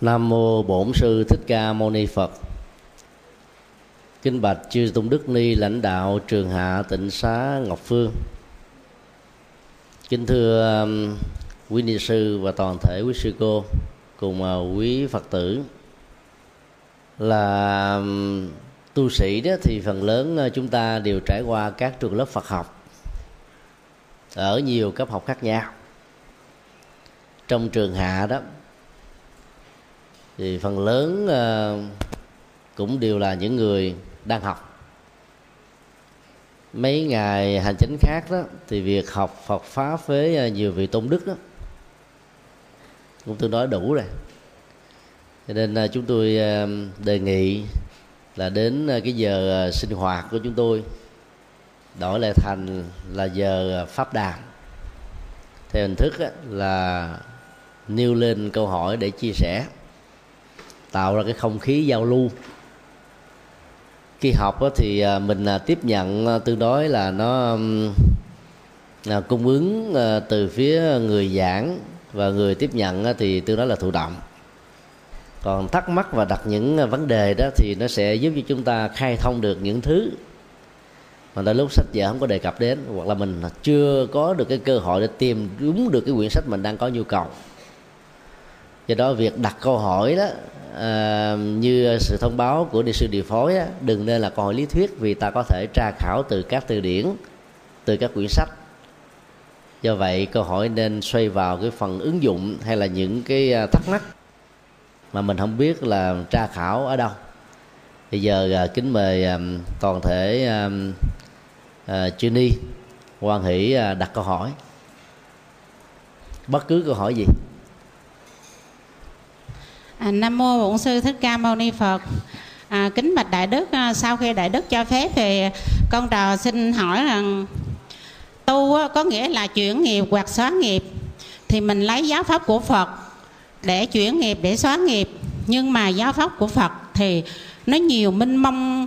Nam 0.00 0.28
mô 0.28 0.62
Bổn 0.62 0.92
sư 0.94 1.24
Thích 1.24 1.40
Ca 1.46 1.72
Mâu 1.72 1.90
Ni 1.90 2.06
Phật. 2.06 2.30
Kinh 4.22 4.40
bạch 4.40 4.58
chư 4.70 4.90
tôn 4.94 5.08
đức 5.08 5.28
ni 5.28 5.54
lãnh 5.54 5.82
đạo 5.82 6.18
trường 6.28 6.50
hạ 6.50 6.82
tịnh 6.88 7.10
xá 7.10 7.60
Ngọc 7.66 7.78
Phương. 7.78 8.12
Kính 10.08 10.26
thưa 10.26 10.80
um, 10.82 11.16
quý 11.70 11.82
ni 11.82 11.98
sư 11.98 12.38
và 12.38 12.52
toàn 12.52 12.78
thể 12.82 13.02
quý 13.06 13.14
sư 13.14 13.34
cô 13.38 13.64
cùng 14.16 14.42
uh, 14.42 14.78
quý 14.78 15.06
Phật 15.06 15.30
tử 15.30 15.62
là 17.18 17.94
um, 17.96 18.48
tu 18.94 19.10
sĩ 19.10 19.40
đó 19.40 19.52
thì 19.62 19.80
phần 19.84 20.02
lớn 20.02 20.38
uh, 20.46 20.54
chúng 20.54 20.68
ta 20.68 20.98
đều 20.98 21.20
trải 21.26 21.42
qua 21.42 21.70
các 21.70 22.00
trường 22.00 22.14
lớp 22.16 22.28
Phật 22.28 22.48
học 22.48 22.84
ở 24.34 24.58
nhiều 24.58 24.90
cấp 24.90 25.10
học 25.10 25.26
khác 25.26 25.42
nhau. 25.42 25.62
Trong 27.48 27.68
trường 27.68 27.94
hạ 27.94 28.26
đó 28.26 28.40
thì 30.38 30.58
phần 30.58 30.78
lớn 30.78 31.26
ờ, 31.26 31.78
cũng 32.76 33.00
đều 33.00 33.18
là 33.18 33.34
những 33.34 33.56
người 33.56 33.94
đang 34.24 34.40
học. 34.40 34.80
Mấy 36.72 37.04
ngày 37.04 37.60
hành 37.60 37.74
chính 37.78 37.96
khác 38.00 38.30
đó, 38.30 38.42
thì 38.68 38.80
việc 38.80 39.10
học 39.10 39.42
Phật 39.46 39.62
pháp 39.62 40.06
với 40.06 40.36
ờ, 40.36 40.48
nhiều 40.48 40.72
vị 40.72 40.86
tôn 40.86 41.08
đức 41.08 41.26
đó, 41.26 41.34
cũng 43.26 43.36
tương 43.36 43.50
đối 43.50 43.66
đủ 43.66 43.94
rồi. 43.94 44.04
Cho 45.48 45.54
nên 45.54 45.74
ờ, 45.74 45.88
chúng 45.88 46.04
tôi 46.04 46.38
đề 47.04 47.18
nghị 47.18 47.62
là 48.36 48.48
đến 48.48 48.88
cái 49.04 49.12
giờ 49.12 49.70
sinh 49.72 49.90
hoạt 49.90 50.26
của 50.30 50.38
chúng 50.44 50.54
tôi, 50.54 50.82
đổi 52.00 52.20
lại 52.20 52.32
thành 52.34 52.84
là 53.12 53.24
giờ 53.24 53.86
pháp 53.88 54.12
đàn. 54.12 54.34
Theo 55.70 55.82
hình 55.82 55.94
thức 55.96 56.14
là 56.48 57.18
nêu 57.88 58.14
lên 58.14 58.50
câu 58.50 58.66
hỏi 58.66 58.96
để 58.96 59.10
chia 59.10 59.32
sẻ 59.32 59.64
tạo 60.92 61.16
ra 61.16 61.22
cái 61.22 61.32
không 61.32 61.58
khí 61.58 61.86
giao 61.86 62.04
lưu. 62.04 62.30
Khi 64.20 64.32
học 64.32 64.58
thì 64.76 65.00
à, 65.00 65.18
mình 65.18 65.44
à, 65.44 65.58
tiếp 65.58 65.78
nhận 65.82 66.26
à, 66.26 66.38
tương 66.38 66.58
đối 66.58 66.88
là 66.88 67.10
nó 67.10 67.58
cung 69.28 69.46
ứng 69.46 69.94
từ 70.28 70.48
phía 70.48 70.82
người 70.82 71.28
giảng 71.28 71.78
và 72.12 72.28
người 72.28 72.54
tiếp 72.54 72.74
nhận 72.74 73.14
thì 73.18 73.40
tương 73.40 73.56
đối 73.56 73.66
là 73.66 73.76
thụ 73.76 73.90
động. 73.90 74.14
Còn 75.42 75.68
thắc 75.68 75.88
mắc 75.88 76.12
và 76.12 76.24
đặt 76.24 76.40
những 76.44 76.90
vấn 76.90 77.08
đề 77.08 77.34
đó 77.34 77.48
thì 77.56 77.76
nó 77.80 77.88
sẽ 77.88 78.14
giúp 78.14 78.32
cho 78.36 78.42
chúng 78.48 78.62
ta 78.62 78.88
khai 78.88 79.16
thông 79.16 79.40
được 79.40 79.58
những 79.62 79.80
thứ 79.80 80.10
mà 81.34 81.42
đôi 81.42 81.54
lúc 81.54 81.72
sách 81.72 81.86
vở 81.94 82.08
không 82.08 82.20
có 82.20 82.26
đề 82.26 82.38
cập 82.38 82.60
đến, 82.60 82.78
hoặc 82.94 83.08
là 83.08 83.14
mình 83.14 83.42
chưa 83.62 84.06
có 84.12 84.34
được 84.34 84.48
cái 84.48 84.58
cơ 84.58 84.78
hội 84.78 85.00
để 85.00 85.08
tìm 85.18 85.48
đúng 85.58 85.90
được 85.90 86.00
cái 86.00 86.14
quyển 86.14 86.30
sách 86.30 86.44
mình 86.46 86.62
đang 86.62 86.76
có 86.76 86.88
nhu 86.88 87.04
cầu. 87.04 87.26
Do 88.86 88.94
đó 88.94 89.12
việc 89.12 89.38
đặt 89.38 89.56
câu 89.60 89.78
hỏi 89.78 90.14
đó 90.14 90.26
à, 90.80 91.36
như 91.36 91.98
sự 92.00 92.16
thông 92.16 92.36
báo 92.36 92.68
của 92.72 92.82
đi 92.82 92.92
sư 92.92 93.06
điều 93.06 93.22
phối 93.22 93.56
á, 93.56 93.66
đừng 93.80 94.06
nên 94.06 94.20
là 94.20 94.30
câu 94.30 94.44
hỏi 94.44 94.54
lý 94.54 94.66
thuyết 94.66 94.98
vì 94.98 95.14
ta 95.14 95.30
có 95.30 95.42
thể 95.42 95.66
tra 95.74 95.92
khảo 95.98 96.22
từ 96.22 96.42
các 96.42 96.64
từ 96.66 96.80
điển 96.80 97.06
từ 97.84 97.96
các 97.96 98.10
quyển 98.14 98.28
sách. 98.28 98.48
Do 99.82 99.94
vậy 99.94 100.26
câu 100.26 100.42
hỏi 100.42 100.68
nên 100.68 101.02
xoay 101.02 101.28
vào 101.28 101.56
cái 101.56 101.70
phần 101.70 102.00
ứng 102.00 102.22
dụng 102.22 102.56
hay 102.62 102.76
là 102.76 102.86
những 102.86 103.22
cái 103.22 103.52
à, 103.52 103.66
thắc 103.66 103.88
mắc 103.88 104.02
mà 105.12 105.22
mình 105.22 105.36
không 105.36 105.58
biết 105.58 105.82
là 105.82 106.16
tra 106.30 106.46
khảo 106.46 106.86
ở 106.86 106.96
đâu. 106.96 107.10
Bây 108.10 108.22
giờ 108.22 108.50
à, 108.54 108.66
kính 108.66 108.92
mời 108.92 109.24
à, 109.24 109.38
toàn 109.80 110.00
thể 110.00 110.46
à, 110.46 110.70
à, 111.86 112.10
chư 112.10 112.30
ni 112.30 112.50
quan 113.20 113.42
hỷ 113.42 113.72
à, 113.72 113.94
đặt 113.94 114.10
câu 114.14 114.24
hỏi. 114.24 114.52
Bất 116.46 116.68
cứ 116.68 116.82
câu 116.86 116.94
hỏi 116.94 117.14
gì. 117.14 117.24
À, 119.98 120.10
Nam 120.10 120.38
mô 120.38 120.58
Bổn 120.58 120.78
sư 120.78 121.00
Thích 121.00 121.16
Ca 121.20 121.36
Mâu 121.36 121.54
Ni 121.54 121.70
Phật. 121.70 122.02
À, 122.68 122.90
kính 122.94 123.14
bạch 123.14 123.30
đại 123.30 123.46
đức, 123.46 123.70
à, 123.72 123.94
sau 123.94 124.16
khi 124.16 124.32
đại 124.32 124.48
đức 124.48 124.70
cho 124.70 124.84
phép 124.84 125.10
thì 125.14 125.42
con 125.90 126.08
trò 126.08 126.36
xin 126.36 126.72
hỏi 126.72 127.04
rằng 127.04 127.46
tu 128.44 128.76
có 128.94 129.04
nghĩa 129.04 129.28
là 129.28 129.46
chuyển 129.46 129.82
nghiệp 129.82 130.04
hoặc 130.10 130.28
xóa 130.28 130.50
nghiệp 130.50 130.84
thì 131.48 131.60
mình 131.60 131.82
lấy 131.82 132.08
giáo 132.08 132.22
pháp 132.22 132.46
của 132.46 132.60
Phật 132.60 132.88
để 133.62 133.86
chuyển 133.86 134.20
nghiệp 134.20 134.38
để 134.42 134.56
xóa 134.56 134.76
nghiệp 134.76 135.10
nhưng 135.46 135.72
mà 135.72 135.88
giáo 135.88 136.12
pháp 136.12 136.38
của 136.38 136.46
Phật 136.46 136.72
thì 136.94 137.22
nó 137.66 137.76
nhiều 137.76 138.10
minh 138.10 138.36
mông 138.36 138.86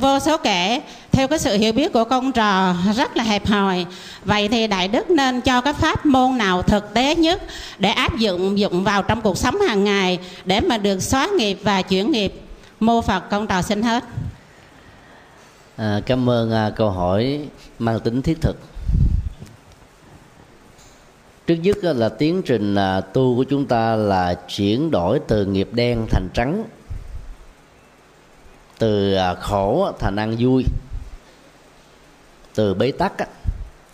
vô 0.00 0.18
số 0.18 0.36
kể 0.36 0.80
theo 1.16 1.28
cái 1.28 1.38
sự 1.38 1.56
hiểu 1.56 1.72
biết 1.72 1.92
của 1.92 2.04
con 2.04 2.32
trò 2.32 2.74
rất 2.96 3.16
là 3.16 3.24
hẹp 3.24 3.46
hòi. 3.46 3.86
Vậy 4.24 4.48
thì 4.48 4.66
đại 4.66 4.88
đức 4.88 5.10
nên 5.10 5.40
cho 5.40 5.60
cái 5.60 5.72
pháp 5.72 6.06
môn 6.06 6.38
nào 6.38 6.62
thực 6.62 6.94
tế 6.94 7.14
nhất 7.14 7.42
để 7.78 7.88
áp 7.88 8.16
dụng 8.16 8.58
dụng 8.58 8.84
vào 8.84 9.02
trong 9.02 9.20
cuộc 9.20 9.38
sống 9.38 9.60
hàng 9.60 9.84
ngày 9.84 10.18
để 10.44 10.60
mà 10.60 10.78
được 10.78 11.00
xóa 11.00 11.28
nghiệp 11.36 11.58
và 11.62 11.82
chuyển 11.82 12.10
nghiệp? 12.10 12.32
Mô 12.80 13.00
phật 13.00 13.20
con 13.30 13.46
trò 13.46 13.62
xin 13.62 13.82
hết. 13.82 14.04
À, 15.76 16.00
cảm 16.06 16.30
ơn 16.30 16.52
à, 16.52 16.70
câu 16.76 16.90
hỏi 16.90 17.40
mang 17.78 18.00
tính 18.00 18.22
thiết 18.22 18.40
thực. 18.40 18.56
Trước 21.46 21.54
nhất 21.54 21.76
à, 21.82 21.92
là 21.92 22.08
tiến 22.08 22.42
trình 22.42 22.74
à, 22.74 23.00
tu 23.00 23.36
của 23.36 23.44
chúng 23.44 23.66
ta 23.66 23.96
là 23.96 24.34
chuyển 24.34 24.90
đổi 24.90 25.20
từ 25.28 25.44
nghiệp 25.44 25.68
đen 25.72 26.06
thành 26.10 26.28
trắng 26.34 26.64
từ 28.78 29.14
à, 29.14 29.34
khổ 29.34 29.92
thành 29.98 30.16
ăn 30.16 30.36
vui 30.38 30.64
từ 32.56 32.74
bế 32.74 32.92
tắc 32.92 33.12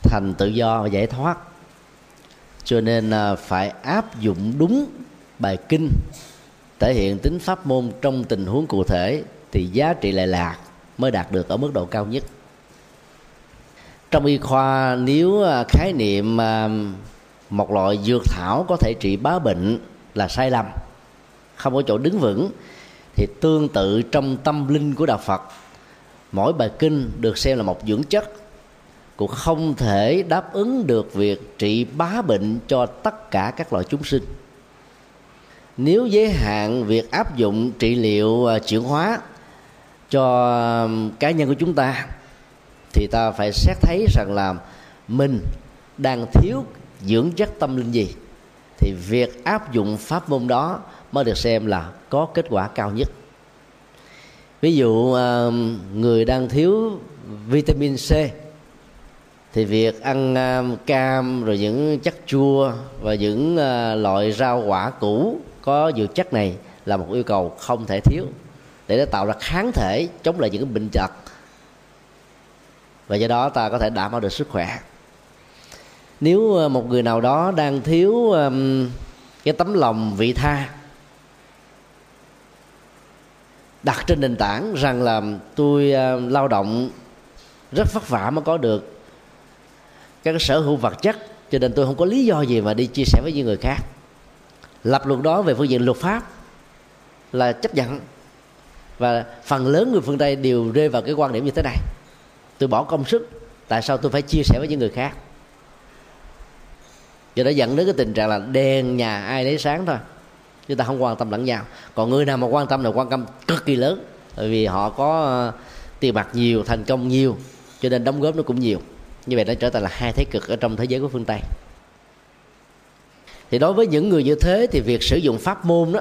thành 0.02 0.34
tự 0.38 0.46
do 0.46 0.82
và 0.82 0.88
giải 0.88 1.06
thoát. 1.06 1.38
Cho 2.64 2.80
nên 2.80 3.10
à, 3.10 3.34
phải 3.34 3.68
áp 3.82 4.20
dụng 4.20 4.52
đúng 4.58 4.86
bài 5.38 5.56
kinh, 5.68 5.90
thể 6.80 6.94
hiện 6.94 7.18
tính 7.18 7.38
pháp 7.38 7.66
môn 7.66 7.92
trong 8.02 8.24
tình 8.24 8.46
huống 8.46 8.66
cụ 8.66 8.84
thể 8.84 9.22
thì 9.52 9.66
giá 9.66 9.94
trị 9.94 10.12
lệ 10.12 10.26
lạc 10.26 10.56
mới 10.98 11.10
đạt 11.10 11.32
được 11.32 11.48
ở 11.48 11.56
mức 11.56 11.72
độ 11.74 11.84
cao 11.84 12.06
nhất. 12.06 12.24
Trong 14.10 14.24
y 14.24 14.38
khoa, 14.38 14.96
nếu 14.96 15.42
à, 15.42 15.64
khái 15.68 15.92
niệm 15.92 16.40
à, 16.40 16.68
một 17.50 17.70
loại 17.70 17.98
dược 18.04 18.22
thảo 18.24 18.64
có 18.68 18.76
thể 18.76 18.94
trị 19.00 19.16
bá 19.16 19.38
bệnh 19.38 19.78
là 20.14 20.28
sai 20.28 20.50
lầm, 20.50 20.66
không 21.56 21.74
có 21.74 21.82
chỗ 21.82 21.98
đứng 21.98 22.18
vững, 22.18 22.50
thì 23.16 23.26
tương 23.40 23.68
tự 23.68 24.02
trong 24.02 24.36
tâm 24.36 24.68
linh 24.68 24.94
của 24.94 25.06
đạo 25.06 25.18
phật, 25.18 25.42
mỗi 26.32 26.52
bài 26.52 26.70
kinh 26.78 27.10
được 27.20 27.38
xem 27.38 27.58
là 27.58 27.62
một 27.62 27.80
dưỡng 27.86 28.02
chất 28.02 28.41
cũng 29.16 29.28
không 29.28 29.74
thể 29.74 30.24
đáp 30.28 30.52
ứng 30.52 30.86
được 30.86 31.14
việc 31.14 31.58
trị 31.58 31.84
bá 31.84 32.22
bệnh 32.22 32.58
cho 32.66 32.86
tất 32.86 33.30
cả 33.30 33.52
các 33.56 33.72
loại 33.72 33.84
chúng 33.88 34.04
sinh. 34.04 34.22
Nếu 35.76 36.06
giới 36.06 36.30
hạn 36.30 36.84
việc 36.84 37.10
áp 37.10 37.36
dụng 37.36 37.70
trị 37.78 37.94
liệu 37.94 38.46
à, 38.46 38.58
chuyển 38.58 38.82
hóa 38.82 39.20
cho 40.10 40.88
cá 41.18 41.30
nhân 41.30 41.48
của 41.48 41.54
chúng 41.54 41.74
ta, 41.74 42.06
thì 42.92 43.06
ta 43.10 43.30
phải 43.30 43.52
xét 43.52 43.76
thấy 43.80 44.06
rằng 44.14 44.32
là 44.34 44.54
mình 45.08 45.40
đang 45.98 46.26
thiếu 46.32 46.64
dưỡng 47.02 47.32
chất 47.32 47.50
tâm 47.58 47.76
linh 47.76 47.92
gì. 47.92 48.14
Thì 48.78 48.92
việc 49.08 49.44
áp 49.44 49.72
dụng 49.72 49.96
pháp 49.96 50.28
môn 50.28 50.48
đó 50.48 50.80
mới 51.12 51.24
được 51.24 51.36
xem 51.36 51.66
là 51.66 51.90
có 52.08 52.28
kết 52.34 52.46
quả 52.50 52.68
cao 52.68 52.90
nhất. 52.90 53.08
Ví 54.60 54.76
dụ 54.76 55.16
người 55.94 56.24
đang 56.24 56.48
thiếu 56.48 57.00
vitamin 57.48 57.96
C 57.96 58.10
thì 59.52 59.64
việc 59.64 60.02
ăn 60.02 60.34
à, 60.34 60.62
cam 60.86 61.44
rồi 61.44 61.58
những 61.58 61.98
chất 61.98 62.14
chua 62.26 62.72
và 63.00 63.14
những 63.14 63.56
à, 63.56 63.94
loại 63.94 64.32
rau 64.32 64.62
quả 64.66 64.90
cũ 64.90 65.40
có 65.62 65.92
dược 65.96 66.14
chất 66.14 66.32
này 66.32 66.56
là 66.86 66.96
một 66.96 67.06
yêu 67.12 67.22
cầu 67.22 67.56
không 67.58 67.86
thể 67.86 68.00
thiếu 68.00 68.24
để 68.88 68.98
nó 68.98 69.04
tạo 69.04 69.26
ra 69.26 69.34
kháng 69.40 69.72
thể 69.72 70.08
chống 70.22 70.40
lại 70.40 70.50
những 70.50 70.74
bệnh 70.74 70.88
tật. 70.92 71.10
Và 73.08 73.16
do 73.16 73.28
đó 73.28 73.48
ta 73.48 73.68
có 73.68 73.78
thể 73.78 73.90
đảm 73.90 74.10
bảo 74.10 74.20
được 74.20 74.32
sức 74.32 74.48
khỏe. 74.48 74.78
Nếu 76.20 76.64
à, 76.64 76.68
một 76.68 76.88
người 76.88 77.02
nào 77.02 77.20
đó 77.20 77.52
đang 77.56 77.80
thiếu 77.80 78.34
cái 79.44 79.54
tấm 79.54 79.74
lòng 79.74 80.14
vị 80.16 80.32
tha 80.32 80.68
đặt 83.82 84.04
trên 84.06 84.20
nền 84.20 84.36
tảng 84.36 84.74
rằng 84.74 85.02
là 85.02 85.22
tôi 85.54 85.92
uh, 85.92 86.32
lao 86.32 86.48
động 86.48 86.90
rất 87.72 87.92
vất 87.92 88.08
vả 88.08 88.30
mới 88.30 88.44
có 88.44 88.56
được 88.56 89.01
các 90.22 90.42
sở 90.42 90.60
hữu 90.60 90.76
vật 90.76 91.02
chất, 91.02 91.16
cho 91.50 91.58
nên 91.58 91.72
tôi 91.72 91.86
không 91.86 91.96
có 91.96 92.04
lý 92.04 92.24
do 92.24 92.42
gì 92.42 92.60
mà 92.60 92.74
đi 92.74 92.86
chia 92.86 93.04
sẻ 93.04 93.20
với 93.22 93.32
những 93.32 93.46
người 93.46 93.56
khác. 93.56 93.78
Lập 94.84 95.06
luận 95.06 95.22
đó 95.22 95.42
về 95.42 95.54
phương 95.54 95.68
diện 95.68 95.84
luật 95.84 95.96
pháp 95.96 96.30
là 97.32 97.52
chấp 97.52 97.74
nhận. 97.74 98.00
Và 98.98 99.24
phần 99.44 99.66
lớn 99.66 99.92
người 99.92 100.00
phương 100.00 100.18
tây 100.18 100.36
đều 100.36 100.72
rơi 100.72 100.88
vào 100.88 101.02
cái 101.02 101.14
quan 101.14 101.32
điểm 101.32 101.44
như 101.44 101.50
thế 101.50 101.62
này. 101.62 101.76
Tôi 102.58 102.68
bỏ 102.68 102.82
công 102.84 103.04
sức, 103.04 103.28
tại 103.68 103.82
sao 103.82 103.96
tôi 103.96 104.10
phải 104.10 104.22
chia 104.22 104.42
sẻ 104.42 104.58
với 104.58 104.68
những 104.68 104.78
người 104.78 104.90
khác? 104.90 105.12
Cho 107.36 107.44
đó 107.44 107.50
dẫn 107.50 107.76
đến 107.76 107.86
cái 107.86 107.94
tình 107.98 108.14
trạng 108.14 108.28
là 108.28 108.38
đèn 108.38 108.96
nhà 108.96 109.26
ai 109.26 109.44
lấy 109.44 109.58
sáng 109.58 109.86
thôi 109.86 109.96
chúng 110.68 110.76
ta 110.76 110.84
không 110.84 111.02
quan 111.02 111.16
tâm 111.16 111.30
lẫn 111.30 111.44
nhau. 111.44 111.64
Còn 111.94 112.10
người 112.10 112.24
nào 112.24 112.36
mà 112.36 112.46
quan 112.46 112.66
tâm 112.66 112.84
là 112.84 112.90
quan 112.90 113.10
tâm 113.10 113.24
cực 113.46 113.66
kỳ 113.66 113.76
lớn, 113.76 114.04
bởi 114.36 114.50
vì 114.50 114.66
họ 114.66 114.90
có 114.90 115.22
ờ, 115.22 115.52
tiền 116.00 116.14
bạc 116.14 116.28
nhiều, 116.32 116.64
thành 116.64 116.84
công 116.84 117.08
nhiều, 117.08 117.36
cho 117.80 117.88
nên 117.88 118.04
đóng 118.04 118.20
góp 118.20 118.36
nó 118.36 118.42
cũng 118.42 118.60
nhiều 118.60 118.80
như 119.26 119.36
vậy 119.36 119.44
nó 119.44 119.54
trở 119.54 119.70
thành 119.70 119.82
là 119.82 119.90
hai 119.92 120.12
thế 120.12 120.24
cực 120.30 120.48
ở 120.48 120.56
trong 120.56 120.76
thế 120.76 120.84
giới 120.84 121.00
của 121.00 121.08
phương 121.08 121.24
tây. 121.24 121.40
Thì 123.50 123.58
đối 123.58 123.72
với 123.72 123.86
những 123.86 124.08
người 124.08 124.24
như 124.24 124.34
thế 124.34 124.66
thì 124.70 124.80
việc 124.80 125.02
sử 125.02 125.16
dụng 125.16 125.38
pháp 125.38 125.64
môn 125.64 125.92
đó 125.92 126.00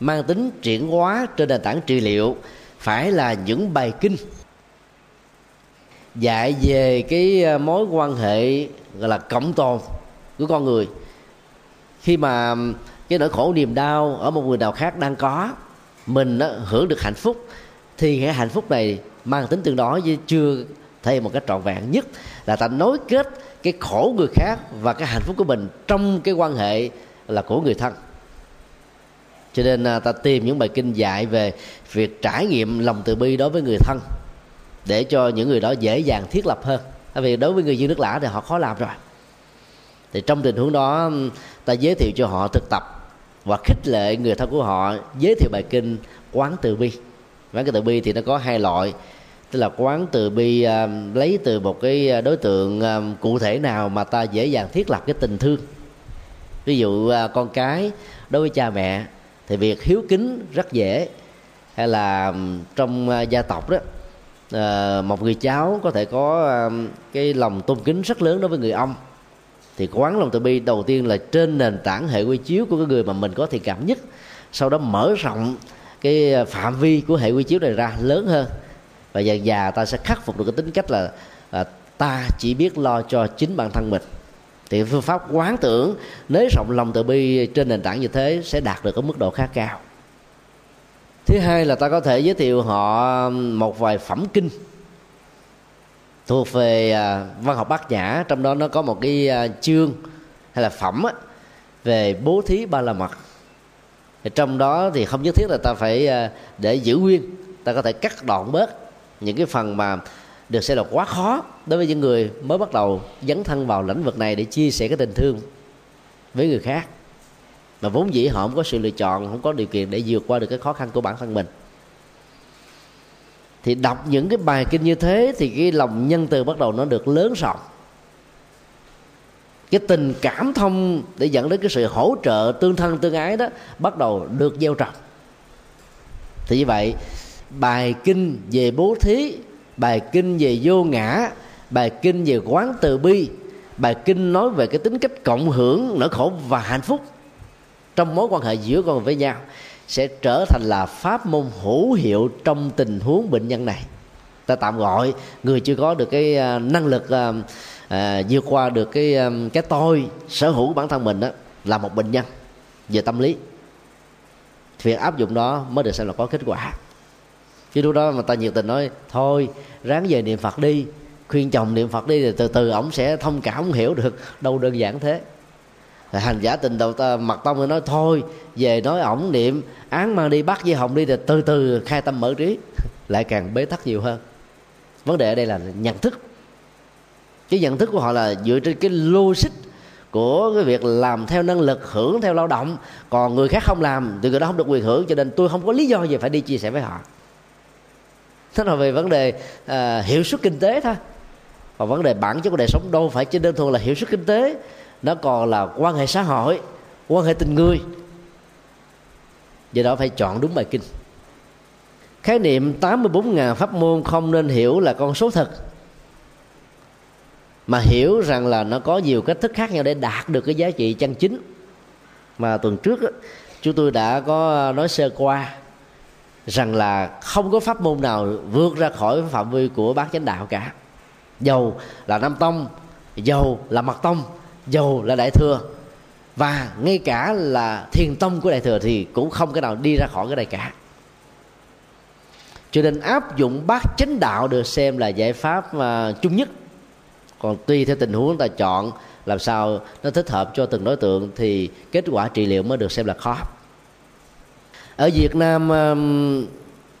mang 0.00 0.24
tính 0.24 0.50
triển 0.62 0.88
hóa 0.88 1.26
trên 1.36 1.48
nền 1.48 1.62
tảng 1.62 1.80
trị 1.86 2.00
liệu 2.00 2.36
phải 2.78 3.12
là 3.12 3.32
những 3.32 3.74
bài 3.74 3.92
kinh 4.00 4.16
dạy 6.14 6.56
về 6.62 7.02
cái 7.02 7.42
ờ, 7.42 7.58
mối 7.58 7.84
quan 7.84 8.16
hệ 8.16 8.66
gọi 8.98 9.08
là 9.08 9.18
cộng 9.18 9.52
tồn 9.52 9.80
của 10.38 10.46
con 10.46 10.64
người. 10.64 10.88
Khi 12.02 12.16
mà 12.16 12.54
cái 13.08 13.18
nỗi 13.18 13.28
khổ 13.28 13.52
niềm 13.52 13.74
đau 13.74 14.16
ở 14.20 14.30
một 14.30 14.42
người 14.42 14.58
nào 14.58 14.72
khác 14.72 14.98
đang 14.98 15.16
có 15.16 15.50
mình 16.06 16.38
đó, 16.38 16.48
hưởng 16.64 16.88
được 16.88 17.00
hạnh 17.00 17.14
phúc 17.14 17.46
thì 17.98 18.20
cái 18.20 18.32
hạnh 18.32 18.48
phúc 18.48 18.70
này 18.70 18.98
mang 19.24 19.46
tính 19.46 19.62
tương 19.62 19.76
đối 19.76 20.00
với 20.00 20.18
chưa 20.26 20.56
thể 21.02 21.20
một 21.20 21.32
cách 21.32 21.42
trọn 21.48 21.62
vẹn 21.62 21.90
nhất 21.90 22.06
là 22.46 22.56
ta 22.56 22.68
nối 22.68 22.98
kết 23.08 23.28
cái 23.62 23.72
khổ 23.80 24.14
người 24.16 24.28
khác 24.34 24.58
và 24.80 24.92
cái 24.92 25.08
hạnh 25.08 25.22
phúc 25.22 25.36
của 25.38 25.44
mình 25.44 25.68
trong 25.86 26.20
cái 26.20 26.34
quan 26.34 26.56
hệ 26.56 26.90
là 27.28 27.42
của 27.42 27.60
người 27.60 27.74
thân. 27.74 27.92
Cho 29.52 29.62
nên 29.62 29.84
à, 29.84 29.98
ta 29.98 30.12
tìm 30.12 30.46
những 30.46 30.58
bài 30.58 30.68
kinh 30.68 30.92
dạy 30.92 31.26
về 31.26 31.52
việc 31.92 32.22
trải 32.22 32.46
nghiệm 32.46 32.78
lòng 32.78 33.02
từ 33.04 33.14
bi 33.14 33.36
đối 33.36 33.50
với 33.50 33.62
người 33.62 33.78
thân 33.78 34.00
để 34.86 35.04
cho 35.04 35.28
những 35.28 35.48
người 35.48 35.60
đó 35.60 35.70
dễ 35.70 35.98
dàng 35.98 36.24
thiết 36.30 36.46
lập 36.46 36.64
hơn. 36.64 36.80
Tại 37.12 37.22
vì 37.22 37.36
đối 37.36 37.52
với 37.52 37.64
người 37.64 37.78
dân 37.78 37.88
nước 37.88 38.00
lã 38.00 38.18
thì 38.22 38.26
họ 38.26 38.40
khó 38.40 38.58
làm 38.58 38.76
rồi. 38.78 38.88
Thì 40.12 40.20
trong 40.20 40.42
tình 40.42 40.56
huống 40.56 40.72
đó, 40.72 41.10
ta 41.64 41.72
giới 41.72 41.94
thiệu 41.94 42.10
cho 42.16 42.26
họ 42.26 42.48
thực 42.48 42.70
tập 42.70 42.82
và 43.44 43.58
khích 43.64 43.88
lệ 43.88 44.16
người 44.16 44.34
thân 44.34 44.50
của 44.50 44.62
họ 44.62 44.94
giới 45.18 45.34
thiệu 45.34 45.48
bài 45.52 45.62
kinh 45.70 45.96
quán 46.32 46.56
từ 46.62 46.76
bi. 46.76 46.92
Quán 47.52 47.64
cái 47.64 47.72
từ 47.72 47.82
bi 47.82 48.00
thì 48.00 48.12
nó 48.12 48.20
có 48.26 48.38
hai 48.38 48.58
loại 48.58 48.92
tức 49.50 49.58
là 49.58 49.70
quán 49.76 50.06
từ 50.12 50.30
bi 50.30 50.66
uh, 50.66 51.16
lấy 51.16 51.38
từ 51.44 51.60
một 51.60 51.80
cái 51.80 52.10
à, 52.10 52.20
đối 52.20 52.36
tượng 52.36 52.80
uh, 52.80 53.20
cụ 53.20 53.38
thể 53.38 53.58
nào 53.58 53.88
mà 53.88 54.04
ta 54.04 54.22
dễ 54.22 54.46
dàng 54.46 54.68
thiết 54.72 54.90
lập 54.90 55.02
cái 55.06 55.14
tình 55.20 55.38
thương. 55.38 55.56
Ví 56.64 56.78
dụ 56.78 56.90
uh, 56.90 57.30
con 57.34 57.48
cái 57.48 57.90
đối 58.30 58.40
với 58.40 58.50
cha 58.50 58.70
mẹ 58.70 59.04
thì 59.48 59.56
việc 59.56 59.82
hiếu 59.82 60.02
kính 60.08 60.46
rất 60.52 60.72
dễ. 60.72 61.08
Hay 61.74 61.88
là 61.88 62.32
trong 62.76 63.08
uh, 63.08 63.28
gia 63.28 63.42
tộc 63.42 63.70
đó 63.70 63.78
uh, 63.78 65.04
một 65.04 65.22
người 65.22 65.34
cháu 65.34 65.80
có 65.82 65.90
thể 65.90 66.04
có 66.04 66.56
uh, 66.66 66.72
cái 67.12 67.34
lòng 67.34 67.62
tôn 67.62 67.78
kính 67.84 68.02
rất 68.02 68.22
lớn 68.22 68.40
đối 68.40 68.48
với 68.48 68.58
người 68.58 68.72
ông. 68.72 68.94
Thì 69.76 69.88
quán 69.92 70.18
lòng 70.18 70.30
từ 70.30 70.40
bi 70.40 70.60
đầu 70.60 70.82
tiên 70.82 71.06
là 71.06 71.16
trên 71.16 71.58
nền 71.58 71.78
tảng 71.84 72.08
hệ 72.08 72.22
quy 72.22 72.36
chiếu 72.36 72.66
của 72.66 72.76
cái 72.76 72.86
người 72.86 73.04
mà 73.04 73.12
mình 73.12 73.32
có 73.34 73.46
thiện 73.46 73.62
cảm 73.62 73.86
nhất. 73.86 73.98
Sau 74.52 74.68
đó 74.68 74.78
mở 74.78 75.14
rộng 75.18 75.56
cái 76.00 76.44
phạm 76.44 76.80
vi 76.80 77.00
của 77.00 77.16
hệ 77.16 77.30
quy 77.30 77.42
chiếu 77.42 77.58
này 77.58 77.72
ra 77.72 77.96
lớn 78.00 78.26
hơn 78.26 78.46
và 79.12 79.20
dần 79.20 79.44
già 79.44 79.70
ta 79.70 79.84
sẽ 79.84 79.98
khắc 80.04 80.24
phục 80.24 80.38
được 80.38 80.44
cái 80.44 80.52
tính 80.56 80.70
cách 80.70 80.90
là, 80.90 81.12
là 81.52 81.64
ta 81.98 82.28
chỉ 82.38 82.54
biết 82.54 82.78
lo 82.78 83.02
cho 83.02 83.26
chính 83.26 83.56
bản 83.56 83.70
thân 83.70 83.90
mình. 83.90 84.02
Thì 84.70 84.84
phương 84.84 85.02
pháp 85.02 85.22
quán 85.32 85.56
tưởng 85.56 85.96
nới 86.28 86.48
rộng 86.52 86.70
lòng 86.70 86.92
từ 86.92 87.02
bi 87.02 87.46
trên 87.46 87.68
nền 87.68 87.82
tảng 87.82 88.00
như 88.00 88.08
thế 88.08 88.42
sẽ 88.44 88.60
đạt 88.60 88.84
được 88.84 88.92
cái 88.94 89.02
mức 89.02 89.18
độ 89.18 89.30
khá 89.30 89.46
cao. 89.46 89.80
Thứ 91.26 91.38
hai 91.38 91.64
là 91.64 91.74
ta 91.74 91.88
có 91.88 92.00
thể 92.00 92.18
giới 92.18 92.34
thiệu 92.34 92.62
họ 92.62 93.30
một 93.30 93.78
vài 93.78 93.98
phẩm 93.98 94.26
kinh 94.32 94.48
thuộc 96.26 96.52
về 96.52 96.92
à, 96.92 97.26
văn 97.42 97.56
học 97.56 97.68
bát 97.68 97.90
nhã. 97.90 98.24
Trong 98.28 98.42
đó 98.42 98.54
nó 98.54 98.68
có 98.68 98.82
một 98.82 98.98
cái 99.00 99.28
à, 99.28 99.48
chương 99.60 99.92
hay 100.52 100.62
là 100.62 100.68
phẩm 100.68 101.02
á, 101.02 101.12
về 101.84 102.14
bố 102.14 102.42
thí 102.46 102.66
ba 102.66 102.80
la 102.80 102.92
mật. 102.92 103.10
Trong 104.34 104.58
đó 104.58 104.90
thì 104.94 105.04
không 105.04 105.22
nhất 105.22 105.34
thiết 105.34 105.46
là 105.48 105.58
ta 105.62 105.74
phải 105.74 106.06
à, 106.06 106.30
để 106.58 106.74
giữ 106.74 106.96
nguyên 106.96 107.22
ta 107.64 107.72
có 107.72 107.82
thể 107.82 107.92
cắt 107.92 108.24
đoạn 108.24 108.52
bớt 108.52 108.89
những 109.20 109.36
cái 109.36 109.46
phần 109.46 109.76
mà 109.76 109.98
được 110.48 110.60
xem 110.60 110.76
là 110.76 110.84
quá 110.90 111.04
khó 111.04 111.44
đối 111.66 111.76
với 111.76 111.86
những 111.86 112.00
người 112.00 112.30
mới 112.42 112.58
bắt 112.58 112.72
đầu 112.72 113.02
dấn 113.22 113.44
thân 113.44 113.66
vào 113.66 113.82
lĩnh 113.82 114.02
vực 114.02 114.18
này 114.18 114.36
để 114.36 114.44
chia 114.44 114.70
sẻ 114.70 114.88
cái 114.88 114.96
tình 114.96 115.12
thương 115.14 115.40
với 116.34 116.48
người 116.48 116.58
khác. 116.58 116.88
Mà 117.80 117.88
vốn 117.88 118.14
dĩ 118.14 118.26
họ 118.26 118.42
không 118.42 118.56
có 118.56 118.62
sự 118.62 118.78
lựa 118.78 118.90
chọn, 118.90 119.26
không 119.26 119.42
có 119.42 119.52
điều 119.52 119.66
kiện 119.66 119.90
để 119.90 120.02
vượt 120.06 120.22
qua 120.26 120.38
được 120.38 120.46
cái 120.46 120.58
khó 120.58 120.72
khăn 120.72 120.90
của 120.90 121.00
bản 121.00 121.16
thân 121.16 121.34
mình. 121.34 121.46
Thì 123.62 123.74
đọc 123.74 124.04
những 124.08 124.28
cái 124.28 124.36
bài 124.36 124.66
kinh 124.70 124.84
như 124.84 124.94
thế 124.94 125.32
thì 125.38 125.48
cái 125.48 125.72
lòng 125.72 126.08
nhân 126.08 126.26
từ 126.26 126.44
bắt 126.44 126.58
đầu 126.58 126.72
nó 126.72 126.84
được 126.84 127.08
lớn 127.08 127.32
rộng. 127.36 127.58
Cái 129.70 129.80
tình 129.88 130.14
cảm 130.22 130.52
thông 130.54 131.02
để 131.16 131.26
dẫn 131.26 131.48
đến 131.48 131.60
cái 131.60 131.70
sự 131.70 131.86
hỗ 131.86 132.16
trợ 132.22 132.52
tương 132.60 132.76
thân 132.76 132.98
tương 132.98 133.14
ái 133.14 133.36
đó 133.36 133.46
bắt 133.78 133.98
đầu 133.98 134.26
được 134.38 134.56
gieo 134.60 134.74
trồng. 134.74 134.94
Thì 136.46 136.58
như 136.58 136.66
vậy 136.66 136.94
bài 137.50 137.94
kinh 138.04 138.38
về 138.52 138.70
bố 138.70 138.96
thí 139.00 139.34
bài 139.76 140.00
kinh 140.12 140.38
về 140.38 140.58
vô 140.62 140.84
ngã 140.84 141.30
bài 141.70 141.90
kinh 142.02 142.24
về 142.24 142.40
quán 142.44 142.74
từ 142.80 142.98
bi 142.98 143.28
bài 143.80 143.94
kinh 144.04 144.32
nói 144.32 144.50
về 144.50 144.66
cái 144.66 144.78
tính 144.78 144.98
cách 144.98 145.10
cộng 145.24 145.50
hưởng 145.50 145.98
nỗi 145.98 146.08
khổ 146.08 146.32
và 146.48 146.58
hạnh 146.58 146.82
phúc. 146.82 147.00
Trong 147.96 148.14
mối 148.14 148.26
quan 148.30 148.42
hệ 148.42 148.54
giữa 148.54 148.82
con 148.82 148.94
người 148.94 149.04
với 149.04 149.14
nhau 149.14 149.36
sẽ 149.88 150.06
trở 150.06 150.44
thành 150.48 150.62
là 150.64 150.86
pháp 150.86 151.26
môn 151.26 151.46
hữu 151.62 151.92
hiệu 151.92 152.30
trong 152.44 152.70
tình 152.76 153.00
huống 153.00 153.30
bệnh 153.30 153.48
nhân 153.48 153.64
này. 153.64 153.84
Ta 154.46 154.56
tạm 154.56 154.78
gọi 154.78 155.14
người 155.42 155.60
chưa 155.60 155.74
có 155.74 155.94
được 155.94 156.10
cái 156.10 156.36
à, 156.36 156.58
năng 156.58 156.86
lực 156.86 157.10
à, 157.10 157.32
à, 157.88 158.22
vượt 158.30 158.44
qua 158.46 158.70
được 158.70 158.90
cái 158.92 159.16
à, 159.16 159.30
cái 159.52 159.62
tôi 159.62 160.06
sở 160.28 160.50
hữu 160.50 160.66
của 160.66 160.74
bản 160.74 160.88
thân 160.88 161.04
mình 161.04 161.20
đó 161.20 161.28
là 161.64 161.78
một 161.78 161.94
bệnh 161.94 162.10
nhân 162.10 162.24
về 162.88 163.00
tâm 163.00 163.18
lý. 163.18 163.36
Việc 164.82 164.98
áp 164.98 165.18
dụng 165.18 165.34
đó 165.34 165.66
mới 165.70 165.82
được 165.82 165.94
xem 165.94 166.06
là 166.06 166.12
có 166.12 166.26
kết 166.26 166.40
quả 166.46 166.72
chứ 167.72 167.82
lúc 167.82 167.94
đó 167.94 168.10
mà 168.10 168.22
ta 168.22 168.34
nhiệt 168.34 168.54
tình 168.54 168.66
nói, 168.66 168.90
thôi, 169.08 169.48
ráng 169.84 170.06
về 170.08 170.22
niệm 170.22 170.38
phật 170.38 170.58
đi, 170.58 170.86
khuyên 171.28 171.50
chồng 171.50 171.74
niệm 171.74 171.88
phật 171.88 172.06
đi 172.06 172.22
rồi 172.22 172.34
từ 172.36 172.48
từ 172.48 172.70
ổng 172.70 172.92
sẽ 172.92 173.16
thông 173.16 173.40
cảm 173.40 173.72
hiểu 173.72 173.94
được 173.94 174.16
đâu 174.40 174.58
đơn 174.58 174.78
giản 174.78 175.00
thế. 175.00 175.20
Rồi 176.12 176.22
hành 176.22 176.40
giả 176.40 176.56
tình 176.56 176.78
đầu 176.78 176.92
ta, 176.92 177.16
mặt 177.16 177.40
tông 177.44 177.68
nói, 177.68 177.80
thôi, 177.86 178.22
về 178.56 178.80
nói 178.80 179.00
ổng 179.00 179.32
niệm, 179.32 179.62
án 179.88 180.16
mang 180.16 180.30
đi, 180.30 180.42
bắt 180.42 180.60
với 180.64 180.74
hồng 180.74 180.94
đi 180.94 181.04
rồi 181.04 181.18
từ 181.26 181.42
từ 181.42 181.80
khai 181.86 182.02
tâm 182.02 182.20
mở 182.20 182.34
trí. 182.34 182.58
Lại 183.08 183.24
càng 183.24 183.54
bế 183.54 183.64
tắc 183.64 183.86
nhiều 183.86 184.00
hơn. 184.00 184.18
Vấn 185.04 185.18
đề 185.18 185.28
ở 185.28 185.34
đây 185.34 185.46
là 185.46 185.60
nhận 185.80 185.98
thức. 185.98 186.20
Cái 187.48 187.60
nhận 187.60 187.78
thức 187.78 187.88
của 187.92 188.00
họ 188.00 188.12
là 188.12 188.34
dựa 188.44 188.58
trên 188.58 188.76
cái 188.76 188.90
logic 188.90 189.50
của 190.10 190.52
cái 190.54 190.64
việc 190.64 190.84
làm 190.84 191.26
theo 191.26 191.42
năng 191.42 191.60
lực, 191.60 191.92
hưởng 191.92 192.20
theo 192.20 192.34
lao 192.34 192.46
động. 192.46 192.76
Còn 193.10 193.34
người 193.34 193.48
khác 193.48 193.62
không 193.66 193.82
làm, 193.82 194.18
thì 194.22 194.30
người 194.30 194.40
đó 194.40 194.46
không 194.46 194.56
được 194.56 194.68
quyền 194.68 194.84
hưởng, 194.84 195.06
cho 195.08 195.14
nên 195.14 195.30
tôi 195.36 195.48
không 195.48 195.66
có 195.66 195.72
lý 195.72 195.86
do 195.86 196.02
gì 196.02 196.16
phải 196.16 196.30
đi 196.30 196.40
chia 196.40 196.58
sẻ 196.58 196.70
với 196.70 196.82
họ 196.82 197.00
thế 198.54 198.64
là 198.64 198.74
về 198.74 198.92
vấn 198.92 199.08
đề 199.08 199.32
à, 199.66 200.00
hiệu 200.00 200.22
suất 200.22 200.42
kinh 200.42 200.58
tế 200.58 200.80
thôi. 200.80 200.94
Còn 201.78 201.88
vấn 201.88 202.02
đề 202.02 202.14
bản 202.14 202.40
chất 202.40 202.50
của 202.50 202.56
đời 202.56 202.68
sống 202.68 202.88
đâu 202.92 203.08
phải 203.08 203.24
chỉ 203.24 203.38
đơn 203.38 203.56
thuần 203.56 203.72
là 203.72 203.78
hiệu 203.78 203.94
suất 203.94 204.10
kinh 204.10 204.24
tế 204.24 204.56
nó 205.02 205.14
còn 205.14 205.50
là 205.50 205.68
quan 205.76 205.94
hệ 205.94 206.06
xã 206.06 206.22
hội 206.22 206.60
quan 207.08 207.24
hệ 207.24 207.34
tình 207.34 207.54
người. 207.54 207.80
Do 209.72 209.82
đó 209.82 209.96
phải 209.96 210.08
chọn 210.08 210.40
đúng 210.40 210.54
bài 210.54 210.64
kinh. 210.64 210.80
Khái 212.22 212.38
niệm 212.38 212.74
84.000 212.80 213.54
pháp 213.54 213.72
môn 213.74 214.04
không 214.04 214.32
nên 214.32 214.48
hiểu 214.48 214.80
là 214.80 214.92
con 214.92 215.14
số 215.14 215.30
thật 215.30 215.50
mà 217.66 217.78
hiểu 217.78 218.20
rằng 218.20 218.46
là 218.46 218.64
nó 218.64 218.78
có 218.78 218.98
nhiều 218.98 219.22
cách 219.22 219.40
thức 219.40 219.52
khác 219.54 219.72
nhau 219.72 219.82
để 219.82 219.94
đạt 219.94 220.28
được 220.28 220.40
cái 220.40 220.54
giá 220.54 220.70
trị 220.70 220.92
chân 220.92 221.14
chính. 221.14 221.38
Mà 222.38 222.56
tuần 222.56 222.76
trước 222.76 223.00
đó, 223.02 223.08
chúng 223.60 223.74
tôi 223.74 223.90
đã 223.90 224.20
có 224.20 224.72
nói 224.72 224.88
sơ 224.88 225.10
qua 225.16 225.54
rằng 226.46 226.74
là 226.74 227.10
không 227.22 227.50
có 227.50 227.60
pháp 227.60 227.80
môn 227.80 228.00
nào 228.00 228.26
vượt 228.52 228.76
ra 228.76 228.88
khỏi 228.88 229.22
phạm 229.30 229.50
vi 229.50 229.68
của 229.68 229.94
bát 229.94 230.08
chánh 230.12 230.24
đạo 230.24 230.46
cả. 230.46 230.72
Dầu 231.40 231.80
là 232.06 232.18
nam 232.18 232.36
tông, 232.38 232.66
dầu 233.16 233.60
là 233.68 233.82
mật 233.82 234.02
tông, 234.02 234.22
dầu 234.66 235.02
là 235.02 235.16
đại 235.16 235.30
thừa. 235.30 235.60
Và 236.36 236.70
ngay 236.82 236.98
cả 236.98 237.32
là 237.32 237.86
thiền 237.92 238.16
tông 238.16 238.40
của 238.40 238.50
đại 238.50 238.60
thừa 238.60 238.78
thì 238.78 239.06
cũng 239.12 239.30
không 239.30 239.52
cái 239.52 239.62
nào 239.62 239.74
đi 239.74 239.96
ra 239.96 240.06
khỏi 240.12 240.26
cái 240.26 240.36
này 240.36 240.44
cả. 240.44 240.72
Cho 242.70 242.82
nên 242.82 243.00
áp 243.00 243.36
dụng 243.36 243.66
bát 243.66 243.82
chánh 243.96 244.20
đạo 244.20 244.48
được 244.48 244.66
xem 244.66 244.98
là 244.98 245.08
giải 245.08 245.32
pháp 245.32 245.74
mà 245.74 246.14
chung 246.22 246.36
nhất. 246.36 246.48
Còn 247.38 247.56
tùy 247.66 247.84
theo 247.84 247.96
tình 247.96 248.12
huống 248.12 248.38
ta 248.38 248.48
chọn 248.48 248.92
làm 249.26 249.38
sao 249.38 249.80
nó 250.02 250.10
thích 250.10 250.30
hợp 250.30 250.50
cho 250.54 250.66
từng 250.66 250.84
đối 250.84 250.96
tượng 250.96 251.30
thì 251.36 251.70
kết 251.92 252.04
quả 252.10 252.28
trị 252.28 252.46
liệu 252.46 252.62
mới 252.62 252.78
được 252.78 252.92
xem 252.92 253.06
là 253.06 253.14
khó 253.14 253.36
ở 255.00 255.10
Việt 255.14 255.36
Nam 255.36 255.68
um, 255.68 256.46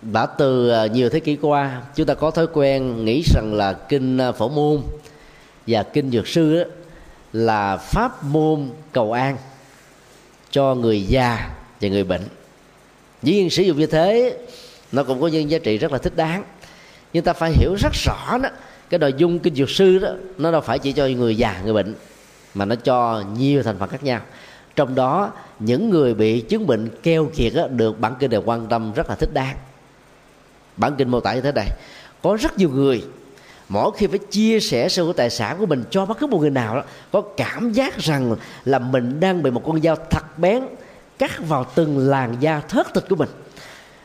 đã 0.02 0.26
từ 0.26 0.70
à, 0.70 0.86
nhiều 0.86 1.08
thế 1.08 1.20
kỷ 1.20 1.36
qua, 1.36 1.82
chúng 1.94 2.06
ta 2.06 2.14
có 2.14 2.30
thói 2.30 2.46
quen 2.52 3.04
nghĩ 3.04 3.22
rằng 3.34 3.54
là 3.54 3.72
kinh 3.72 4.18
à, 4.18 4.32
phổ 4.32 4.48
môn 4.48 4.82
và 5.66 5.82
kinh 5.82 6.10
dược 6.10 6.28
sư 6.28 6.58
đó 6.58 6.70
là 7.32 7.76
pháp 7.76 8.24
môn 8.24 8.70
cầu 8.92 9.12
an 9.12 9.36
cho 10.50 10.74
người 10.74 11.02
già 11.02 11.50
và 11.80 11.88
người 11.88 12.04
bệnh. 12.04 12.22
Dĩ 13.22 13.32
nhiên 13.32 13.50
sử 13.50 13.62
dụng 13.62 13.78
như 13.78 13.86
thế, 13.86 14.38
nó 14.92 15.02
cũng 15.04 15.20
có 15.20 15.26
những 15.26 15.50
giá 15.50 15.58
trị 15.58 15.78
rất 15.78 15.92
là 15.92 15.98
thích 15.98 16.16
đáng. 16.16 16.44
Nhưng 17.12 17.24
ta 17.24 17.32
phải 17.32 17.52
hiểu 17.52 17.74
rất 17.80 17.92
rõ 17.92 18.38
đó, 18.42 18.48
cái 18.90 18.98
nội 18.98 19.14
dung 19.16 19.38
kinh 19.38 19.54
dược 19.54 19.70
sư 19.70 19.98
đó, 19.98 20.10
nó 20.38 20.52
đâu 20.52 20.60
phải 20.60 20.78
chỉ 20.78 20.92
cho 20.92 21.06
người 21.06 21.36
già, 21.36 21.60
người 21.64 21.74
bệnh, 21.74 21.94
mà 22.54 22.64
nó 22.64 22.74
cho 22.74 23.24
nhiều 23.36 23.62
thành 23.62 23.78
phần 23.78 23.88
khác 23.88 24.02
nhau. 24.02 24.20
Trong 24.76 24.94
đó 24.94 25.32
những 25.60 25.90
người 25.90 26.14
bị 26.14 26.40
chứng 26.40 26.66
bệnh 26.66 26.88
keo 27.02 27.30
kiệt 27.36 27.54
á, 27.54 27.66
được 27.68 28.00
bản 28.00 28.14
kinh 28.18 28.30
đều 28.30 28.42
quan 28.44 28.66
tâm 28.66 28.92
rất 28.92 29.08
là 29.08 29.14
thích 29.14 29.30
đáng. 29.34 29.56
Bản 30.76 30.94
kinh 30.98 31.08
mô 31.08 31.20
tả 31.20 31.34
như 31.34 31.40
thế 31.40 31.52
này 31.52 31.68
có 32.22 32.36
rất 32.40 32.58
nhiều 32.58 32.70
người 32.70 33.04
mỗi 33.68 33.90
khi 33.96 34.06
phải 34.06 34.18
chia 34.18 34.60
sẻ 34.60 34.88
sở 34.88 35.02
hữu 35.02 35.12
tài 35.12 35.30
sản 35.30 35.56
của 35.58 35.66
mình 35.66 35.84
cho 35.90 36.06
bất 36.06 36.18
cứ 36.18 36.26
một 36.26 36.38
người 36.38 36.50
nào 36.50 36.76
đó 36.76 36.82
có 37.12 37.20
cảm 37.20 37.72
giác 37.72 37.98
rằng 37.98 38.36
là 38.64 38.78
mình 38.78 39.20
đang 39.20 39.42
bị 39.42 39.50
một 39.50 39.62
con 39.66 39.82
dao 39.82 39.96
thật 40.10 40.38
bén 40.38 40.62
cắt 41.18 41.48
vào 41.48 41.66
từng 41.74 41.98
làn 41.98 42.36
da 42.40 42.60
thớt 42.60 42.94
thịt 42.94 43.04
của 43.08 43.16
mình. 43.16 43.28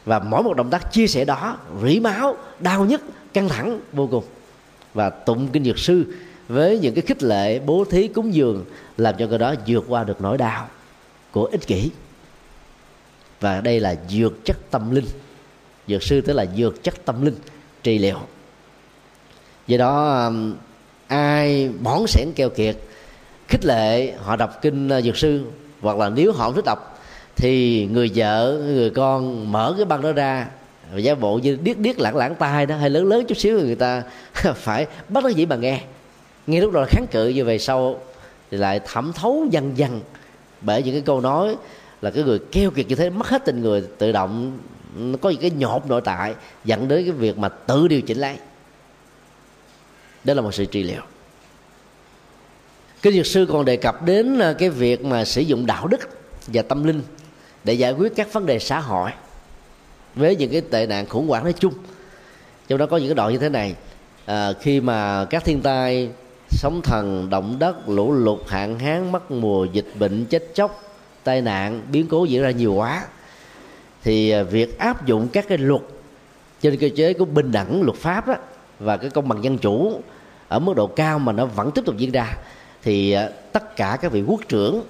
Và 0.06 0.20
mỗi 0.20 0.44
một 0.44 0.56
động 0.58 0.70
tác 0.70 0.92
chia 0.92 1.08
sẻ 1.08 1.26
đó 1.26 1.58
rỉ 1.84 2.00
máu 2.00 2.38
đau 2.60 2.86
nhức 2.86 3.02
căng 3.34 3.50
thẳng 3.50 3.80
vô 3.94 4.08
cùng. 4.12 4.24
Và 4.94 5.10
tụng 5.10 5.48
kinh 5.48 5.64
dược 5.64 5.80
sư 5.80 6.06
với 6.48 6.80
những 6.80 6.96
cái 6.96 7.02
khích 7.02 7.24
lệ 7.24 7.60
bố 7.60 7.86
thí 7.92 8.08
cúng 8.08 8.34
dường 8.34 8.66
làm 8.98 9.16
cho 9.20 9.28
người 9.28 9.38
đó 9.38 9.56
vượt 9.68 9.86
qua 9.88 10.04
được 10.04 10.22
nỗi 10.22 10.38
đau 10.38 10.68
của 11.36 11.46
ích 11.46 11.68
kỷ. 11.68 11.92
Và 13.39 13.62
đây 13.62 13.80
là 13.80 13.96
dược 14.10 14.46
chất 14.46 14.58
tâm 14.72 14.92
linh. 14.92 15.06
Dược 15.88 16.04
sư 16.04 16.22
tức 16.22 16.34
là 16.34 16.46
dược 16.58 16.84
chất 16.84 17.06
tâm 17.06 17.25
linh, 17.25 17.36
trị 17.84 17.98
liệu. 17.98 18.20
Do 19.68 19.77
đó 19.77 20.25
um, 20.25 20.56
ai 21.08 21.70
bón 21.70 22.08
sẻn 22.08 22.27
keo 22.36 22.50
kiệt, 22.50 22.77
khích 23.48 23.65
lệ, 23.65 24.13
họ 24.24 24.36
đọc 24.36 24.62
kinh 24.62 24.89
uh, 24.98 25.04
dược 25.04 25.18
sư, 25.18 25.44
hoặc 25.82 25.98
là 25.98 26.10
nếu 26.10 26.32
họ 26.32 26.46
không 26.46 26.56
thích 26.56 26.65
đọc, 26.65 27.00
thì 27.36 27.86
người 27.92 28.12
vợ, 28.15 28.62
người 28.65 28.89
con 28.89 29.51
mở 29.51 29.74
cái 29.77 29.86
băng 29.86 30.01
đó 30.01 30.12
ra 30.12 30.48
và 30.94 31.00
giả 31.00 31.15
bộ 31.15 31.39
như 31.44 31.58
điếc 31.63 31.77
điếc 31.77 32.00
lãng 32.00 32.15
lãng 32.15 32.36
tai 32.36 32.65
đó 32.65 32.75
hay 32.75 32.89
lớn 32.89 33.06
lớn 33.06 33.25
chút 33.27 33.38
xíu, 33.38 33.60
người 33.60 33.75
ta 33.75 34.04
phải 34.56 34.88
bắt 35.10 35.24
nó 35.24 35.30
dĩ 35.30 35.46
mà 35.46 35.56
nghe. 35.56 35.82
Nghe 36.48 36.62
lúc 36.62 36.72
đó 36.72 36.86
kháng 36.89 37.06
cự, 37.12 37.27
như 37.27 37.46
vậy 37.46 37.60
sau 37.60 38.00
thì 38.51 38.58
lại 38.58 38.80
thẩm 38.86 39.13
thấu 39.13 39.48
dần 39.51 39.77
dần 39.77 40.01
bởi 40.65 40.84
những 40.84 40.93
cái 40.93 41.03
câu 41.05 41.22
nói 41.22 41.55
là 42.01 42.12
cái 42.12 42.24
người 42.24 42.39
keo 42.51 42.72
kiệt 42.72 42.88
như 42.88 42.95
thế 42.95 43.10
mất 43.10 43.27
hết 43.27 43.45
tình 43.45 43.62
người 43.62 43.84
tự 43.98 44.12
động 44.12 44.60
nó 44.95 45.17
có 45.22 45.29
những 45.29 45.41
cái 45.41 45.51
nhột 45.57 45.88
nội 45.88 46.01
tại 46.01 46.36
dẫn 46.65 46.88
đến 46.88 47.03
cái 47.03 47.12
việc 47.12 47.38
mà 47.38 47.50
tự 47.50 47.88
điều 47.88 48.01
chỉnh 48.01 48.17
lấy 48.17 48.38
đó 50.24 50.34
là 50.34 50.41
một 50.41 50.53
sự 50.53 50.65
trị 50.65 50.84
liệu. 50.84 51.01
Cái 53.01 53.13
dược 53.13 53.25
sư 53.25 53.48
còn 53.50 53.65
đề 53.65 53.77
cập 53.77 54.05
đến 54.05 54.39
à, 54.39 54.53
cái 54.53 54.69
việc 54.69 55.05
mà 55.05 55.25
sử 55.25 55.41
dụng 55.41 55.65
đạo 55.65 55.88
đức 55.88 56.00
và 56.48 56.62
tâm 56.62 56.84
linh 56.84 57.01
để 57.63 57.74
giải 57.74 57.91
quyết 57.91 58.15
các 58.15 58.34
vấn 58.34 58.45
đề 58.45 58.60
xã 58.60 58.79
hội 58.79 59.12
với 60.15 60.36
những 60.36 60.51
cái 60.51 60.62
tệ 60.62 60.86
nạn 60.86 61.05
khủng 61.05 61.27
hoảng 61.27 61.43
nói 61.43 61.53
chung. 61.53 61.74
Trong 62.67 62.79
đó 62.79 62.86
có 62.86 62.98
những 62.98 63.07
cái 63.07 63.15
đoạn 63.15 63.31
như 63.31 63.38
thế 63.38 63.50
này 63.50 63.75
à, 64.25 64.53
khi 64.62 64.81
mà 64.81 65.25
các 65.29 65.45
thiên 65.45 65.62
tai 65.62 66.10
sóng 66.56 66.82
thần, 66.82 67.30
động 67.30 67.60
đất, 67.60 67.90
lũ 67.90 68.12
lụt, 68.12 68.40
hạn 68.48 68.80
hán, 68.80 69.12
mất 69.12 69.32
mùa, 69.32 69.66
dịch 69.66 69.88
bệnh, 70.00 70.26
chết 70.26 70.52
chóc, 70.54 70.84
tai 71.24 71.42
nạn, 71.42 71.82
biến 71.92 72.08
cố 72.08 72.26
diễn 72.26 72.42
ra 72.42 72.52
nhiều 72.52 72.74
quá. 72.74 73.06
Thì 74.04 74.30
à, 74.30 74.44
việc 74.44 74.80
áp 74.80 75.06
dụng 75.06 75.28
các 75.34 75.46
cái 75.48 75.58
luật 75.58 75.82
trên 76.62 76.78
cơ 76.78 76.90
chế 76.96 77.14
của 77.14 77.26
bình 77.26 77.52
đẳng 77.52 77.84
luật 77.84 77.98
pháp 77.98 78.28
đó 78.28 78.36
và 78.80 78.98
cái 78.98 79.10
công 79.10 79.28
bằng 79.28 79.44
dân 79.44 79.58
chủ 79.58 80.02
ở 80.48 80.60
mức 80.60 80.74
độ 80.76 80.88
cao 80.88 81.20
mà 81.20 81.32
nó 81.32 81.46
vẫn 81.46 81.72
tiếp 81.72 81.82
tục 81.86 81.98
diễn 81.98 82.12
ra, 82.12 82.38
thì 82.84 83.12
à, 83.12 83.30
tất 83.52 83.76
cả 83.76 83.98
các 84.02 84.12
vị 84.12 84.24
quốc 84.28 84.42
trưởng 84.48 84.82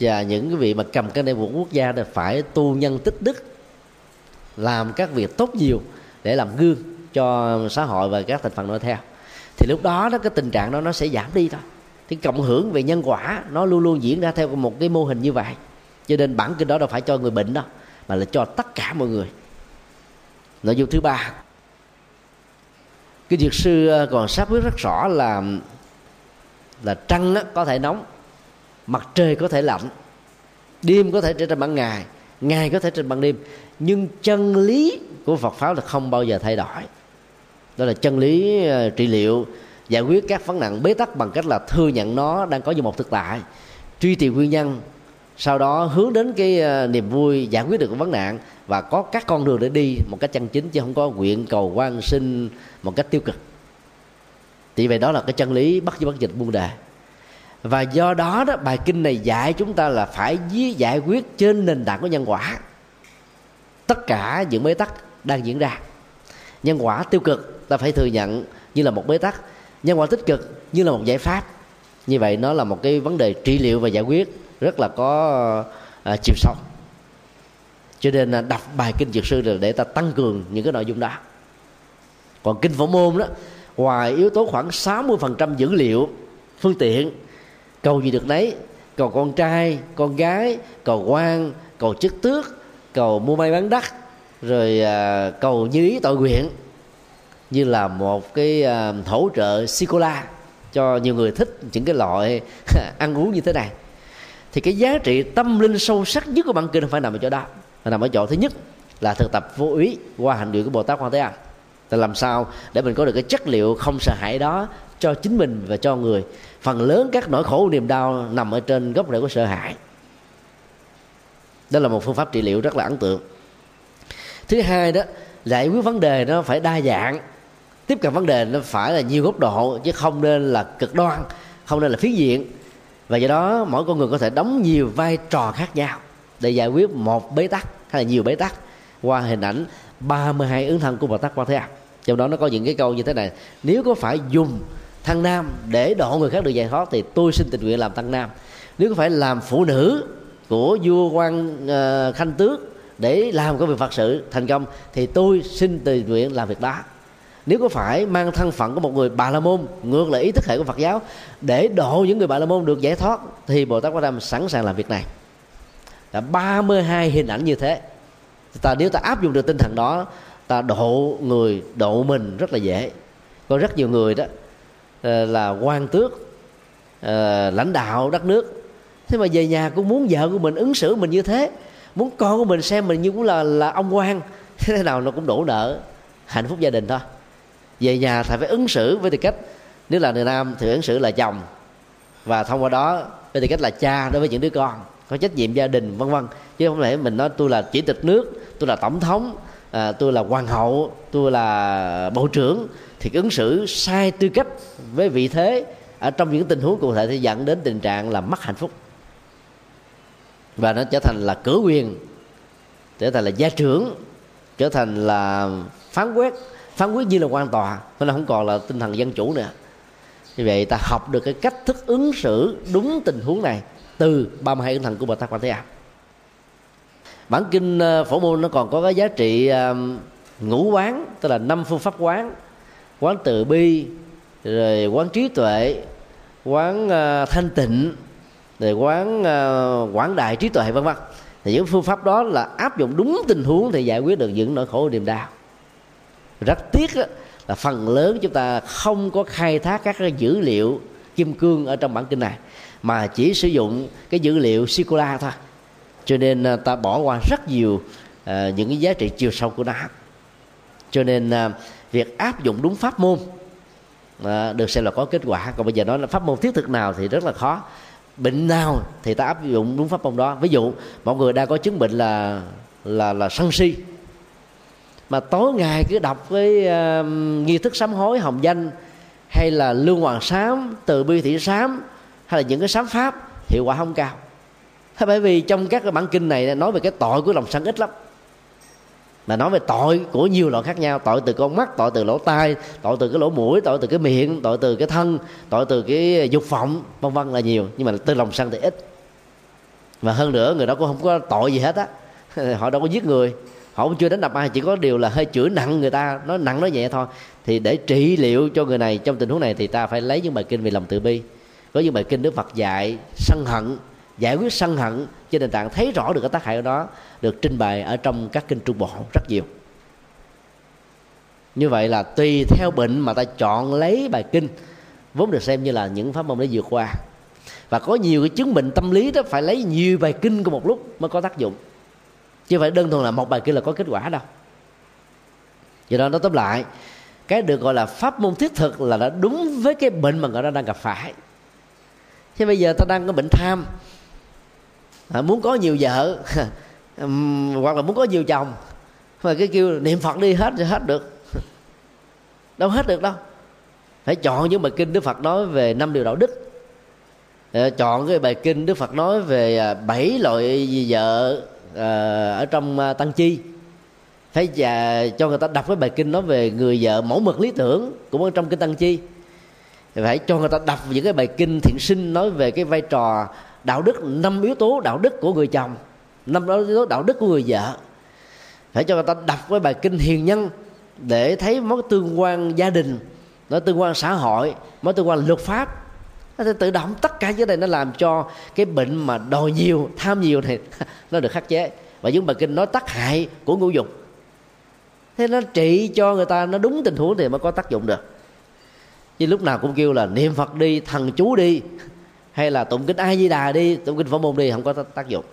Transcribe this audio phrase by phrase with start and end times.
[0.00, 2.98] và những cái vị mà cầm cái này một quốc gia là phải tu nhân
[2.98, 3.44] tích đức,
[4.56, 5.80] làm các việc tốt nhiều
[6.24, 6.76] để làm gương
[7.12, 8.96] cho xã hội và các thành phần nói theo
[9.56, 11.60] thì lúc đó đó, cái tình trạng đó nó sẽ giảm đi thôi.
[12.08, 15.04] Cái cộng hưởng về nhân quả nó luôn luôn diễn ra theo một cái mô
[15.04, 15.54] hình như vậy.
[16.06, 17.64] Cho nên bản kinh đó đâu phải cho người bệnh đâu,
[18.08, 19.26] mà là cho tất cả mọi người.
[20.62, 21.32] Nội dung thứ ba.
[23.28, 25.42] Cái dược sư ờ, còn sắp quyết rất rõ là
[26.82, 28.04] là trăng có thể nóng,
[28.86, 29.88] mặt trời có thể lạnh,
[30.82, 32.04] đêm có thể trở thành ban ngày
[32.42, 33.36] ngày có thể trên ban đêm.
[33.78, 36.82] Nhưng chân lý của Phật pháp là không bao giờ thay đổi
[37.76, 39.46] đó là chân lý ờ, trị liệu,
[39.88, 42.72] giải quyết các vấn nạn bế tắc bằng cách là thừa nhận nó đang có
[42.72, 43.40] như một thực tại,
[44.00, 44.80] truy tìm nguyên nhân,
[45.36, 49.02] sau đó hướng đến cái ờ, niềm vui, giải quyết được vấn nạn và có
[49.02, 52.02] các con đường để đi một cách chân chính chứ không có nguyện cầu quan
[52.02, 52.48] sinh
[52.82, 53.36] một cách tiêu cực.
[54.76, 56.68] Thì vậy đó là cái chân lý bắt với bắt dịch buông đề.
[57.62, 60.38] Và do đó đó, bài kinh này dạy chúng ta là phải
[60.76, 62.58] giải quyết trên nền tảng của nhân quả.
[63.86, 65.78] Tất cả những bế tắc đang diễn ra.
[66.62, 69.40] Nhân quả tiêu cực ta phải thừa nhận như là một bế tắc
[69.82, 71.44] nhân quả tích cực như là một giải pháp.
[72.06, 74.88] Như vậy nó là một cái vấn đề trị liệu và giải quyết rất là
[74.88, 75.64] có
[76.02, 76.54] à, chiều sâu.
[78.00, 80.72] Cho nên là đọc bài kinh dược sư là để ta tăng cường những cái
[80.72, 81.10] nội dung đó.
[82.42, 83.26] Còn kinh phổ môn đó
[83.76, 86.08] ngoài yếu tố khoảng 60% dữ liệu
[86.58, 87.10] phương tiện
[87.82, 88.54] cầu gì được nấy
[88.96, 92.56] cầu con trai con gái cầu quan cầu chức tước
[92.92, 93.84] cầu mua may bán đắt
[94.42, 96.48] rồi à, cầu như ý tội nguyện
[97.52, 100.00] như là một cái à, hỗ trợ sô
[100.72, 102.40] cho nhiều người thích những cái loại
[102.98, 103.70] ăn uống như thế này.
[104.52, 107.18] Thì cái giá trị tâm linh sâu sắc nhất của bản kinh phải nằm ở
[107.18, 107.44] chỗ đó
[107.82, 108.52] phải nằm ở chỗ thứ nhất
[109.00, 111.32] là thực tập vô ý qua hành nguyện của bồ tát quan thế âm.
[111.90, 114.68] Là làm sao để mình có được cái chất liệu không sợ hãi đó
[114.98, 116.24] cho chính mình và cho người.
[116.60, 119.74] Phần lớn các nỗi khổ niềm đau nằm ở trên gốc rễ của sợ hãi.
[121.70, 123.20] Đó là một phương pháp trị liệu rất là ấn tượng.
[124.48, 125.02] Thứ hai đó,
[125.44, 127.18] giải quyết vấn đề nó phải đa dạng
[127.86, 130.94] tiếp cận vấn đề nó phải là nhiều góc độ chứ không nên là cực
[130.94, 131.22] đoan
[131.64, 132.46] không nên là phiến diện.
[133.08, 135.98] Và do đó mỗi con người có thể đóng nhiều vai trò khác nhau
[136.40, 138.54] để giải quyết một bế tắc hay là nhiều bế tắc
[139.02, 139.64] qua hình ảnh
[140.00, 141.68] 32 ứng thân của Bồ Tát Quan Thế Âm.
[142.04, 143.30] Trong đó nó có những cái câu như thế này
[143.62, 144.58] nếu có phải dùng
[145.04, 147.92] thăng nam để độ người khác được giải thoát thì tôi xin tình nguyện làm
[147.92, 148.30] tăng nam.
[148.78, 150.06] Nếu có phải làm phụ nữ
[150.48, 152.60] của vua quan uh, khanh tước
[152.98, 156.60] để làm công việc phật sự thành công thì tôi xin tình nguyện làm việc
[156.60, 156.78] đó
[157.46, 160.32] nếu có phải mang thân phận của một người bà la môn, ngược lại ý
[160.32, 161.00] thức hệ của phật giáo,
[161.40, 164.20] để độ những người bà la môn được giải thoát, thì bồ tát quan Âm
[164.20, 165.04] sẵn sàng làm việc này.
[166.12, 167.80] Là 32 hình ảnh như thế.
[168.62, 170.06] Ta, nếu ta áp dụng được tinh thần đó,
[170.46, 172.90] ta độ người, độ mình rất là dễ.
[173.48, 174.24] Có rất nhiều người đó
[175.02, 176.26] ờ, là quan tước
[177.00, 178.62] ờ, lãnh đạo đất nước.
[179.08, 181.50] Thế mà về nhà cũng muốn vợ của mình ứng xử mình như thế,
[181.94, 184.20] muốn con của mình xem mình như cũng là là ông quan.
[184.58, 185.78] Thế nào nó cũng đổ nợ,
[186.26, 186.98] hạnh phúc gia đình thôi
[187.82, 189.34] về nhà thầy phải ứng xử với tư cách
[189.88, 191.40] nếu là người nam thì ứng xử là chồng.
[192.24, 195.16] Và thông qua đó với tư cách là cha đối với những đứa con có
[195.16, 196.26] trách nhiệm gia đình vân vân.
[196.58, 199.36] Chứ không thể mình nói tôi là chủ tịch nước tôi là tổng thống
[199.70, 202.66] à, tôi là hoàng hậu tôi là bộ trưởng
[203.00, 204.46] thì ứng xử sai tư cách
[204.94, 205.64] với vị thế
[205.98, 208.54] ở trong những tình huống cụ thể thì dẫn đến tình trạng là mất hạnh
[208.54, 208.70] phúc.
[210.56, 211.98] Và nó trở thành là cửa quyền
[212.98, 213.94] trở thành là gia trưởng
[214.58, 215.50] trở thành là
[215.90, 216.34] phán quyết
[216.76, 219.32] phán quyết như là quan tòa, nên nó không còn là tinh thần dân chủ
[219.32, 219.48] nữa.
[220.36, 223.62] Như vậy ta học được cái cách thức ứng xử đúng tình huống này
[223.98, 225.60] từ 32 ứng thần của Bồ Tát Quan Thế Âm.
[227.28, 229.50] Bản kinh ờ, phổ môn nó còn có cái giá trị
[230.40, 232.34] ngũ quán, tức là năm phương pháp quán.
[233.00, 233.86] Quán từ bi,
[234.44, 235.82] rồi quán trí tuệ,
[236.44, 237.92] quán ờ, thanh tịnh,
[238.58, 240.96] rồi quán ờ, quảng đại trí tuệ, vân vân.
[241.44, 244.28] Thì những phương pháp đó là áp dụng đúng tình huống thì giải quyết được
[244.28, 245.28] những nỗi khổ niềm đau
[246.44, 247.02] rất tiếc đó,
[247.48, 250.80] là phần lớn chúng ta không có khai thác các cái dữ liệu
[251.16, 252.36] kim cương ở trong bản kinh này
[252.82, 254.82] mà chỉ sử dụng cái dữ liệu sô
[255.20, 255.30] thôi.
[256.04, 259.50] Cho nên à, ta bỏ qua rất nhiều uh, những cái giá trị chiều sâu
[259.50, 259.72] của nó.
[260.90, 261.52] Cho nên uh,
[261.92, 263.18] việc áp dụng đúng pháp môn
[264.22, 265.52] uh, được xem là có kết quả.
[265.56, 267.62] Còn bây giờ nói là pháp môn thiết thực nào thì rất là khó.
[268.16, 270.34] Bệnh nào thì ta áp dụng đúng pháp môn đó.
[270.34, 270.72] Ví dụ
[271.04, 272.42] mọi người đang có chứng bệnh là
[272.84, 273.74] là là sân si
[275.12, 277.06] mà tối ngày cứ đọc cái uh,
[277.46, 278.70] nghi thức sám hối hồng danh
[279.28, 281.82] hay là lương hoàng sám từ bi thị sám
[282.26, 284.10] hay là những cái sám pháp hiệu quả không cao.
[284.96, 287.44] Thế bởi vì trong các cái bản kinh này nói về cái tội của lòng
[287.50, 287.90] sân ít lắm.
[289.26, 292.04] Mà nói về tội của nhiều loại khác nhau tội từ con mắt tội từ
[292.04, 295.18] lỗ tai tội từ cái lỗ mũi tội từ cái miệng tội từ cái thân
[295.48, 298.58] tội từ cái dục vọng vân vân là nhiều nhưng mà từ lòng sân thì
[298.58, 298.76] ít.
[300.02, 301.86] Và hơn nữa người đó cũng không có tội gì hết á.
[302.58, 303.34] Họ đâu có giết người
[303.74, 306.20] họ cũng chưa đánh đập ai, chỉ có điều là hơi chửi nặng người ta,
[306.26, 307.06] nói nặng nói nhẹ thôi.
[307.46, 310.20] Thì để trị liệu cho người này trong tình huống này thì ta phải lấy
[310.20, 311.22] những bài kinh về lòng từ bi.
[311.74, 313.76] Có những bài kinh đức phật dạy, sân hận,
[314.18, 316.88] giải quyết sân hận trên nền tảng thấy rõ được cái tác hại của đó
[317.22, 319.42] được trình bày ở trong các kinh trung bộ rất nhiều.
[321.54, 324.48] Như vậy là tùy theo bệnh mà ta chọn lấy bài kinh,
[325.14, 326.94] vốn được xem như là những pháp môn để vượt qua.
[327.68, 330.50] Và có nhiều cái chứng bệnh tâm lý đó, phải lấy nhiều bài kinh của
[330.50, 331.54] một lúc mới có tác dụng
[332.48, 334.20] chứ phải đơn thuần là một bài kinh là có kết quả đâu.
[335.88, 336.64] Do đó nó tóm lại
[337.28, 340.28] cái được gọi là pháp môn thiết thực là đã đúng với cái bệnh mà
[340.28, 341.12] người ta đang gặp phải.
[342.36, 343.66] Chứ bây giờ ta đang có bệnh tham
[345.12, 346.18] à, muốn có nhiều vợ
[347.62, 348.52] hoặc là muốn có nhiều chồng
[349.22, 351.22] mà cái kêu niệm phật đi hết rồi hết được.
[352.58, 353.12] Đâu hết được đâu.
[354.04, 356.52] Phải chọn những bài kinh đức phật nói về năm điều đạo đức.
[357.52, 361.42] Ờ, chọn cái bài kinh đức phật nói về à, bảy loại vợ
[361.74, 363.38] Ờ, ở trong ờ, tăng chi.
[364.32, 367.20] Phải và ờ, cho người ta đọc cái bài kinh nói về người vợ mẫu
[367.20, 368.98] mực lý tưởng cũng ở trong kinh tăng chi.
[369.94, 372.80] Phải cho người ta đọc những cái bài kinh thiện sinh nói về cái vai
[372.80, 373.28] trò
[373.64, 375.74] đạo đức, năm yếu tố đạo đức của người chồng,
[376.26, 377.76] năm yếu tố đạo đức của người vợ.
[378.72, 380.50] Phải cho người ta đọc cái bài kinh hiền nhân
[380.98, 382.98] để thấy mối tương quan gia đình,
[383.50, 385.81] mối tương quan xã hội, mối tương quan luật pháp
[386.38, 389.90] nó tự động tất cả những này nó làm cho cái bệnh mà đòi nhiều,
[389.96, 390.58] tham nhiều này
[391.10, 391.70] nó được khắc chế.
[392.02, 393.86] Và những bài kinh nói tác hại của ngũ dục.
[395.16, 397.86] Thế nó trị cho người ta, nó đúng tình huống thì mới có tác dụng
[397.86, 398.04] được.
[399.18, 401.60] Chứ lúc nào cũng kêu là niệm phật đi, thần chú đi,
[402.32, 404.72] hay là tụng kinh a di đà đi, tụng kinh phổ môn đi, không có
[404.72, 405.24] tác dụng.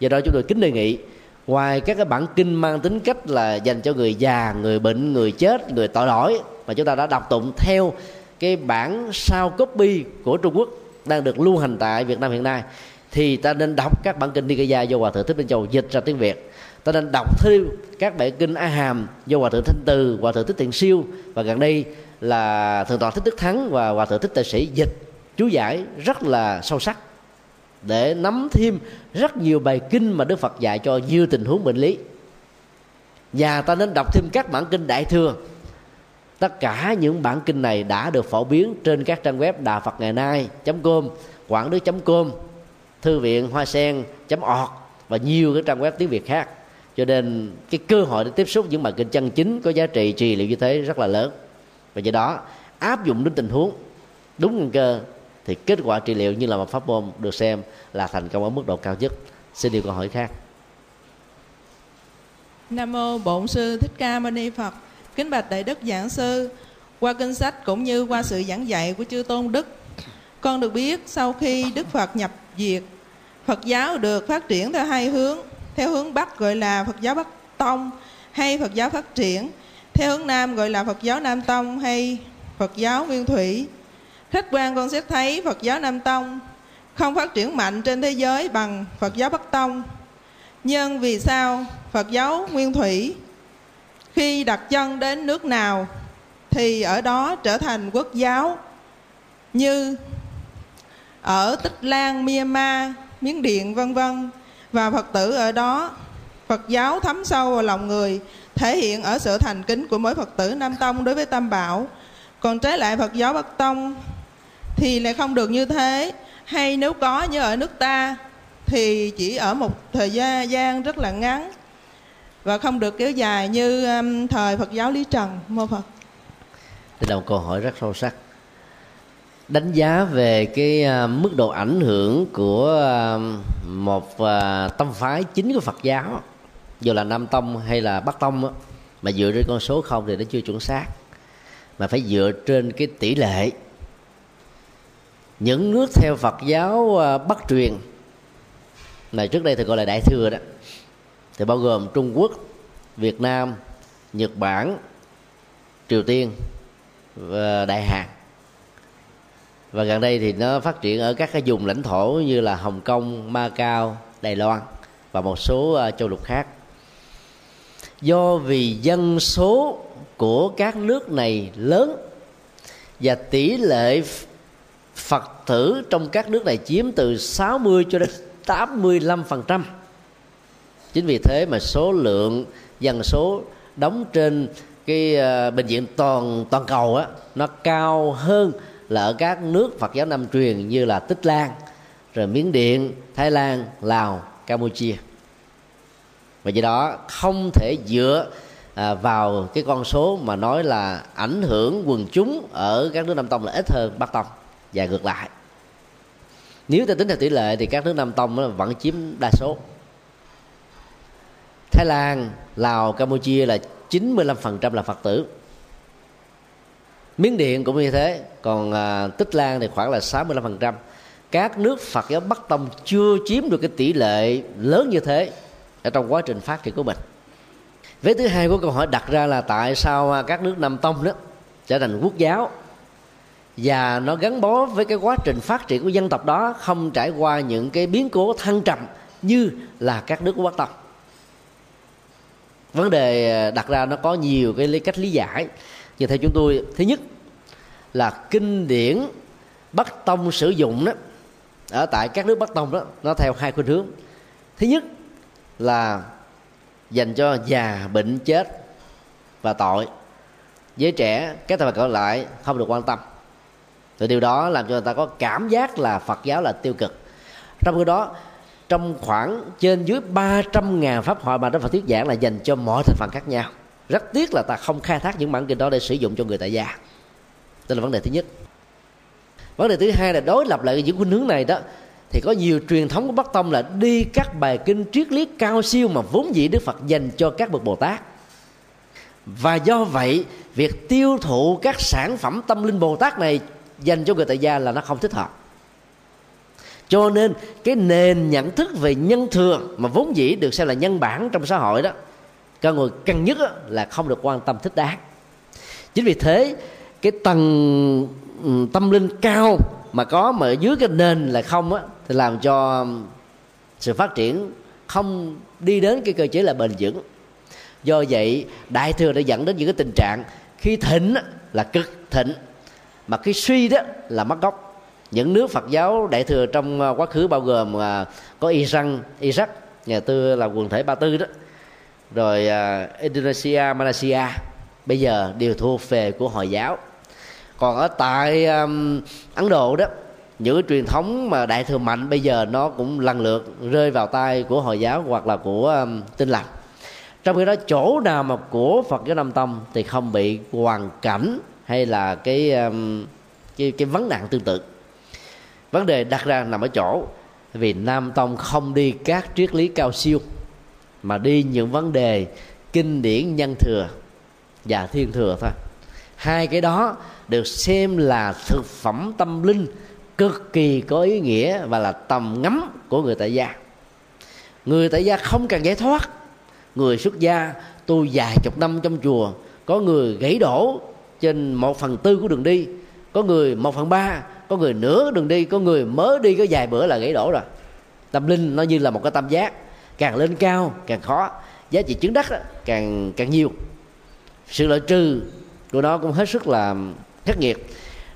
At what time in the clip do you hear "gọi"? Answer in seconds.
76.38-76.56, 80.56-80.70, 149.64-149.76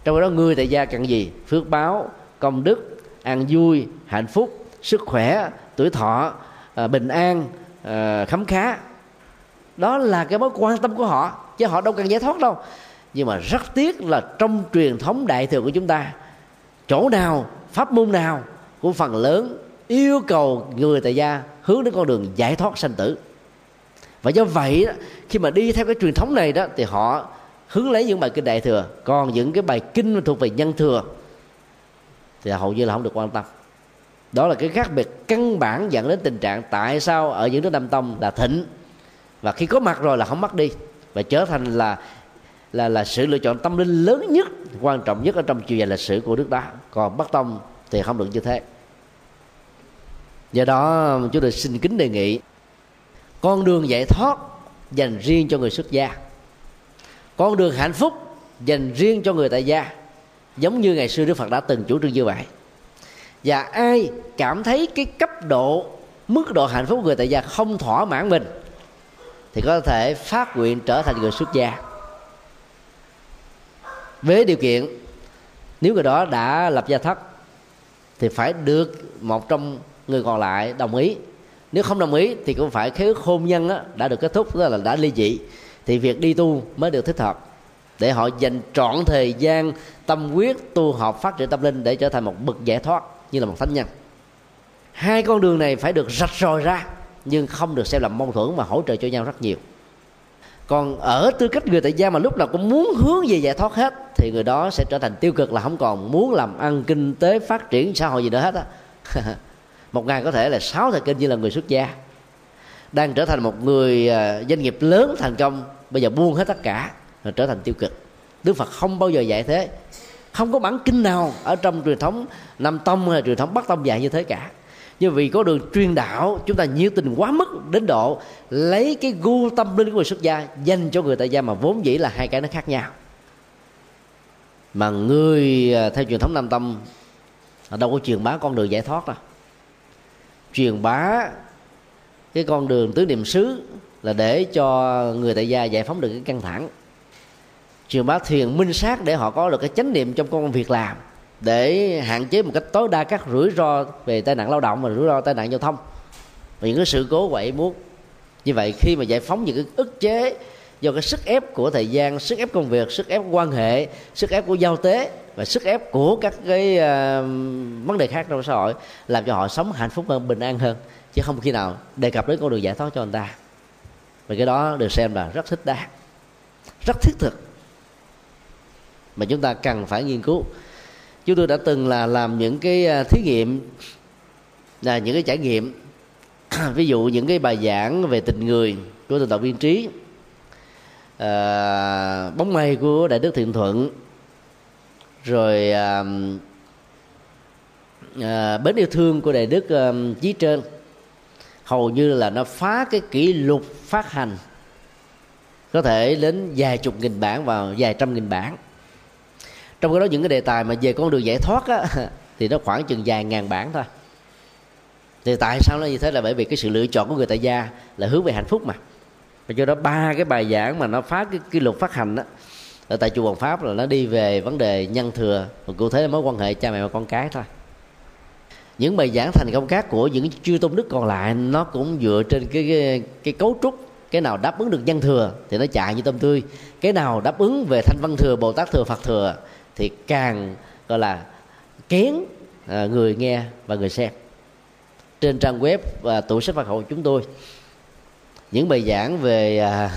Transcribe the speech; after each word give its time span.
Trong 0.05 0.21
đó 0.21 0.29
người 0.29 0.55
tại 0.55 0.69
gia 0.69 0.85
cần 0.85 1.09
gì? 1.09 1.31
Phước 1.47 1.69
báo 1.69 2.11
công 2.39 2.65
đức 2.65 3.03
an 3.23 3.47
vui 3.49 3.87
hạnh 4.07 4.27
phúc 4.27 4.67
sức 4.83 5.01
khỏe 5.07 5.51
tuổi 5.77 5.91
thọ 5.91 6.33
à, 6.75 6.87
bình 6.87 7.09
an 7.09 7.45
à, 7.83 8.25
khấm 8.25 8.45
khá. 8.45 8.77
Đó 9.77 9.99
là 9.99 10.25
cái 10.25 10.39
mối 10.39 10.51
quan 10.55 10.79
tâm 10.79 10.97
của 10.97 11.07
họ 11.07 11.45
chứ 11.59 11.67
họ 11.67 11.81
đâu 11.81 11.93
cần 11.93 12.11
giải 12.11 12.21
thoát 12.21 12.39
đâu. 12.39 12.57
Nhưng 13.15 13.27
mà 13.27 13.37
rất 13.37 13.75
tiếc 13.75 14.03
là 14.03 14.23
trong 14.39 14.63
truyền 14.73 14.99
thống 14.99 15.27
đại 15.27 15.47
thừa 15.47 15.61
của 15.61 15.71
chúng 15.71 15.87
ta 15.87 16.13
chỗ 16.89 17.09
nào, 17.09 17.47
pháp 17.73 17.93
môn 17.93 18.13
nào 18.13 18.45
của 18.81 18.93
phần 18.93 19.17
lớn 19.17 19.59
yêu 19.89 20.21
cầu 20.27 20.73
người 20.77 21.01
tại 21.01 21.15
gia 21.15 21.43
hướng 21.63 21.85
đến 21.85 21.95
con 21.95 22.07
đường 22.07 22.27
giải 22.37 22.57
thoát 22.57 22.79
sanh 22.79 22.93
tử. 22.93 23.19
Và 24.23 24.31
do 24.31 24.45
vậy 24.45 24.87
khi 25.29 25.39
mà 25.39 25.51
đi 25.51 25.73
theo 25.73 25.87
cái 25.87 25.95
truyền 26.01 26.15
thống 26.15 26.35
này 26.35 26.53
đó, 26.53 26.67
thì 26.77 26.85
họ 26.85 27.29
hướng 27.69 27.91
lấy 27.91 28.05
những 28.05 28.21
bài 28.21 28.31
kinh 28.31 28.45
đại 28.45 28.61
thừa. 28.61 28.87
Còn 29.05 29.35
những 29.35 29.53
cái 29.53 29.63
bài 29.63 29.81
kinh 29.81 30.23
thuộc 30.23 30.41
về 30.41 30.51
nhân 30.51 30.73
thừa, 30.73 31.03
thì 32.43 32.51
hầu 32.51 32.73
như 32.73 32.85
là 32.85 32.93
không 32.93 33.03
được 33.03 33.17
quan 33.17 33.31
tâm. 33.31 33.45
Đó 34.33 34.47
là 34.47 34.55
cái 34.55 34.69
khác 34.69 34.91
biệt 34.95 35.09
căn 35.29 35.59
bản 35.59 35.93
dẫn 35.93 36.09
đến 36.09 36.19
tình 36.23 36.39
trạng 36.39 36.63
tại 36.71 37.01
sao 37.01 37.33
ở 37.33 37.47
những 37.47 37.63
nước 37.63 37.71
nam 37.71 37.89
tông 37.89 38.17
là 38.21 38.31
thịnh. 38.31 38.65
Và 39.43 39.53
khi 39.53 39.67
có 39.67 39.81
mặt 39.81 40.03
rồi 40.03 40.19
là 40.19 40.25
không 40.25 40.41
mất 40.41 40.55
đi, 40.55 40.71
và 41.15 41.23
trở 41.23 41.45
thành 41.45 41.65
là 41.65 41.99
là 42.75 42.89
là 42.89 43.05
sự 43.05 43.27
lựa 43.27 43.39
chọn 43.39 43.59
tâm 43.59 43.77
linh 43.77 44.05
lớn 44.05 44.27
nhất, 44.31 44.49
quan 44.81 45.03
trọng 45.05 45.25
nhất 45.25 45.35
ở 45.35 45.43
trong 45.43 45.61
chiều 45.61 45.79
dài 45.79 45.87
lịch 45.87 46.01
sử 46.01 46.21
của 46.25 46.37
nước 46.37 46.51
đó. 46.51 46.63
Còn 46.91 47.17
bắc 47.17 47.33
tông 47.33 47.61
thì 47.91 48.03
không 48.03 48.19
được 48.19 48.29
như 48.33 48.41
thế. 48.41 48.63
Do 50.53 50.65
đó 50.65 51.19
chúng 51.33 51.43
tôi 51.43 51.53
xin 51.53 51.79
kính 51.79 51.97
đề 51.97 52.09
nghị 52.09 52.41
con 53.41 53.65
đường 53.65 53.89
giải 53.89 54.05
thoát 54.05 54.39
dành 54.93 55.19
riêng 55.19 55.49
cho 55.49 55.59
người 55.59 55.71
xuất 55.71 55.91
gia. 55.91 56.17
Con 57.37 57.57
đường 57.57 57.75
hạnh 57.75 57.93
phúc 57.93 58.13
dành 58.65 58.93
riêng 58.93 59.23
cho 59.23 59.33
người 59.33 59.49
tại 59.49 59.65
gia, 59.65 59.93
giống 60.57 60.81
như 60.81 60.95
ngày 60.95 61.09
xưa 61.09 61.25
đức 61.25 61.35
phật 61.35 61.51
đã 61.51 61.61
từng 61.61 61.85
chủ 61.85 61.99
trương 61.99 62.13
như 62.13 62.25
vậy. 62.25 62.43
Và 63.45 63.63
ai 63.63 64.11
cảm 64.37 64.63
thấy 64.63 64.89
cái 64.95 65.05
cấp 65.05 65.31
độ, 65.49 65.87
mức 66.29 66.53
độ 66.53 66.67
hạnh 66.67 66.87
phúc 66.87 66.99
của 66.99 67.07
người 67.07 67.17
tại 67.17 67.29
gia 67.29 67.41
không 67.41 67.79
thỏa 67.79 68.05
mãn 68.05 68.29
mình, 68.29 68.45
thì 69.53 69.63
có 69.65 69.81
thể 69.81 70.15
phát 70.15 70.57
nguyện 70.57 70.81
trở 70.87 71.03
thành 71.03 71.21
người 71.21 71.31
xuất 71.31 71.49
gia 71.55 71.94
với 74.25 74.45
điều 74.45 74.57
kiện 74.57 74.87
nếu 75.81 75.95
người 75.95 76.03
đó 76.03 76.25
đã 76.25 76.71
lập 76.71 76.89
gia 76.89 76.99
thất 76.99 77.19
thì 78.19 78.29
phải 78.29 78.53
được 78.53 79.01
một 79.21 79.49
trong 79.49 79.79
người 80.09 80.23
còn 80.23 80.41
lại 80.41 80.75
đồng 80.79 80.95
ý. 80.95 81.17
Nếu 81.73 81.83
không 81.83 81.99
đồng 81.99 82.15
ý 82.15 82.37
thì 82.47 82.55
cũng 82.55 82.71
phải 82.71 82.91
khế 82.91 83.05
ước 83.05 83.19
hôn 83.19 83.45
nhân 83.45 83.69
á, 83.69 83.83
đã 83.95 84.09
được 84.09 84.21
kết 84.21 84.33
thúc 84.33 84.49
tức 84.53 84.69
là 84.69 84.77
đã 84.77 84.97
ly 84.97 85.13
dị 85.17 85.39
thì 85.87 85.99
việc 85.99 86.21
đi 86.21 86.35
tu 86.35 86.63
mới 86.77 86.91
được 86.91 87.05
thích 87.05 87.19
hợp. 87.19 87.47
Để 87.99 88.13
họ 88.13 88.29
dành 88.39 88.61
trọn 88.73 89.05
thời 89.05 89.33
gian 89.33 89.73
tâm 90.07 90.35
quyết 90.35 90.75
tu 90.75 90.93
học 90.93 91.23
phát 91.23 91.37
triển 91.39 91.51
tâm 91.51 91.63
linh 91.63 91.85
để 91.85 91.97
trở 91.97 92.09
thành 92.09 92.25
một 92.25 92.35
bậc 92.45 92.65
giải 92.65 92.79
thoát 92.79 93.03
như 93.33 93.41
là 93.41 93.47
một 93.47 93.59
thánh 93.59 93.75
nhân. 93.75 93.87
Hai 94.93 95.23
con 95.23 95.41
đường 95.41 95.59
này 95.59 95.77
phải 95.77 95.93
được 95.93 96.11
rạch 96.11 96.35
ròi 96.39 96.63
ra 96.63 96.87
nhưng 97.25 97.47
không 97.47 97.75
được 97.75 97.87
xem 97.87 98.03
là 98.03 98.09
mâu 98.09 98.33
thuẫn 98.33 98.57
mà 98.57 98.65
hỗ 98.65 98.83
trợ 98.87 98.97
cho 98.97 99.09
nhau 99.09 99.25
rất 99.25 99.43
nhiều 99.43 99.57
còn 100.67 101.01
ở 101.01 101.31
tư 101.39 101.49
cách 101.49 101.67
người 101.67 101.81
tại 101.81 101.93
gia 101.93 102.11
mà 102.11 102.19
lúc 102.19 102.39
nào 102.39 102.49
cũng 102.53 102.69
muốn 102.69 102.95
hướng 102.97 103.27
về 103.29 103.37
giải 103.37 103.55
thoát 103.55 103.75
hết, 103.75 103.95
thì 104.17 104.31
người 104.31 104.43
đó 104.43 104.71
sẽ 104.71 104.85
trở 104.91 104.99
thành 104.99 105.15
tiêu 105.21 105.33
cực 105.33 105.53
là 105.53 105.61
không 105.61 105.77
còn 105.77 106.13
muốn 106.13 106.35
làm 106.35 106.59
ăn 106.59 106.85
kinh 106.85 107.15
tế 107.15 107.39
phát 107.39 107.71
triển 107.71 107.95
xã 107.95 108.09
hội 108.09 108.25
gì 108.25 108.31
nữa 108.31 108.41
hết 108.41 108.55
á. 108.55 108.65
Một 109.93 110.07
ngày 110.07 110.23
có 110.25 110.31
thể 110.31 110.49
là 110.49 110.59
sáu 110.59 110.91
thời 110.91 111.01
kinh 111.01 111.19
như 111.19 111.27
là 111.27 111.37
người 111.37 111.51
xuất 111.51 111.69
gia, 111.69 111.89
đang 112.93 113.15
trở 113.15 113.25
thành 113.25 113.43
một 113.43 113.65
người 113.65 114.09
à, 114.09 114.43
doanh 114.49 114.63
nghiệp 114.63 114.77
lớn 114.81 115.15
thành 115.19 115.37
công, 115.37 115.65
bây 115.91 116.03
giờ 116.03 116.11
buông 116.11 116.35
hết 116.35 116.47
tất 116.47 116.63
cả 116.63 116.93
rồi 117.25 117.33
trở 117.33 117.47
thành 117.47 117.61
tiêu 117.65 117.75
cực. 117.79 117.93
Đức 118.45 118.57
phật 118.57 118.71
không 118.71 118.99
bao 118.99 119.11
giờ 119.11 119.21
dạy 119.21 119.43
thế, 119.43 119.69
không 120.33 120.53
có 120.53 120.59
bản 120.59 120.79
kinh 120.85 121.03
nào 121.03 121.33
ở 121.45 121.57
trong 121.57 121.83
truyền 121.85 121.99
thống 121.99 122.27
nam 122.59 122.79
tông 122.85 123.11
hay 123.11 123.23
truyền 123.23 123.37
thống 123.37 123.55
bắc 123.55 123.69
tông 123.69 123.87
dạy 123.87 124.01
như 124.01 124.09
thế 124.09 124.25
cả 124.25 124.51
nhưng 125.01 125.15
vì 125.15 125.29
có 125.29 125.43
đường 125.43 125.61
truyền 125.75 125.95
đạo, 125.95 126.41
chúng 126.47 126.57
ta 126.57 126.65
nhiệt 126.65 126.93
tình 126.95 127.15
quá 127.17 127.33
mức 127.33 127.71
đến 127.71 127.87
độ 127.87 128.21
lấy 128.51 128.97
cái 129.01 129.15
gu 129.23 129.51
tâm 129.51 129.77
linh 129.77 129.89
của 129.89 129.95
người 129.95 130.05
xuất 130.05 130.23
gia 130.23 130.47
dành 130.65 130.91
cho 130.91 131.03
người 131.03 131.17
tại 131.17 131.29
gia 131.29 131.43
mà 131.43 131.55
vốn 131.55 131.85
dĩ 131.85 131.99
là 131.99 132.09
hai 132.09 132.29
cái 132.29 132.41
nó 132.41 132.49
khác 132.53 132.69
nhau. 132.69 132.91
Mà 134.75 134.91
người 134.91 135.75
à, 135.75 135.91
theo 135.91 136.05
truyền 136.05 136.21
thống 136.21 136.35
nam 136.35 136.49
tâm 136.49 136.77
đâu 137.71 137.93
có 137.93 137.99
truyền 137.99 138.25
bá 138.25 138.37
con 138.37 138.55
đường 138.55 138.71
giải 138.71 138.83
thoát 138.83 139.07
đâu. 139.07 139.17
Truyền 140.53 140.83
bá 140.83 141.31
cái 142.35 142.45
con 142.45 142.69
đường 142.69 142.93
tứ 142.93 143.07
niệm 143.07 143.25
xứ 143.25 143.63
là 144.03 144.13
để 144.13 144.45
cho 144.45 145.13
người 145.17 145.35
tại 145.35 145.49
gia 145.49 145.65
giải 145.65 145.83
phóng 145.83 146.01
được 146.01 146.09
cái 146.09 146.23
căng 146.25 146.41
thẳng. 146.41 146.69
Truyền 147.89 148.07
bá 148.07 148.19
thiền 148.19 148.57
minh 148.57 148.73
sát 148.73 149.05
để 149.05 149.15
họ 149.15 149.31
có 149.31 149.51
được 149.51 149.61
cái 149.61 149.71
chánh 149.77 149.93
niệm 149.93 150.13
trong 150.13 150.27
công 150.27 150.53
việc 150.53 150.71
làm 150.71 150.97
để 151.41 152.01
hạn 152.01 152.27
chế 152.27 152.43
một 152.43 152.51
cách 152.55 152.65
tối 152.73 152.89
đa 152.91 153.05
các 153.05 153.23
rủi 153.33 153.51
ro 153.51 153.85
về 154.07 154.21
tai 154.21 154.35
nạn 154.35 154.51
lao 154.51 154.61
động 154.61 154.83
và 154.83 154.91
rủi 154.91 155.07
ro 155.07 155.21
tai 155.21 155.35
nạn 155.35 155.51
giao 155.51 155.59
thông. 155.59 155.77
Và 156.61 156.69
những 156.69 156.77
cái 156.77 156.87
sự 156.87 157.07
cố 157.11 157.29
quậy 157.29 157.53
muốt 157.53 157.75
như 158.45 158.55
vậy 158.55 158.75
khi 158.79 158.97
mà 158.97 159.05
giải 159.05 159.21
phóng 159.21 159.45
những 159.45 159.57
cái 159.57 159.65
ức 159.77 160.01
chế 160.01 160.37
do 160.81 160.93
cái 160.93 161.03
sức 161.03 161.25
ép 161.25 161.55
của 161.55 161.71
thời 161.71 161.91
gian 161.91 162.19
sức 162.19 162.39
ép 162.39 162.53
công 162.53 162.69
việc 162.69 162.91
sức 162.91 163.09
ép 163.09 163.23
quan 163.31 163.53
hệ 163.53 163.87
sức 164.15 164.31
ép 164.31 164.47
của 164.47 164.55
giao 164.55 164.77
tế 164.77 165.11
và 165.37 165.45
sức 165.45 165.65
ép 165.65 165.93
của 165.93 166.17
các 166.17 166.35
cái 166.47 166.77
uh, 166.77 167.25
vấn 167.87 167.99
đề 167.99 168.07
khác 168.07 168.27
trong 168.29 168.43
xã 168.43 168.55
hội 168.55 168.75
làm 169.09 169.25
cho 169.25 169.35
họ 169.35 169.49
sống 169.49 169.73
hạnh 169.73 169.91
phúc 169.91 170.05
hơn 170.09 170.29
bình 170.29 170.41
an 170.41 170.59
hơn. 170.59 170.77
Chứ 171.15 171.23
không 171.25 171.41
khi 171.41 171.53
nào 171.53 171.77
đề 171.97 172.11
cập 172.11 172.29
đến 172.29 172.39
con 172.41 172.51
đường 172.51 172.63
giải 172.63 172.75
thoát 172.75 172.95
cho 172.95 173.05
người 173.05 173.13
ta. 173.13 173.35
Và 174.29 174.35
cái 174.35 174.47
đó 174.47 174.77
được 174.77 174.93
xem 174.93 175.15
là 175.15 175.31
rất 175.35 175.47
thích 175.47 175.61
đáng 175.65 175.89
rất 176.87 176.97
thiết 177.03 177.13
thực. 177.19 177.41
Mà 179.17 179.27
chúng 179.27 179.41
ta 179.41 179.55
cần 179.55 179.87
phải 179.87 180.05
nghiên 180.05 180.23
cứu 180.23 180.45
chúng 181.27 181.37
tôi 181.37 181.47
đã 181.47 181.57
từng 181.57 181.89
là 181.89 182.07
làm 182.07 182.39
những 182.39 182.59
cái 182.59 182.87
à, 182.87 183.03
thí 183.03 183.23
nghiệm 183.23 183.71
là 184.83 184.99
những 184.99 185.15
cái 185.15 185.23
trải 185.23 185.39
nghiệm. 185.39 185.73
Ví 186.75 186.87
dụ 186.87 187.03
những 187.13 187.27
cái 187.27 187.39
bài 187.39 187.59
giảng 187.63 188.09
về 188.09 188.21
tình 188.21 188.47
người 188.47 188.77
của 189.09 189.19
thượng 189.19 189.29
tọa 189.29 189.39
viên 189.39 189.57
trí 189.57 189.89
à, 191.19 192.31
bóng 192.31 192.53
mây 192.53 192.77
của 192.77 193.09
đại 193.09 193.19
đức 193.19 193.35
thiện 193.35 193.53
thuận 193.53 193.91
rồi 195.25 195.71
à, 195.73 196.05
à, 198.21 198.59
bến 198.59 198.77
yêu 198.77 198.87
thương 198.91 199.21
của 199.21 199.33
đại 199.33 199.47
đức 199.47 199.69
à, 199.71 199.93
chí 200.21 200.33
trên 200.33 200.61
hầu 201.65 201.91
như 201.91 202.15
là 202.15 202.31
nó 202.31 202.45
phá 202.45 202.85
cái 202.91 203.01
kỷ 203.11 203.33
lục 203.33 203.65
phát 203.85 204.13
hành 204.13 204.37
có 205.73 205.83
thể 205.83 206.15
đến 206.15 206.53
vài 206.57 206.79
chục 206.79 206.95
nghìn 207.01 207.21
bản 207.21 207.45
vào 207.45 207.75
vài 207.79 207.95
trăm 207.95 208.15
nghìn 208.15 208.29
bản 208.29 208.57
trong 209.85 209.93
cái 209.93 210.01
đó 210.01 210.07
những 210.07 210.23
cái 210.23 210.29
đề 210.29 210.41
tài 210.41 210.65
mà 210.65 210.75
về 210.81 210.93
con 210.93 211.11
đường 211.11 211.25
giải 211.25 211.39
thoát 211.39 211.67
á, 211.67 211.85
thì 212.39 212.49
nó 212.49 212.59
khoảng 212.65 212.85
chừng 212.85 213.03
vài 213.07 213.25
ngàn 213.25 213.49
bản 213.49 213.71
thôi. 213.73 213.83
Thì 215.25 215.37
tại 215.37 215.59
sao 215.61 215.79
nó 215.79 215.87
như 215.87 215.99
thế 215.99 216.11
là 216.11 216.21
bởi 216.21 216.35
vì 216.35 216.45
cái 216.45 216.57
sự 216.57 216.69
lựa 216.69 216.87
chọn 216.87 217.09
của 217.09 217.17
người 217.17 217.27
tại 217.27 217.39
gia 217.39 217.69
là 217.97 218.07
hướng 218.07 218.23
về 218.23 218.33
hạnh 218.33 218.45
phúc 218.45 218.67
mà. 218.67 218.75
Và 219.49 219.53
do 219.57 219.65
đó 219.65 219.75
ba 219.75 220.13
cái 220.17 220.25
bài 220.25 220.47
giảng 220.51 220.79
mà 220.79 220.87
nó 220.87 221.01
phá 221.01 221.25
cái 221.25 221.41
kỷ 221.51 221.61
lục 221.61 221.79
phát 221.81 221.95
hành 221.95 222.15
đó 222.15 222.23
ở 222.89 222.97
tại 222.97 223.11
chùa 223.11 223.23
Hoàng 223.23 223.37
Pháp 223.37 223.63
là 223.63 223.73
nó 223.73 223.87
đi 223.87 224.07
về 224.07 224.41
vấn 224.41 224.59
đề 224.59 224.87
nhân 224.87 225.13
thừa 225.15 225.47
và 225.67 225.75
cụ 225.77 225.89
thể 225.89 226.03
là 226.03 226.09
mối 226.09 226.21
quan 226.21 226.39
hệ 226.39 226.55
cha 226.55 226.71
mẹ 226.71 226.83
và 226.83 226.89
con 226.89 227.07
cái 227.07 227.29
thôi. 227.33 227.43
Những 228.79 228.97
bài 228.97 229.11
giảng 229.15 229.31
thành 229.33 229.51
công 229.53 229.67
khác 229.67 229.87
của 229.89 230.07
những 230.07 230.29
chư 230.43 230.59
tôn 230.61 230.77
đức 230.77 230.87
còn 230.91 231.05
lại 231.05 231.35
nó 231.35 231.65
cũng 231.65 231.99
dựa 232.03 232.23
trên 232.31 232.47
cái, 232.53 232.67
cái 232.69 233.03
cái 233.23 233.33
cấu 233.33 233.59
trúc 233.63 233.89
cái 234.15 234.21
nào 234.21 234.37
đáp 234.37 234.59
ứng 234.59 234.71
được 234.71 234.81
nhân 234.85 235.01
thừa 235.01 235.33
thì 235.51 235.59
nó 235.59 235.67
chạy 235.67 235.95
như 235.95 236.03
tôm 236.03 236.19
tươi. 236.19 236.43
Cái 236.81 236.93
nào 236.93 237.21
đáp 237.21 237.39
ứng 237.39 237.65
về 237.69 237.83
thanh 237.83 237.99
văn 238.03 238.17
thừa 238.17 238.37
bồ 238.37 238.53
tát 238.53 238.71
thừa 238.73 238.85
phật 238.85 239.03
thừa 239.03 239.37
thì 239.77 239.91
càng 240.07 240.55
gọi 240.89 240.99
là 240.99 241.25
kén 241.89 242.15
à, 242.67 242.87
người 242.87 243.15
nghe 243.15 243.43
và 243.67 243.75
người 243.75 243.89
xem. 243.89 244.11
Trên 245.21 245.39
trang 245.39 245.61
web 245.61 245.79
và 246.03 246.21
tủ 246.21 246.41
sách 246.41 246.55
Phật 246.55 246.67
hội 246.67 246.85
chúng 246.89 247.03
tôi 247.03 247.23
những 248.51 248.69
bài 248.69 248.83
giảng 248.83 249.19
về 249.19 249.59
à, 249.59 249.91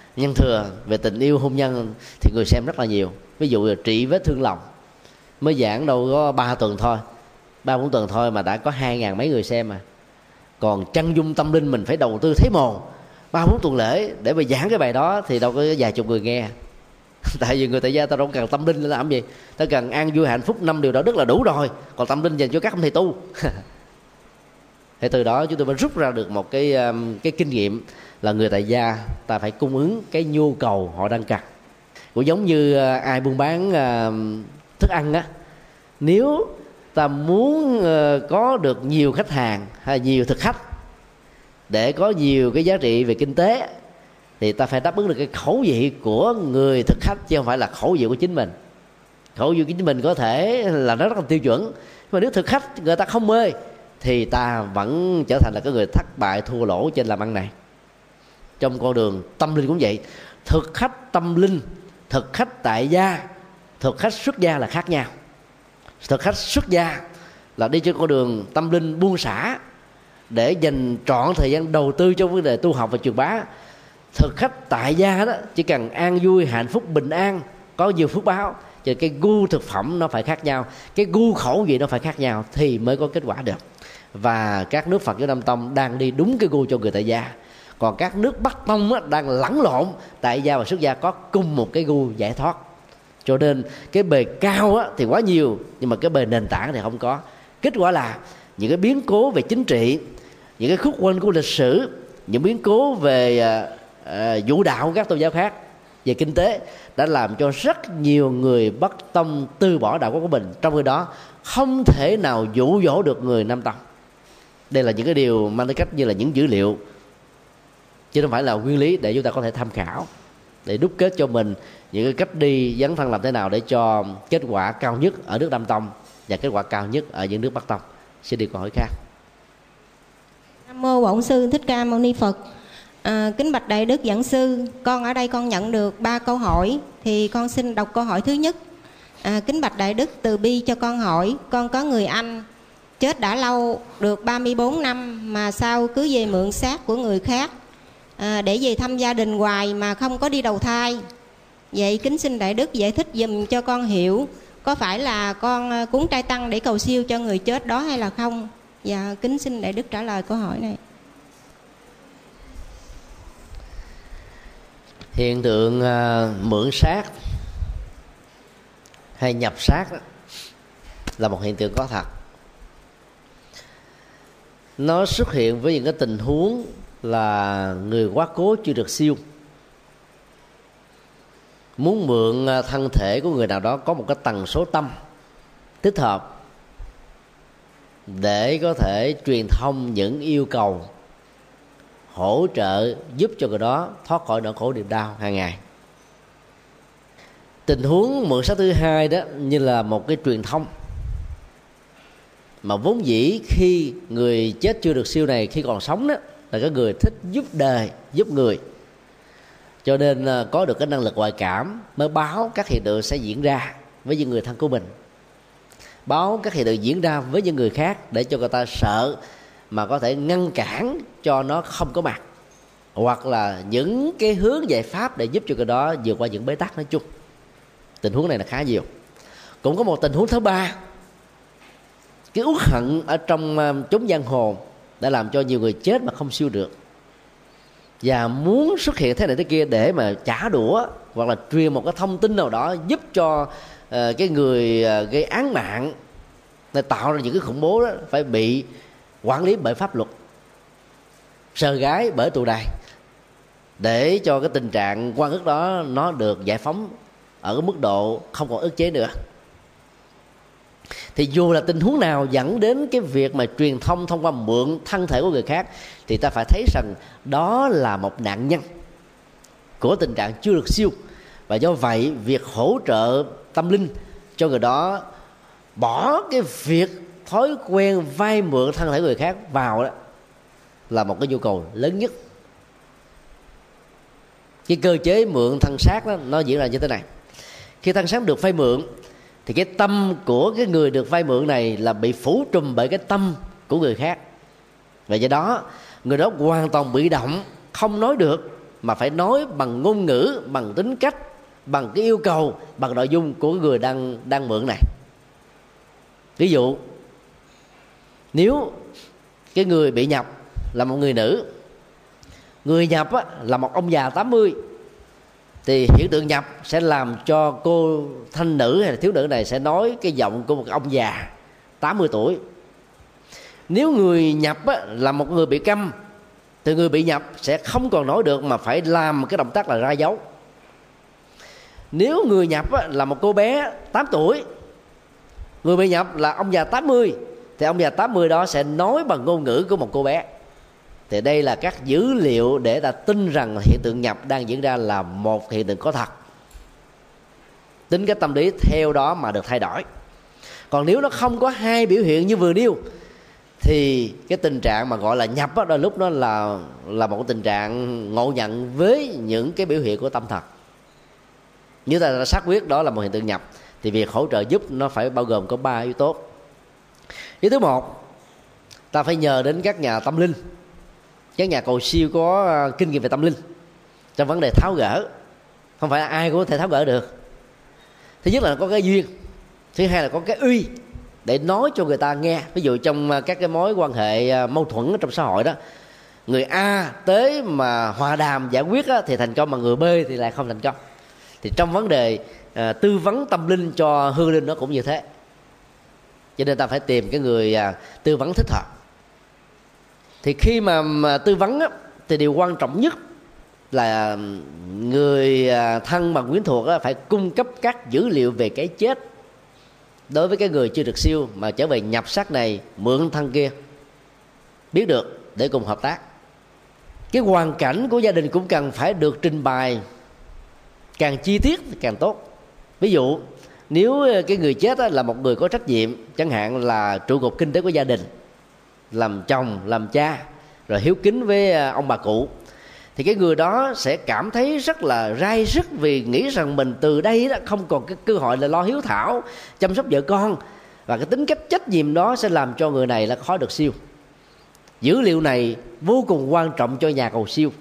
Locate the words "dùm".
153.14-153.46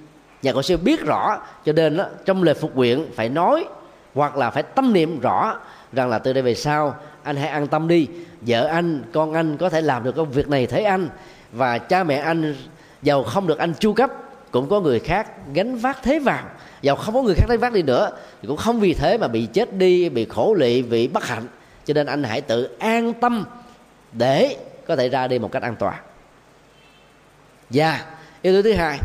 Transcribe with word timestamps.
Nhà 0.42 0.54
cầu 0.54 0.62
siêu 0.62 0.78
biết 0.78 1.06
rõ 1.06 1.38
cho 1.66 1.74
nên 1.74 1.98
đó, 1.98 2.06
trong 2.26 2.44
lời 2.44 2.56
phục 2.56 2.76
nguyện 2.76 3.06
phải 3.16 3.30
nói 3.30 3.66
hoặc 4.14 4.38
là 4.38 4.50
phải 4.50 4.64
tâm 4.64 4.94
niệm 4.94 5.20
rõ 5.20 5.60
rằng 5.94 6.10
là 6.10 6.20
từ 6.20 6.34
đây 6.34 6.44
về 6.44 6.56
sau, 6.56 6.96
anh 7.24 7.36
hãy 7.36 7.50
an 7.50 7.68
tâm 7.68 7.88
đi. 7.88 8.08
Vợ 8.42 8.66
anh, 8.66 9.04
con 9.14 9.34
anh 9.34 9.58
có 9.58 9.70
thể 9.70 9.82
làm 9.82 10.04
được 10.04 10.16
công 10.16 10.32
việc 10.32 10.50
này 10.50 10.68
thế 10.68 10.84
anh. 10.84 11.10
Và 11.52 11.78
cha 11.78 12.04
mẹ 12.04 12.18
anh, 12.18 12.56
giàu 13.02 13.24
không 13.24 13.48
được 13.48 13.58
anh 13.58 13.74
chu 13.80 13.94
cấp. 13.94 14.12
Cũng 14.52 14.70
có 14.70 14.80
người 14.80 15.00
khác 15.00 15.28
gánh 15.54 15.76
vác 15.76 16.04
thế 16.04 16.20
vào 16.20 16.44
giàu 16.82 16.96
không 16.96 17.16
có 17.16 17.22
người 17.22 17.36
khác 17.36 17.46
gánh 17.50 17.60
vác 17.60 17.74
đi 17.74 17.82
nữa. 17.82 18.10
Thì 18.42 18.48
cũng 18.48 18.58
không 18.58 18.80
vì 18.80 18.94
thế 18.94 19.18
mà 19.18 19.28
bị 19.28 19.46
chết 19.46 19.74
đi, 19.74 20.10
bị 20.10 20.26
khổ 20.26 20.54
lụy 20.54 20.82
bị 20.82 21.08
bất 21.08 21.26
hạnh. 21.28 21.48
Cho 21.86 21.94
nên 21.94 22.08
anh 22.08 22.24
hãy 22.24 22.42
tự 22.42 22.78
an 22.80 23.14
tâm 23.14 23.46
để 24.12 24.58
có 24.88 24.96
thể 24.96 25.10
ra 25.10 25.28
đi 25.28 25.40
một 25.40 25.52
cách 25.52 25.64
an 25.64 25.76
toàn. 25.76 25.96
Và 27.70 28.06
yếu 28.42 28.54
tố 28.54 28.62
thứ 28.62 28.74
hai, 28.74 29.00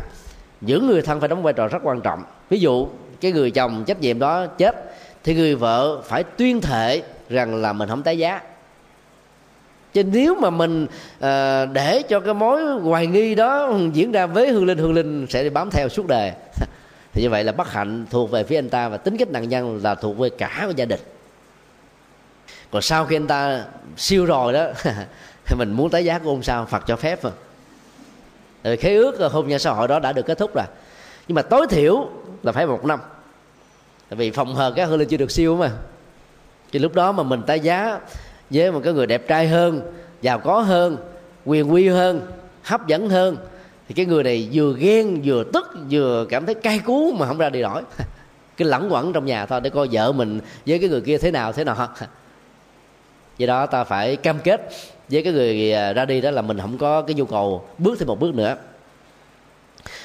những 0.61 0.87
người 0.87 1.03
thân 1.03 1.20
phải 1.20 1.28
đóng 1.28 1.43
vai 1.43 1.53
trò 1.53 1.68
rất 1.68 1.78
quan 1.82 2.01
trọng. 2.01 2.22
Ví 2.49 2.61
dụ, 2.61 2.89
cái 3.20 3.32
người 3.32 3.51
chồng 3.51 3.84
trách 3.87 4.01
nhiệm 4.01 4.18
đó 4.18 4.47
chết 4.47 4.86
thì 5.26 5.34
người 5.34 5.54
vợ 5.54 6.02
phải 6.02 6.24
tuyên 6.24 6.60
thệ 6.60 7.02
rằng 7.28 7.54
là 7.54 7.72
mình 7.72 7.88
không 7.88 8.02
tái 8.02 8.18
giá. 8.18 8.40
Chứ 9.92 10.04
nếu 10.04 10.34
mà 10.34 10.50
mình 10.50 10.86
à, 11.20 11.66
để 11.66 12.02
cho 12.08 12.20
cái 12.20 12.34
mối 12.34 12.80
hoài 12.80 13.06
nghi 13.06 13.34
đó 13.34 13.72
diễn 13.92 14.12
ra 14.12 14.26
với 14.26 14.50
hương 14.50 14.66
linh 14.66 14.78
hương 14.78 14.94
linh 14.94 15.26
sẽ 15.30 15.42
đi 15.42 15.50
bám 15.50 15.70
theo 15.70 15.88
suốt 15.88 16.06
đời. 16.06 16.32
Thì 17.12 17.22
như 17.22 17.30
vậy 17.30 17.44
là 17.44 17.52
bất 17.52 17.72
hạnh 17.72 18.06
thuộc 18.10 18.30
về 18.30 18.44
phía 18.44 18.58
anh 18.58 18.68
ta 18.68 18.88
và 18.88 18.96
tính 18.96 19.16
cách 19.16 19.28
nạn 19.28 19.48
nhân 19.48 19.80
là 19.82 19.94
thuộc 19.94 20.18
về 20.18 20.30
cả 20.30 20.62
của 20.66 20.72
gia 20.76 20.84
đình. 20.84 21.00
Còn 22.70 22.82
sau 22.82 23.06
khi 23.06 23.16
anh 23.16 23.26
ta 23.26 23.64
siêu 23.96 24.24
rồi 24.24 24.52
đó 24.52 24.66
thì 25.44 25.56
mình 25.58 25.72
muốn 25.72 25.90
tái 25.90 26.04
giá 26.04 26.18
của 26.18 26.30
ông 26.30 26.42
sao? 26.42 26.66
Phật 26.66 26.82
cho 26.86 26.96
phép 26.96 27.22
rồi. 27.22 27.32
rồi 28.64 28.76
khế 28.76 28.94
ước 28.94 29.18
ờ, 29.18 29.28
hôn 29.28 29.48
nhân 29.48 29.58
xã 29.58 29.70
hội 29.70 29.88
đó 29.88 29.98
đã 29.98 30.12
được 30.12 30.26
kết 30.26 30.38
thúc 30.38 30.54
rồi. 30.54 30.66
Nhưng 31.28 31.34
mà 31.34 31.42
tối 31.42 31.66
thiểu 31.70 32.08
là 32.42 32.52
phải 32.52 32.66
một 32.66 32.84
năm 32.84 33.00
tại 34.09 34.16
vì 34.16 34.30
phòng 34.30 34.54
hờ 34.54 34.72
các 34.76 34.84
hương 34.84 34.98
linh 34.98 35.09
chưa 35.09 35.16
được 35.16 35.30
siêu 35.30 35.57
mà. 35.57 35.70
Thì 36.72 36.78
lúc 36.78 36.94
đó 36.94 37.12
mà 37.12 37.22
mình 37.22 37.42
tái 37.42 37.61
giá 37.61 38.00
với 38.50 38.72
một 38.72 38.80
cái 38.84 38.92
người 38.92 39.07
đẹp 39.07 39.28
trai 39.28 39.48
hơn, 39.48 39.80
giàu 40.22 40.38
có 40.38 40.61
hơn, 40.61 40.96
quyền 41.44 41.72
quy 41.72 41.88
hơn, 41.88 42.20
hấp 42.62 42.86
dẫn 42.86 43.09
hơn, 43.09 43.36
thì 43.88 43.94
cái 43.94 44.07
người 44.07 44.24
này 44.24 44.48
vừa 44.52 44.74
ghen, 44.78 45.20
vừa 45.24 45.44
tức, 45.52 45.66
vừa 45.90 46.26
cảm 46.28 46.46
thấy 46.46 46.54
cay 46.54 46.78
cú 46.78 47.12
mà 47.12 47.26
không 47.26 47.38
ra 47.38 47.50
đi 47.50 47.62
nổi. 47.62 47.82
Cái 48.57 48.68
lẳng 48.68 48.92
quẩn 48.92 49.12
trong 49.12 49.26
nhà 49.26 49.46
thôi, 49.46 49.61
để 49.61 49.70
coi 49.70 49.88
vợ 49.92 50.12
mình 50.12 50.40
với 50.66 50.78
cái 50.78 50.88
người 50.88 51.00
kia 51.00 51.18
thế 51.18 51.30
nào 51.30 51.52
thế 51.52 51.64
nào 51.64 51.76
do 53.38 53.46
đó 53.46 53.66
ta 53.66 53.84
phải 53.84 54.16
cam 54.16 54.38
kết 54.38 54.68
với 55.09 55.22
cái 55.22 55.32
người 55.32 55.72
à, 55.72 55.92
ra 55.92 56.04
đi 56.04 56.20
đó 56.20 56.30
là 56.30 56.42
mình 56.42 56.59
không 56.61 56.78
có 56.78 57.02
cái 57.02 57.14
nhu 57.14 57.24
cầu 57.24 57.68
bước 57.78 57.98
thêm 57.98 58.09
một 58.09 58.20
bước 58.20 58.34
nữa. 58.34 58.57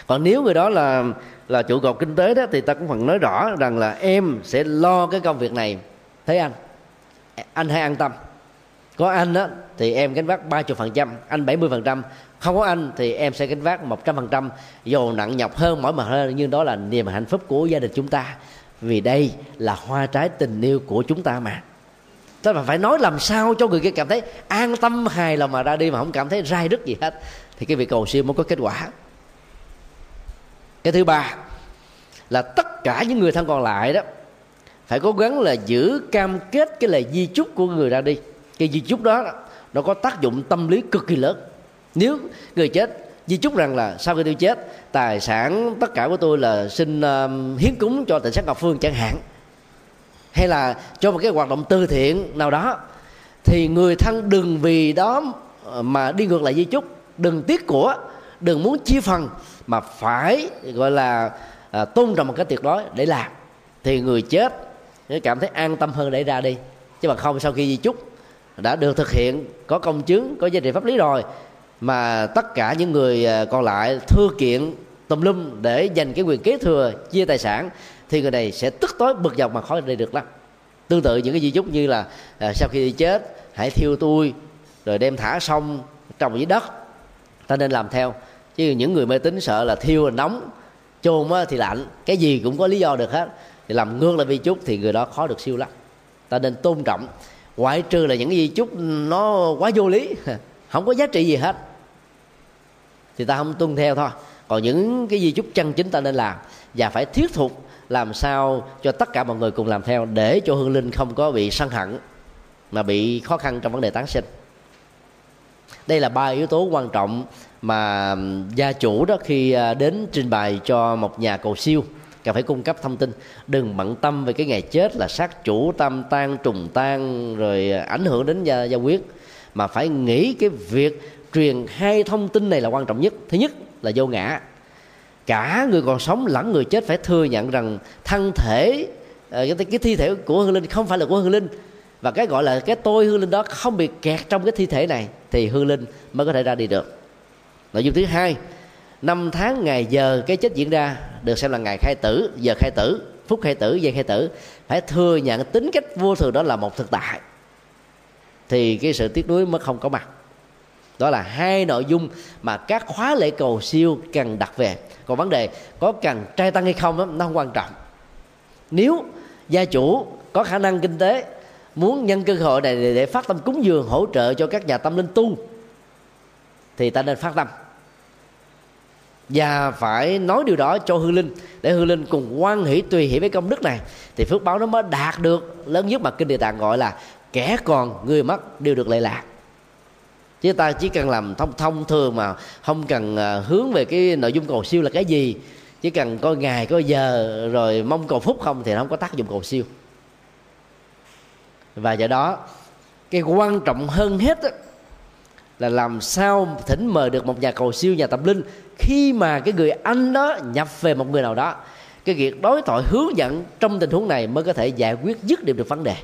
Còn 0.08 0.24
nếu 0.24 0.43
người 0.43 0.54
đó 0.54 0.70
là 0.70 1.04
là 1.52 1.62
trụ 1.62 1.80
cột 1.80 1.99
kinh 1.99 2.16
tế 2.16 2.34
đó, 2.34 2.45
thì 2.52 2.62
ta 2.62 2.74
cũng 2.74 2.88
phần 2.88 3.08
nói 3.08 3.18
rõ 3.18 3.56
rằng 3.60 3.78
là 3.78 3.91
em 3.91 4.39
sẽ 4.43 4.64
lo 4.64 5.08
cái 5.08 5.20
công 5.20 5.39
việc 5.39 5.54
này. 5.54 5.78
Thấy 6.26 6.38
anh? 6.38 6.52
Anh 7.54 7.70
hãy 7.70 7.82
an 7.82 7.95
tâm. 7.95 8.12
Có 8.97 9.10
anh 9.10 9.34
đó 9.34 9.47
thì 9.78 9.93
em 9.93 10.14
gánh 10.14 10.26
vác 10.26 10.49
ba 10.49 10.62
chục 10.62 10.78
phần 10.78 10.91
trăm, 10.91 11.12
anh 11.28 11.45
bảy 11.45 11.58
mươi 11.58 11.70
phần 11.70 11.84
trăm. 11.84 12.04
Không 12.39 12.56
có 12.56 12.64
anh, 12.64 12.91
thì 12.97 13.14
em 13.14 13.34
sẽ 13.34 13.45
gánh 13.45 13.62
vác 13.62 13.84
một 13.84 14.06
trăm 14.06 14.16
phần 14.16 14.28
trăm. 14.32 14.49
Dù 14.86 15.12
nặng 15.12 15.38
nhọc 15.38 15.56
hơn, 15.56 15.82
mỏi 15.82 15.93
mệt 15.93 16.08
hơn, 16.08 16.36
nhưng 16.36 16.49
đó 16.49 16.64
là 16.64 16.76
niềm 16.76 17.08
hạnh 17.08 17.26
phúc 17.26 17.41
của 17.47 17.66
gia 17.66 17.80
đình 17.80 17.91
chúng 17.95 18.08
ta. 18.08 18.36
Vì 18.82 19.02
đây 19.02 19.32
là 19.58 19.74
hoa 19.74 20.06
trái 20.06 20.30
tình 20.30 20.62
yêu 20.62 20.80
của 20.88 21.04
chúng 21.08 21.24
ta 21.24 21.39
mà. 21.39 21.64
Tức 22.41 22.56
là 22.56 22.64
phải 22.64 22.78
nói 22.78 22.99
làm 22.99 23.20
sao 23.20 23.54
cho 23.54 23.68
người 23.68 23.80
kia 23.80 23.91
cảm 23.91 24.08
thấy 24.08 24.22
an 24.47 24.76
tâm 24.78 25.08
hài 25.08 25.38
lòng 25.38 25.52
mà 25.52 25.64
ra 25.64 25.76
đi 25.76 25.91
mà 25.91 25.99
không 25.99 26.12
cảm 26.12 26.30
thấy 26.30 26.43
rai 26.43 26.68
rứt 26.68 26.86
gì 26.86 26.97
hết. 27.02 27.22
Thì 27.60 27.66
cái 27.66 27.78
việc 27.78 27.89
cầu 27.89 28.06
siêu 28.06 28.24
mới 28.24 28.34
có 28.34 28.43
kết 28.43 28.60
quả 28.62 28.88
cái 30.84 30.94
thứ 30.94 31.04
ba 31.04 31.36
là 32.30 32.42
tất 32.42 32.84
cả 32.84 33.04
những 33.08 33.20
người 33.20 33.32
thân 33.32 33.46
còn 33.46 33.64
lại 33.64 33.94
đó 33.94 34.02
phải 34.88 35.00
cố 35.00 35.12
gắng 35.12 35.40
là 35.40 35.52
giữ 35.52 36.02
cam 36.12 36.40
kết 36.52 36.80
cái 36.80 36.90
lời 36.90 37.06
di 37.12 37.26
chúc 37.26 37.56
của 37.56 37.68
người 37.68 37.90
ra 37.90 38.02
đi. 38.02 38.18
Cái 38.58 38.70
di 38.74 38.80
chúc 38.80 39.02
đó 39.02 39.26
nó 39.74 39.82
có 39.82 39.94
tác 39.94 40.22
dụng 40.22 40.44
tâm 40.50 40.68
lý 40.68 40.82
cực 40.92 41.08
kỳ 41.08 41.16
lớn. 41.16 41.38
Nếu 41.96 42.18
người 42.56 42.68
chết 42.68 43.12
di 43.28 43.38
chúc 43.38 43.56
rằng 43.56 43.76
là 43.76 43.98
sau 44.00 44.16
khi 44.16 44.24
tôi 44.24 44.34
chết 44.34 44.68
tài 44.92 45.20
sản 45.20 45.76
tất 45.80 45.94
cả 45.94 46.08
của 46.08 46.18
tôi 46.18 46.38
là 46.38 46.68
xin 46.68 47.00
uh, 47.00 47.60
hiến 47.60 47.76
cúng 47.80 48.06
cho 48.08 48.20
tỉnh 48.20 48.34
sát 48.34 48.46
ngọc 48.46 48.60
phương 48.60 48.78
chẳng 48.78 48.94
hạn. 48.94 49.16
Hay 50.32 50.48
là 50.48 50.76
cho 51.00 51.12
một 51.12 51.20
cái 51.22 51.32
hoạt 51.32 51.50
động 51.50 51.64
từ 51.70 51.88
thiện 51.88 52.38
nào 52.38 52.52
đó 52.52 52.78
thì 53.44 53.68
người 53.68 53.96
thân 53.96 54.30
đừng 54.30 54.58
vì 54.62 54.94
đó 54.94 55.34
mà 55.82 56.12
đi 56.12 56.26
ngược 56.26 56.42
lại 56.42 56.54
di 56.54 56.64
chúc. 56.64 56.84
Đừng 57.18 57.44
tiếc 57.44 57.68
của 57.68 57.96
đừng 58.40 58.64
muốn 58.64 58.80
chia 58.86 59.02
phần 59.02 59.30
mà 59.68 59.82
phải 59.82 60.49
gọi 60.74 60.91
là 60.91 61.32
à, 61.72 61.86
tôn 61.86 62.16
trọng 62.16 62.28
một 62.28 62.34
cái 62.36 62.45
tuyệt 62.45 62.64
đối 62.64 62.84
để 62.95 63.05
làm 63.05 63.32
thì 63.84 64.01
người 64.01 64.22
chết 64.22 64.53
cảm 65.24 65.39
thấy 65.39 65.49
an 65.53 65.78
tâm 65.78 65.91
hơn 65.91 66.12
để 66.12 66.24
ra 66.24 66.41
đi. 66.41 66.57
Chứ 67.01 67.09
mà 67.09 67.16
không 67.16 67.39
sau 67.39 67.51
khi 67.51 67.68
di 67.68 67.76
chúc 67.76 68.12
đã 68.57 68.76
được 68.76 68.97
thực 68.97 69.12
hiện 69.12 69.45
có 69.68 69.80
công 69.80 70.01
chứng 70.01 70.36
có 70.39 70.47
giá 70.47 70.59
trị 70.59 70.72
pháp 70.72 70.86
lý 70.86 70.97
rồi 70.97 71.24
mà 71.82 72.28
tất 72.36 72.55
cả 72.55 72.74
những 72.78 72.91
người 72.91 73.26
à, 73.26 73.45
còn 73.45 73.64
lại 73.64 73.99
thưa 74.07 74.28
kiện 74.38 74.74
tùm 75.07 75.22
lum 75.22 75.62
để 75.62 75.89
giành 75.95 76.14
cái 76.14 76.24
quyền 76.26 76.41
kế 76.41 76.57
thừa 76.57 76.93
chia 77.12 77.26
tài 77.26 77.38
sản 77.38 77.70
thì 78.09 78.22
người 78.22 78.32
này 78.32 78.51
sẽ 78.51 78.70
tức 78.70 78.95
tối 78.99 79.14
bực 79.14 79.36
dọc 79.36 79.53
mà 79.53 79.62
khó 79.62 79.80
đi 79.80 79.95
được 79.95 80.16
lắm. 80.16 80.26
Tương 80.88 81.01
tự 81.01 81.18
những 81.18 81.34
cái 81.34 81.41
di 81.41 81.51
chúc 81.51 81.68
như 81.68 81.88
là 81.88 82.05
à, 82.39 82.53
sau 82.53 82.70
khi 82.72 82.86
đi 82.86 82.91
chết 82.91 83.38
hãy 83.53 83.70
thiêu 83.70 83.95
tôi 83.95 84.34
rồi 84.86 84.97
đem 84.97 85.18
thả 85.18 85.39
sông 85.39 85.80
trồng 86.20 86.38
dưới 86.38 86.45
đất 86.45 86.64
ta 87.47 87.57
nên 87.57 87.72
làm 87.72 87.89
theo 87.89 88.14
chứ 88.56 88.72
những 88.72 88.93
người 88.93 89.06
mê 89.06 89.18
tín 89.18 89.41
sợ 89.41 89.64
là 89.64 89.76
thiêu 89.76 90.06
là 90.06 90.12
nóng, 90.12 90.49
chôn 91.02 91.28
thì 91.49 91.58
lạnh. 91.58 91.86
Cái 92.06 92.18
gì 92.18 92.41
cũng 92.43 92.58
có 92.58 92.68
lý 92.68 92.80
do 92.80 92.95
được 92.95 93.12
hết. 93.12 93.30
Thì 93.68 93.74
làm 93.74 93.99
ngược 93.99 94.16
lại 94.18 94.26
vi 94.26 94.38
chúc 94.38 94.60
thì 94.66 94.78
người 94.78 94.93
đó 94.93 95.06
khó 95.06 95.28
được 95.28 95.39
siêu 95.39 95.58
lắm. 95.58 95.70
Ta 96.30 96.39
nên 96.39 96.56
tôn 96.56 96.84
trọng. 96.84 97.08
Ngoại 97.58 97.82
trừ 97.82 98.06
là 98.06 98.16
những 98.16 98.30
cái 98.30 98.38
di 98.38 98.47
chúc 98.47 98.70
nó 98.80 99.54
quá 99.60 99.72
vô 99.76 99.89
lý, 99.89 100.16
không 100.70 100.86
có 100.86 100.91
giá 100.91 101.08
trị 101.08 101.24
gì 101.24 101.36
hết. 101.36 101.56
Thì 103.18 103.26
ta 103.26 103.38
không 103.38 103.54
tuân 103.54 103.76
theo 103.76 103.95
thôi. 103.95 104.10
Còn 104.47 104.64
những 104.64 105.08
cái 105.08 105.20
di 105.20 105.32
chúc 105.32 105.45
chân 105.54 105.74
chính 105.74 105.89
ta 105.89 106.02
nên 106.02 106.16
làm 106.16 106.36
và 106.74 106.89
phải 106.89 107.06
thuyết 107.06 107.34
phục 107.34 107.66
làm 107.89 108.14
sao 108.14 108.68
cho 108.84 108.91
tất 108.91 109.14
cả 109.14 109.24
mọi 109.24 109.38
người 109.38 109.52
cùng 109.52 109.68
làm 109.68 109.84
theo 109.84 110.06
để 110.06 110.41
cho 110.45 110.56
hương 110.56 110.72
linh 110.72 110.91
không 110.91 111.16
có 111.16 111.32
bị 111.32 111.52
sân 111.52 111.70
hận, 111.70 111.97
mà 112.72 112.84
bị 112.84 113.20
khó 113.20 113.38
khăn 113.38 113.60
trong 113.62 113.72
vấn 113.72 113.82
đề 113.82 113.89
tán 113.89 114.08
sinh. 114.08 114.26
Đây 115.88 115.99
là 115.99 116.10
ba 116.10 116.28
yếu 116.28 116.47
tố 116.47 116.64
quan 116.64 116.89
trọng 116.89 117.26
mà 117.62 118.16
gia 118.55 118.72
chủ 118.72 119.05
đó 119.05 119.18
khi 119.24 119.51
à, 119.51 119.74
đến 119.74 120.07
trình 120.12 120.30
bày 120.30 120.59
cho 120.66 120.95
một 120.95 121.20
nhà 121.20 121.38
cầu 121.38 121.55
siêu 121.55 121.84
cần 122.24 122.34
phải 122.34 122.43
cung 122.43 122.64
cấp 122.64 122.78
thông 122.82 122.97
tin. 122.97 123.12
Đừng 123.47 123.78
bận 123.78 123.95
tâm 123.95 124.26
về 124.26 124.34
cái 124.34 124.45
ngày 124.45 124.62
chết 124.62 124.95
là 124.95 125.07
sát 125.07 125.43
chủ 125.43 125.72
tam 125.72 126.03
tan 126.09 126.38
trùng 126.43 126.68
tan 126.74 127.36
rồi 127.36 127.72
ảnh 127.72 128.05
hưởng 128.05 128.26
đến 128.26 128.43
gia, 128.43 128.64
gia 128.64 128.78
quyết. 128.78 129.01
Mà 129.53 129.68
phải 129.68 129.89
nghĩ 129.89 130.34
cái 130.34 130.49
việc 130.49 131.12
truyền 131.34 131.66
hai 131.68 132.03
thông 132.03 132.28
tin 132.28 132.49
này 132.49 132.62
là 132.62 132.70
quan 132.70 132.86
trọng 132.86 133.01
nhất. 133.01 133.14
Thứ 133.30 133.38
nhất 133.38 133.51
là 133.82 133.91
vô 133.95 134.07
ngã. 134.07 134.41
Cả 135.26 135.68
người 135.72 135.82
còn 135.82 135.99
sống 135.99 136.26
lẫn 136.28 136.51
người 136.51 136.66
chết 136.66 136.88
phải 136.88 136.97
thừa 136.97 137.24
nhận 137.24 137.49
rằng 137.49 137.78
thân 138.03 138.32
thể 138.36 138.88
ờ, 139.30 139.45
cái, 139.57 139.66
cái 139.66 139.80
thi 139.80 139.95
thể 139.95 140.16
của 140.16 140.43
hương 140.43 140.53
linh 140.53 140.66
không 140.66 140.88
phải 140.88 140.97
là 140.97 141.05
của 141.05 141.18
hương 141.18 141.32
linh. 141.32 141.47
Và 142.01 142.12
cái 142.12 142.28
gọi 142.28 142.43
là 142.43 142.59
cái 142.59 142.76
tôi 142.76 143.05
hương 143.05 143.20
linh 143.20 143.30
đó 143.30 143.43
không 143.49 143.78
bị 143.78 143.89
kẹt 144.01 144.20
trong 144.30 144.43
cái 144.43 144.51
thi 144.51 144.66
thể 144.66 144.88
này 144.88 145.07
thì 145.32 145.47
hương 145.47 145.68
linh 145.68 145.86
mới 146.14 146.28
có 146.28 146.34
thể 146.34 146.43
ra 146.43 146.55
đi 146.55 146.68
được 146.68 147.01
nội 147.74 147.84
dung 147.84 147.93
thứ 147.93 148.05
hai 148.05 148.36
năm 149.01 149.30
tháng 149.32 149.63
ngày 149.63 149.86
giờ 149.86 150.24
cái 150.28 150.38
chết 150.38 150.55
diễn 150.55 150.69
ra 150.69 150.97
được 151.24 151.38
xem 151.38 151.51
là 151.51 151.57
ngày 151.57 151.78
khai 151.78 151.95
tử 151.95 152.32
giờ 152.38 152.53
khai 152.59 152.72
tử 152.76 153.11
phút 153.32 153.41
khai 153.41 153.55
tử 153.55 153.76
giây 153.76 153.91
khai 153.91 154.03
tử. 154.03 154.30
Phải 154.67 154.82
thừa 154.82 155.15
nhận 155.15 155.45
tính 155.45 155.69
cách 155.74 155.84
vô 155.95 156.15
thường 156.15 156.34
đó 156.34 156.43
là 156.43 156.55
một 156.55 156.78
thực 156.78 156.91
tại. 156.91 157.19
Thì 158.49 158.78
cái 158.78 158.93
sự 158.93 159.07
tiếc 159.07 159.28
nuối 159.28 159.45
mới 159.45 159.59
không 159.59 159.80
có 159.80 159.89
mặt. 159.89 160.07
Đó 160.99 161.09
là 161.09 161.22
hai 161.22 161.65
nội 161.65 161.86
dung 161.86 162.09
mà 162.41 162.57
các 162.57 162.86
khóa 162.88 163.15
lễ 163.15 163.32
cầu 163.32 163.61
siêu 163.61 163.99
cần 164.13 164.39
đặt 164.39 164.57
về. 164.57 164.76
Còn 165.05 165.17
vấn 165.17 165.30
đề 165.30 165.49
có 165.80 165.91
cần 165.91 166.26
trai 166.38 166.51
tăng 166.51 166.63
hay 166.63 166.74
không 166.74 166.97
đó, 166.97 167.05
nó 167.05 167.26
không 167.26 167.38
quan 167.38 167.51
trọng. 167.53 167.69
Nếu 168.72 169.05
gia 169.49 169.65
chủ 169.65 170.07
có 170.34 170.43
khả 170.43 170.57
năng 170.57 170.80
kinh 170.80 170.97
tế 170.97 171.26
muốn 171.76 172.05
nhân 172.05 172.24
cơ 172.24 172.34
hội 172.34 172.61
này 172.61 172.76
để 172.76 173.05
phát 173.05 173.28
tâm 173.28 173.39
cúng 173.39 173.63
dường 173.63 173.88
hỗ 173.88 174.05
trợ 174.13 174.34
cho 174.34 174.47
các 174.47 174.67
nhà 174.67 174.78
tâm 174.78 174.97
linh 174.97 175.07
tu 175.15 175.38
thì 176.82 176.90
ta 176.90 177.02
nên 177.02 177.18
phát 177.18 177.36
tâm. 177.36 177.48
Và 179.30 179.72
phải 179.72 180.20
nói 180.20 180.44
điều 180.46 180.56
đó 180.56 180.78
cho 180.78 180.98
hư 180.98 181.12
linh, 181.12 181.34
để 181.62 181.72
hư 181.72 181.86
linh 181.86 182.06
cùng 182.06 182.44
quan 182.44 182.66
hỷ 182.66 182.82
tùy 182.82 183.06
hỷ 183.06 183.20
với 183.20 183.30
công 183.30 183.50
đức 183.50 183.62
này, 183.62 183.80
thì 184.16 184.26
phước 184.26 184.44
báo 184.44 184.60
nó 184.60 184.66
mới 184.66 184.84
đạt 184.90 185.20
được 185.20 185.64
lớn 185.66 185.88
nhất 185.88 186.02
mà 186.02 186.12
kinh 186.12 186.28
địa 186.28 186.38
tạng 186.38 186.58
gọi 186.58 186.78
là 186.78 186.96
kẻ 187.34 187.58
còn 187.64 188.06
người 188.06 188.24
mất 188.24 188.62
đều 188.62 188.76
được 188.76 188.88
lệ 188.88 189.00
lạc. 189.00 189.24
Chứ 190.42 190.54
ta 190.54 190.72
chỉ 190.72 190.90
cần 190.90 191.10
làm 191.10 191.36
thông 191.36 191.54
thông 191.58 191.86
thường 191.86 192.16
mà 192.16 192.36
không 192.62 192.88
cần 192.88 193.18
à, 193.18 193.40
hướng 193.40 193.72
về 193.72 193.86
cái 193.86 194.16
nội 194.16 194.34
dung 194.34 194.46
cầu 194.46 194.64
siêu 194.64 194.82
là 194.82 194.90
cái 194.90 195.06
gì, 195.06 195.36
chỉ 195.82 195.90
cần 195.90 196.18
coi 196.18 196.36
ngày 196.36 196.66
coi 196.66 196.84
giờ, 196.84 197.50
rồi 197.52 197.84
mong 197.84 198.08
cầu 198.08 198.20
phúc 198.20 198.38
không 198.42 198.64
thì 198.64 198.74
nó 198.74 198.80
không 198.80 198.90
có 198.90 198.96
tác 198.96 199.14
dụng 199.14 199.28
cầu 199.28 199.44
siêu. 199.44 199.64
Và 201.76 201.94
do 201.94 202.08
đó, 202.08 202.38
cái 203.12 203.22
quan 203.22 203.60
trọng 203.60 203.88
hơn 203.88 204.20
hết 204.20 204.44
đó 204.44 204.50
là 205.62 205.70
làm 205.70 206.01
sao 206.01 206.57
thỉnh 206.68 206.88
mời 206.88 207.09
được 207.09 207.26
một 207.26 207.39
nhà 207.39 207.51
cầu 207.51 207.72
siêu, 207.72 207.93
nhà 207.93 208.07
tâm 208.07 208.24
linh, 208.24 208.43
khi 208.78 209.14
mà 209.14 209.39
cái 209.39 209.53
người 209.53 209.70
anh 209.70 210.14
đó 210.14 210.38
nhập 210.53 210.82
về 210.82 210.93
một 210.93 211.12
người 211.12 211.22
nào 211.22 211.36
đó. 211.36 211.55
Cái 212.05 212.16
việc 212.16 212.41
đối 212.41 212.62
thoại 212.62 212.84
hướng 212.84 213.18
dẫn 213.18 213.43
trong 213.59 213.80
tình 213.80 213.91
huống 213.91 214.07
này 214.07 214.28
mới 214.28 214.43
có 214.43 214.53
thể 214.53 214.68
giải 214.68 214.93
quyết 214.93 215.24
dứt 215.24 215.43
điểm 215.43 215.57
được 215.57 215.70
vấn 215.70 215.84
đề. 215.84 215.95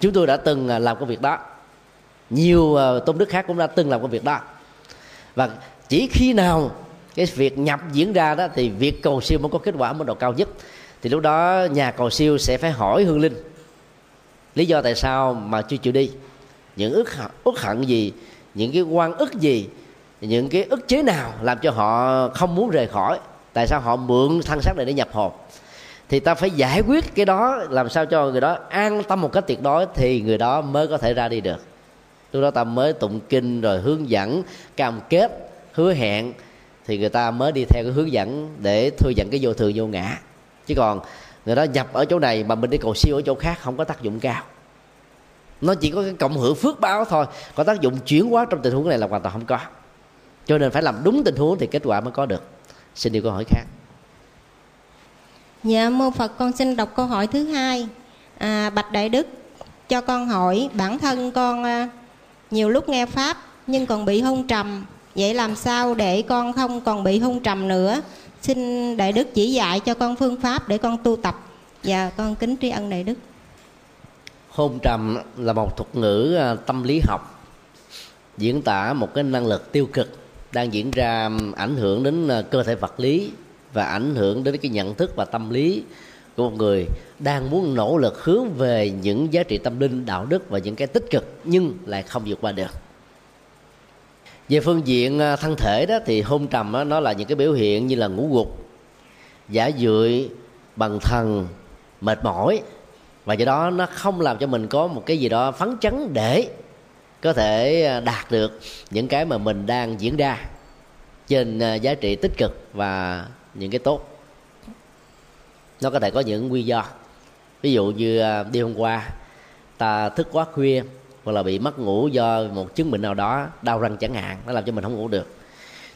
Chúng 0.00 0.12
tôi 0.12 0.26
đã 0.26 0.36
từng 0.36 0.68
à, 0.68 0.78
làm 0.78 0.96
công 0.98 1.08
việc 1.08 1.20
đó. 1.20 1.38
Nhiều 2.30 2.76
à, 2.76 2.86
tôn 3.06 3.18
đức 3.18 3.28
khác 3.28 3.44
cũng 3.48 3.58
đã 3.58 3.66
từng 3.66 3.90
làm 3.90 4.02
công 4.02 4.10
việc 4.10 4.24
đó. 4.24 4.40
Và 5.34 5.48
chỉ 5.88 6.08
khi 6.12 6.32
nào 6.32 6.70
cái 7.14 7.26
việc 7.26 7.58
nhập 7.58 7.80
diễn 7.92 8.12
ra 8.12 8.34
đó 8.34 8.48
thì 8.54 8.68
việc 8.68 9.02
cầu 9.02 9.20
siêu 9.20 9.38
mới 9.38 9.50
có 9.52 9.58
kết 9.58 9.74
quả 9.78 9.92
mức 9.92 10.04
độ 10.06 10.14
cao 10.14 10.32
nhất. 10.32 10.48
Thì 11.02 11.10
lúc 11.10 11.22
đó 11.22 11.66
nhà 11.70 11.90
cầu 11.90 12.10
siêu 12.10 12.38
sẽ 12.38 12.58
phải 12.58 12.70
hỏi 12.70 13.04
hương 13.04 13.20
linh 13.20 13.34
lý 14.54 14.66
do 14.66 14.82
tại 14.82 14.94
sao 14.94 15.34
mà 15.34 15.62
chưa 15.62 15.76
chịu 15.76 15.92
đi 15.92 16.10
những 16.78 16.92
ức 16.92 17.08
ức 17.44 17.60
hận 17.60 17.82
gì? 17.82 18.12
Những 18.54 18.72
cái 18.72 18.82
quan 18.82 19.14
ức 19.14 19.34
gì? 19.34 19.68
Những 20.20 20.48
cái 20.48 20.62
ức 20.62 20.88
chế 20.88 21.02
nào 21.02 21.32
làm 21.42 21.58
cho 21.62 21.70
họ 21.70 22.28
không 22.28 22.54
muốn 22.54 22.70
rời 22.70 22.86
khỏi? 22.86 23.18
Tại 23.52 23.66
sao 23.66 23.80
họ 23.80 23.96
mượn 23.96 24.40
thân 24.44 24.60
xác 24.62 24.72
này 24.76 24.86
để 24.86 24.92
nhập 24.92 25.08
hồn? 25.12 25.32
Thì 26.08 26.20
ta 26.20 26.34
phải 26.34 26.50
giải 26.50 26.80
quyết 26.80 27.14
cái 27.14 27.24
đó, 27.24 27.56
làm 27.70 27.88
sao 27.88 28.06
cho 28.06 28.30
người 28.30 28.40
đó 28.40 28.58
an 28.68 29.02
tâm 29.08 29.20
một 29.20 29.32
cách 29.32 29.44
tuyệt 29.46 29.62
đối 29.62 29.86
thì 29.94 30.20
người 30.20 30.38
đó 30.38 30.60
mới 30.60 30.86
có 30.86 30.98
thể 30.98 31.14
ra 31.14 31.28
đi 31.28 31.40
được. 31.40 31.64
Lúc 32.32 32.42
đó 32.42 32.50
ta 32.50 32.64
mới 32.64 32.92
tụng 32.92 33.20
kinh 33.28 33.60
rồi 33.60 33.80
hướng 33.80 34.10
dẫn, 34.10 34.42
cam 34.76 35.00
kết, 35.08 35.50
hứa 35.72 35.92
hẹn, 35.92 36.32
thì 36.86 36.98
người 36.98 37.08
ta 37.08 37.30
mới 37.30 37.52
đi 37.52 37.64
theo 37.64 37.84
cái 37.84 37.92
hướng 37.92 38.12
dẫn 38.12 38.56
để 38.58 38.90
thừa 38.90 39.10
nhận 39.16 39.30
cái 39.30 39.40
vô 39.42 39.54
thường 39.54 39.72
vô 39.74 39.86
ngã. 39.86 40.18
Chứ 40.66 40.74
còn 40.74 41.00
người 41.46 41.56
đó 41.56 41.62
nhập 41.62 41.92
ở 41.92 42.04
chỗ 42.04 42.18
này 42.18 42.44
mà 42.44 42.54
mình 42.54 42.70
đi 42.70 42.78
cầu 42.78 42.94
siêu 42.94 43.16
ở 43.16 43.22
chỗ 43.22 43.34
khác 43.34 43.58
không 43.60 43.76
có 43.76 43.84
tác 43.84 44.02
dụng 44.02 44.20
cao 44.20 44.42
nó 45.60 45.74
chỉ 45.74 45.90
có 45.90 46.02
cái 46.02 46.14
cộng 46.18 46.38
hưởng 46.38 46.54
phước 46.54 46.80
báo 46.80 47.04
thôi. 47.04 47.26
Có 47.54 47.64
tác 47.64 47.80
dụng 47.80 47.98
chuyển 48.06 48.30
hóa 48.30 48.46
trong 48.50 48.62
tình 48.62 48.74
huống 48.74 48.88
này 48.88 48.98
là 48.98 49.06
hoàn 49.06 49.22
toàn 49.22 49.32
không 49.32 49.44
có. 49.44 49.58
Cho 50.46 50.58
nên 50.58 50.70
phải 50.70 50.82
làm 50.82 51.00
đúng 51.04 51.24
tình 51.24 51.36
huống 51.36 51.58
thì 51.58 51.66
kết 51.66 51.82
quả 51.84 52.00
mới 52.00 52.12
có 52.12 52.26
được. 52.26 52.42
Xin 52.94 53.12
điều 53.12 53.22
câu 53.22 53.32
hỏi 53.32 53.44
khác. 53.48 53.64
Dạ 55.64 55.90
mô 55.90 56.10
phật 56.10 56.38
con 56.38 56.52
xin 56.52 56.76
đọc 56.76 56.92
câu 56.96 57.06
hỏi 57.06 57.26
thứ 57.26 57.44
hai. 57.44 57.88
À, 58.38 58.70
bạch 58.70 58.92
đại 58.92 59.08
đức 59.08 59.26
cho 59.88 60.00
con 60.00 60.28
hỏi 60.28 60.68
bản 60.74 60.98
thân 60.98 61.30
con 61.30 61.64
à, 61.64 61.88
nhiều 62.50 62.68
lúc 62.68 62.88
nghe 62.88 63.06
pháp 63.06 63.36
nhưng 63.66 63.86
còn 63.86 64.04
bị 64.04 64.20
hôn 64.20 64.46
trầm. 64.46 64.84
Vậy 65.14 65.34
làm 65.34 65.56
sao 65.56 65.94
để 65.94 66.22
con 66.22 66.52
không 66.52 66.80
còn 66.80 67.04
bị 67.04 67.18
hôn 67.18 67.40
trầm 67.40 67.68
nữa? 67.68 68.00
Xin 68.42 68.96
đại 68.96 69.12
đức 69.12 69.34
chỉ 69.34 69.52
dạy 69.52 69.80
cho 69.80 69.94
con 69.94 70.16
phương 70.16 70.40
pháp 70.40 70.68
để 70.68 70.78
con 70.78 70.98
tu 70.98 71.16
tập. 71.16 71.40
Và 71.84 72.10
con 72.16 72.34
kính 72.34 72.56
tri 72.60 72.70
ân 72.70 72.90
đại 72.90 73.04
đức 73.04 73.14
hôn 74.58 74.78
trầm 74.82 75.18
là 75.36 75.52
một 75.52 75.76
thuật 75.76 75.96
ngữ 75.96 76.34
à, 76.38 76.54
tâm 76.54 76.82
lý 76.82 77.00
học 77.04 77.44
diễn 78.38 78.62
tả 78.62 78.92
một 78.92 79.14
cái 79.14 79.24
năng 79.24 79.46
lực 79.46 79.72
tiêu 79.72 79.88
cực 79.92 80.08
đang 80.52 80.72
diễn 80.72 80.90
ra 80.90 81.30
ảnh 81.56 81.76
hưởng 81.76 82.02
đến 82.02 82.28
à, 82.28 82.42
cơ 82.42 82.62
thể 82.62 82.74
vật 82.74 83.00
lý 83.00 83.30
và 83.72 83.84
ảnh 83.84 84.14
hưởng 84.14 84.44
đến 84.44 84.56
cái 84.56 84.70
nhận 84.70 84.94
thức 84.94 85.16
và 85.16 85.24
tâm 85.24 85.50
lý 85.50 85.82
của 86.36 86.50
một 86.50 86.56
người 86.56 86.86
đang 87.18 87.50
muốn 87.50 87.74
nỗ 87.74 87.98
lực 87.98 88.24
hướng 88.24 88.48
về 88.48 88.90
những 88.90 89.32
giá 89.32 89.42
trị 89.42 89.58
tâm 89.58 89.80
linh 89.80 90.06
đạo 90.06 90.26
đức 90.26 90.50
và 90.50 90.58
những 90.58 90.74
cái 90.74 90.86
tích 90.86 91.10
cực 91.10 91.24
nhưng 91.44 91.78
lại 91.86 92.02
không 92.02 92.22
vượt 92.26 92.38
qua 92.40 92.52
được. 92.52 92.70
Về 94.48 94.60
phương 94.60 94.86
diện 94.86 95.18
à, 95.18 95.36
thân 95.36 95.56
thể 95.56 95.86
đó 95.86 95.98
thì 96.06 96.22
hôn 96.22 96.46
trầm 96.46 96.72
đó, 96.72 96.84
nó 96.84 97.00
là 97.00 97.12
những 97.12 97.28
cái 97.28 97.36
biểu 97.36 97.52
hiện 97.52 97.86
như 97.86 97.96
là 97.96 98.06
ngủ 98.06 98.28
gục 98.32 98.66
giả 99.48 99.70
dưỡi 99.78 100.28
bằng 100.76 100.98
thần 101.00 101.46
mệt 102.00 102.24
mỏi 102.24 102.62
và 103.28 103.34
do 103.34 103.44
đó 103.44 103.70
nó 103.70 103.86
không 103.86 104.20
làm 104.20 104.38
cho 104.38 104.46
mình 104.46 104.66
có 104.66 104.86
một 104.86 105.02
cái 105.06 105.18
gì 105.18 105.28
đó 105.28 105.52
phấn 105.52 105.76
chấn 105.80 106.12
để 106.12 106.48
có 107.22 107.32
thể 107.32 107.84
à, 107.84 108.00
đạt 108.00 108.30
được 108.30 108.60
những 108.90 109.08
cái 109.08 109.24
mà 109.24 109.38
mình 109.38 109.66
đang 109.66 110.00
diễn 110.00 110.16
ra 110.16 110.38
trên 111.26 111.58
à, 111.58 111.74
giá 111.74 111.94
trị 111.94 112.16
tích 112.16 112.32
cực 112.38 112.68
và 112.72 113.24
những 113.54 113.70
cái 113.70 113.78
tốt. 113.78 114.18
Nó 115.80 115.90
có 115.90 116.00
thể 116.00 116.10
có 116.10 116.20
những 116.20 116.48
nguyên 116.48 116.66
do. 116.66 116.84
Ví 117.62 117.72
dụ 117.72 117.86
như 117.86 118.20
à, 118.20 118.42
đi 118.42 118.60
hôm 118.60 118.74
qua 118.74 119.08
ta 119.78 120.08
thức 120.08 120.28
quá 120.32 120.44
khuya 120.52 120.82
hoặc 121.24 121.32
là 121.32 121.42
bị 121.42 121.58
mất 121.58 121.78
ngủ 121.78 122.08
do 122.08 122.42
một 122.42 122.74
chứng 122.74 122.90
bệnh 122.90 123.02
nào 123.02 123.14
đó, 123.14 123.46
đau 123.62 123.78
răng 123.78 123.96
chẳng 123.96 124.14
hạn, 124.14 124.36
nó 124.46 124.52
làm 124.52 124.64
cho 124.64 124.72
mình 124.72 124.84
không 124.84 124.94
ngủ 124.94 125.08
được. 125.08 125.26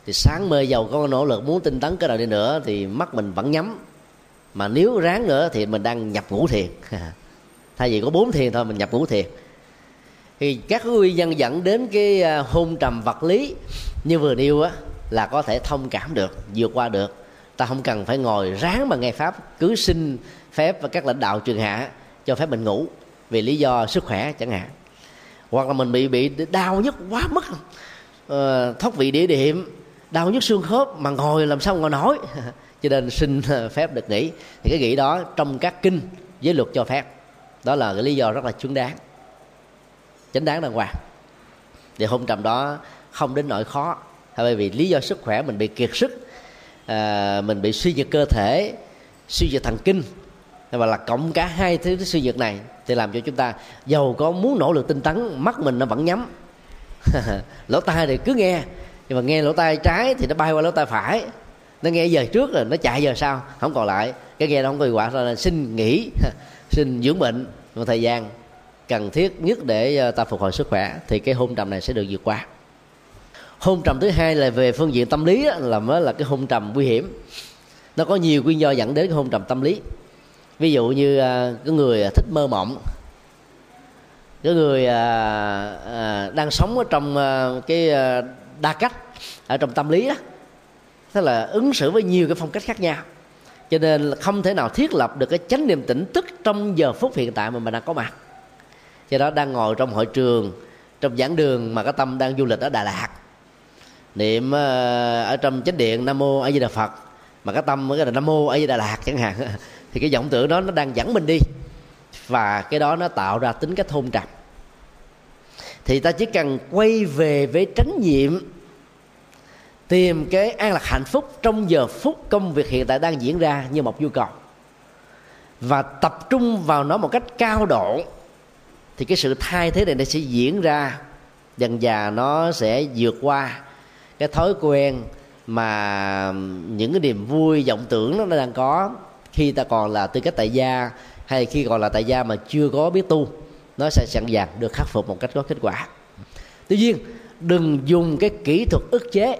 Thì 0.07 0.13
sáng 0.13 0.49
mơ 0.49 0.61
giàu 0.61 0.89
có 0.93 1.07
nỗ 1.07 1.25
lực 1.25 1.45
muốn 1.45 1.61
tinh 1.61 1.81
tấn 1.81 1.97
cái 1.97 2.09
nào 2.09 2.19
đi 2.19 2.27
nữa 2.27 2.61
thì 2.65 2.87
mắt 2.87 3.15
mình 3.15 3.33
vẫn 3.33 3.51
nhắm. 3.51 3.79
Mà 4.55 4.69
nếu 4.69 4.99
ráng 4.99 5.29
nữa 5.29 5.49
thì 5.53 5.67
mình 5.67 5.83
đang 5.83 6.13
nhập 6.13 6.25
ngủ 6.31 6.47
thiền 6.47 6.67
thay 7.83 7.91
vì 7.91 8.01
có 8.01 8.11
bốn 8.11 8.33
thiền 8.33 8.53
thôi 8.53 8.65
mình 8.65 8.79
nhập 8.79 8.93
ngũ 8.93 9.07
thiền. 9.07 9.25
Thì 10.41 10.55
các 10.55 10.87
nguyên 10.87 11.17
nhân 11.17 11.39
dẫn 11.39 11.65
đến 11.65 11.89
cái 11.93 12.23
à, 12.23 12.45
hôn 12.49 12.77
trầm 12.77 13.03
vật 13.05 13.23
lý 13.23 13.55
như 14.05 14.19
vừa 14.19 14.35
nêu 14.35 14.63
á 14.63 14.71
là 15.11 15.27
có 15.27 15.43
thể 15.43 15.59
thông 15.59 15.89
cảm 15.89 16.15
được 16.15 16.39
vượt 16.55 16.71
qua 16.75 16.89
được. 16.89 17.15
Ta 17.57 17.67
không 17.67 17.83
cần 17.83 18.05
phải 18.05 18.19
ngồi 18.19 18.51
ráng 18.51 18.89
mà 18.89 18.97
nghe 18.97 19.13
pháp 19.13 19.59
cứ 19.59 19.77
xin 19.77 20.19
phép 20.53 20.83
và 20.83 20.89
các 20.89 21.07
lãnh 21.07 21.21
đạo 21.21 21.41
trường 21.41 21.59
hạ 21.59 21.89
cho 22.27 22.35
phép 22.35 22.51
mình 22.51 22.65
ngủ 22.65 22.87
vì 23.31 23.43
lý 23.43 23.57
do 23.57 23.87
sức 23.87 24.05
khỏe 24.05 24.33
chẳng 24.33 24.51
hạn. 24.51 24.69
Hoặc 25.51 25.67
là 25.67 25.73
mình 25.73 25.93
bị 25.93 26.09
bị 26.09 26.31
đau 26.51 26.81
nhức 26.81 26.95
quá 27.11 27.29
mức 27.31 27.45
uh, 27.51 28.79
thoát 28.79 28.95
vị 28.97 29.11
địa 29.11 29.27
điểm 29.27 29.71
đau 30.11 30.31
nhức 30.31 30.43
xương 30.43 30.63
khớp 30.63 30.89
mà 30.99 31.11
ngồi 31.11 31.47
làm 31.47 31.61
sao 31.61 31.77
ngồi 31.77 31.91
nổi. 31.91 32.19
Cho 32.83 32.89
nên 32.89 33.11
xin 33.11 33.41
ờ, 33.49 33.69
phép 33.69 33.95
được 33.95 34.11
nghỉ. 34.11 34.31
Thì 34.63 34.71
cái 34.71 34.79
nghỉ 34.79 34.97
đó 34.97 35.23
trong 35.37 35.59
các 35.59 35.83
kinh 35.83 36.01
giới 36.41 36.55
luật 36.55 36.69
cho 36.75 36.85
phép 36.85 37.22
đó 37.65 37.75
là 37.75 37.95
cái 37.95 38.03
lý 38.03 38.15
do 38.15 38.33
rất 38.33 38.45
là 38.45 38.53
chứng 38.53 38.75
đáng. 38.75 38.97
Chính 40.33 40.45
đáng 40.45 40.61
đàng 40.61 40.73
hoàng. 40.73 40.95
Thì 41.99 42.05
hôm 42.05 42.27
trầm 42.27 42.43
đó 42.43 42.79
không 43.11 43.35
đến 43.35 43.49
nỗi 43.49 43.65
khó. 43.65 43.97
Bởi 44.37 44.57
vì 44.57 44.71
lý 44.71 44.89
do 44.89 45.01
sức 45.01 45.23
khỏe 45.23 45.43
mình 45.43 45.59
bị 45.59 45.67
kiệt 45.67 45.91
sức 45.93 46.29
à, 46.87 47.41
mình 47.41 47.63
bị 47.63 47.73
suy 47.73 47.95
nhược 47.95 48.11
cơ 48.11 48.25
thể 48.25 48.75
suy 49.29 49.49
nhược 49.53 49.63
thần 49.63 49.77
kinh. 49.85 50.03
Và 50.71 50.87
là 50.87 50.97
cộng 50.97 51.33
cả 51.33 51.47
hai 51.47 51.79
thứ 51.79 51.97
suy 51.97 52.21
nhược 52.21 52.39
này 52.39 52.61
thì 52.87 52.95
làm 52.95 53.13
cho 53.13 53.21
chúng 53.21 53.37
ta 53.37 53.55
giàu 53.87 54.15
có 54.19 54.31
muốn 54.31 54.59
nỗ 54.59 54.73
lực 54.73 54.89
tinh 54.89 55.01
tấn 55.01 55.45
mắt 55.45 55.59
mình 55.59 55.79
nó 55.79 55.87
vẫn 55.87 56.05
nhắm. 56.05 56.27
Lỗ 57.69 57.81
tai 57.81 58.07
thì 58.07 58.19
cứ 58.25 58.35
nghe 58.35 58.63
nhưng 59.09 59.19
mà 59.19 59.23
nghe 59.23 59.43
lỗ 59.43 59.53
tai 59.53 59.77
trái 59.77 60.15
thì 60.15 60.27
nó 60.27 60.35
bay 60.35 60.53
qua 60.53 60.63
lỗ 60.63 60.71
tai 60.71 60.87
phải. 60.87 61.25
Nó 61.83 61.91
nghe 61.91 62.07
giờ 62.07 62.25
trước 62.33 62.53
rồi 62.53 62.65
nó 62.65 62.77
chạy 62.77 63.03
giờ 63.03 63.15
sau 63.17 63.43
không 63.59 63.75
còn 63.75 63.87
lại 63.87 64.13
cái 64.43 64.49
nghe 64.49 64.63
nó 64.63 64.69
không 64.69 64.79
có 64.79 64.85
hiệu 64.85 64.95
quả 64.95 65.11
nên 65.15 65.37
xin 65.37 65.77
nghỉ, 65.77 66.11
xin 66.71 67.03
dưỡng 67.03 67.19
bệnh 67.19 67.47
một 67.75 67.85
thời 67.85 68.03
gian 68.03 68.29
cần 68.89 69.11
thiết 69.11 69.41
nhất 69.41 69.65
để 69.65 69.97
ờ, 69.97 70.11
ta 70.11 70.25
phục 70.25 70.41
hồi 70.41 70.53
sức 70.53 70.69
khỏe, 70.69 70.99
thì 71.09 71.19
cái 71.19 71.35
hôn 71.35 71.55
trầm 71.55 71.71
này 71.71 71.81
sẽ 71.81 71.93
được 71.93 72.07
vượt 72.11 72.21
qua. 72.25 72.47
Hôn 73.59 73.83
trầm 73.85 73.99
thứ 74.01 74.11
hai 74.11 74.35
là 74.35 74.51
về 74.51 74.73
phương 74.73 74.95
diện 74.95 75.07
tâm 75.07 75.25
lý 75.25 75.49
là 75.59 75.79
mới 75.79 76.01
là 76.01 76.13
cái 76.13 76.25
hôn 76.25 76.47
trầm 76.47 76.73
nguy 76.75 76.87
hiểm. 76.87 77.23
Nó 77.97 78.05
có 78.05 78.17
nhiều 78.17 78.43
nguyên 78.43 78.61
do 78.61 78.71
dẫn 78.71 78.95
đến 78.95 79.07
cái 79.07 79.15
hôn 79.15 79.31
trầm 79.31 79.45
tâm 79.49 79.61
lý. 79.61 79.81
Ví 80.59 80.73
dụ 80.73 80.89
như 80.89 81.19
ờ, 81.19 81.55
cái 81.65 81.75
người 81.75 82.03
ờ, 82.03 82.11
thích 82.15 82.27
mơ 82.31 82.47
mộng, 82.47 82.79
cái 84.43 84.55
người 84.55 84.87
đang 86.35 86.51
sống 86.51 86.79
ở 86.79 86.85
trong 86.91 87.15
cái 87.67 87.91
đa 88.61 88.73
cách, 88.73 88.93
ở 89.47 89.57
trong 89.57 89.73
tâm 89.73 89.89
lý 89.89 90.09
đó 90.09 90.15
tức 91.13 91.21
là 91.21 91.43
ứng 91.43 91.75
xử 91.75 91.91
với 91.91 92.03
nhiều 92.03 92.29
cái 92.29 92.35
phong 92.35 92.51
cách 92.51 92.63
khác 92.63 92.81
nhau 92.81 92.97
cho 93.73 93.79
nên 93.79 94.03
là 94.03 94.17
không 94.17 94.43
thể 94.43 94.55
nào 94.55 94.69
thiết 94.69 94.95
lập 94.95 95.17
được 95.17 95.27
cái 95.27 95.39
chánh 95.49 95.67
niệm 95.67 95.83
tỉnh 95.83 96.05
thức 96.15 96.27
trong 96.45 96.79
giờ 96.79 96.93
phút 96.93 97.17
hiện 97.17 97.33
tại 97.33 97.51
mà 97.51 97.59
mình 97.59 97.73
đang 97.73 97.83
có 97.87 97.93
mặt. 97.93 98.15
Do 99.11 99.19
đó 99.19 99.31
đang 99.31 99.53
ngồi 99.53 99.75
trong 99.75 99.93
hội 99.93 100.07
trường, 100.07 100.53
trong 101.01 101.17
giảng 101.17 101.37
đường 101.37 101.75
mà 101.75 101.83
cái 101.83 101.93
tâm 101.93 102.19
đang 102.19 102.37
du 102.37 102.45
lịch 102.45 102.61
ở 102.61 102.69
đà 102.69 102.85
lạt. 102.85 103.09
Niệm 104.15 104.51
ờ, 104.51 105.23
ở 105.25 105.37
trong 105.37 105.63
chánh 105.65 105.77
điện 105.77 106.05
nam 106.05 106.19
mô 106.19 106.41
a 106.41 106.51
di 106.51 106.59
đà 106.59 106.69
phật, 106.69 106.91
mà 107.45 107.53
cái 107.53 107.63
tâm 107.63 107.91
cái 107.97 108.07
là 108.07 108.11
nam 108.11 108.27
mô 108.27 108.47
a 108.47 108.59
di 108.59 108.67
đà 108.67 108.77
lạt 108.77 108.99
chẳng 109.05 109.17
hạn. 109.17 109.35
Thì 109.93 110.01
cái 110.01 110.11
vọng 110.13 110.29
tưởng 110.31 110.49
đó 110.49 110.61
nó 110.61 110.71
đang 110.71 110.97
dẫn 110.97 111.15
mình 111.15 111.27
đi, 111.27 111.39
và 112.29 112.63
cái 112.63 112.81
đó 112.81 112.97
nó 112.97 113.09
tạo 113.09 113.39
ra 113.39 113.53
tính 113.53 113.75
cách 113.75 113.89
thôn 113.89 114.11
trầm. 114.11 114.25
Thì 115.85 116.01
ta 116.01 116.13
chỉ 116.13 116.27
cần 116.27 116.59
quay 116.71 117.05
về 117.05 117.47
với 117.47 117.67
tránh 117.77 117.91
nhiệm 118.01 118.39
tìm 119.93 120.27
cái 120.31 120.51
an 120.51 120.73
lạc 120.73 120.85
hạnh 120.85 121.05
phúc 121.05 121.39
trong 121.43 121.71
giờ 121.71 121.87
phút 121.87 122.27
công 122.29 122.55
việc 122.55 122.69
hiện 122.69 122.87
tại 122.87 122.99
đang 122.99 123.23
diễn 123.23 123.39
ra 123.39 123.67
như 123.73 123.83
một 123.83 124.01
nhu 124.01 124.09
cầu 124.09 124.27
và 125.61 125.83
tập 125.83 126.31
trung 126.31 126.63
vào 126.63 126.85
nó 126.85 126.97
một 126.97 127.09
cách 127.09 127.23
cao 127.39 127.67
độ, 127.67 128.01
thì 128.97 129.05
cái 129.05 129.17
sự 129.17 129.35
thay 129.41 129.71
thế 129.71 129.85
này 129.85 129.95
nó 129.95 130.05
sẽ 130.05 130.19
diễn 130.19 130.61
ra, 130.61 130.99
dần 131.57 131.81
dà 131.81 132.11
nó 132.11 132.53
sẽ 132.53 132.87
vượt 132.97 133.15
qua 133.21 133.61
cái 134.19 134.29
thói 134.29 134.55
quen 134.61 135.03
mà 135.47 136.33
những 136.69 136.93
cái 136.93 137.01
niềm 137.01 137.27
vui, 137.27 137.65
vọng 137.69 137.85
tưởng 137.89 138.29
nó 138.29 138.37
đang 138.37 138.53
có 138.53 138.91
khi 139.33 139.53
ta 139.53 139.65
còn 139.65 139.91
là 139.91 140.07
tư 140.07 140.21
cách 140.21 140.35
tại 140.37 140.51
gia, 140.51 140.91
hay 141.27 141.47
khi 141.47 141.65
còn 141.65 141.81
là 141.81 141.89
tại 141.89 142.05
gia 142.05 142.23
mà 142.23 142.37
chưa 142.49 142.69
có 142.69 142.91
biết 142.91 143.09
tu, 143.09 143.29
nó 143.77 143.91
sẽ 143.91 144.07
sẵn 144.07 144.25
sàng 144.29 144.49
được 144.59 144.73
khắc 144.73 144.89
phục 144.89 145.09
một 145.09 145.21
cách 145.21 145.31
có 145.35 145.43
kết 145.43 145.57
quả. 145.61 145.89
Tuy 146.69 146.77
nhiên, 146.77 146.99
đừng 147.41 147.79
dùng 147.85 148.17
cái 148.17 148.31
kỹ 148.45 148.65
thuật 148.65 148.83
ức 148.91 149.13
chế 149.13 149.39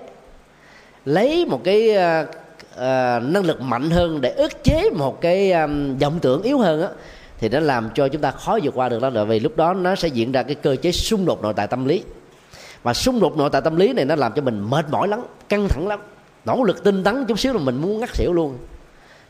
lấy 1.05 1.47
một 1.47 1.61
cái 1.65 1.91
uh, 1.91 2.29
uh, 2.75 3.23
năng 3.23 3.45
lực 3.45 3.61
mạnh 3.61 3.91
hơn 3.91 4.21
để 4.21 4.31
ức 4.31 4.65
chế 4.65 4.91
một 4.91 5.21
cái 5.21 5.53
um, 5.53 5.99
vọng 5.99 6.19
tưởng 6.23 6.43
yếu 6.43 6.59
hơn 6.59 6.83
á 6.83 6.89
thì 7.43 7.49
nó 7.49 7.61
làm 7.61 7.91
cho 7.95 8.09
chúng 8.09 8.23
ta 8.23 8.31
khó 8.31 8.59
vượt 8.63 8.75
qua 8.75 8.89
được 8.89 9.03
đó 9.03 9.11
là 9.11 9.25
vì 9.25 9.41
lúc 9.41 9.57
đó 9.57 9.75
nó 9.75 9.95
sẽ 9.95 10.09
diễn 10.09 10.33
ra 10.33 10.43
cái 10.43 10.55
cơ 10.55 10.77
chế 10.83 10.93
xung 10.93 11.25
đột 11.25 11.43
nội 11.43 11.55
tại 11.57 11.67
tâm 11.67 11.85
lý. 11.85 12.03
Và 12.83 12.95
xung 12.95 13.21
đột 13.21 13.37
nội 13.37 13.51
tại 13.53 13.61
tâm 13.61 13.77
lý 13.77 13.93
này 13.93 14.05
nó 14.05 14.15
làm 14.15 14.33
cho 14.33 14.43
mình 14.43 14.71
mệt 14.71 14.85
mỏi 14.91 15.09
lắm 15.09 15.21
căng 15.49 15.69
thẳng 15.69 15.89
lắm 15.89 16.01
nỗ 16.45 16.65
lực 16.65 16.85
tinh 16.85 17.05
tấn 17.05 17.25
chút 17.27 17.39
xíu 17.39 17.53
là 17.53 17.59
mình 17.59 17.77
muốn 17.77 18.01
ngắt 18.01 18.15
xỉu 18.15 18.33
luôn. 18.33 18.59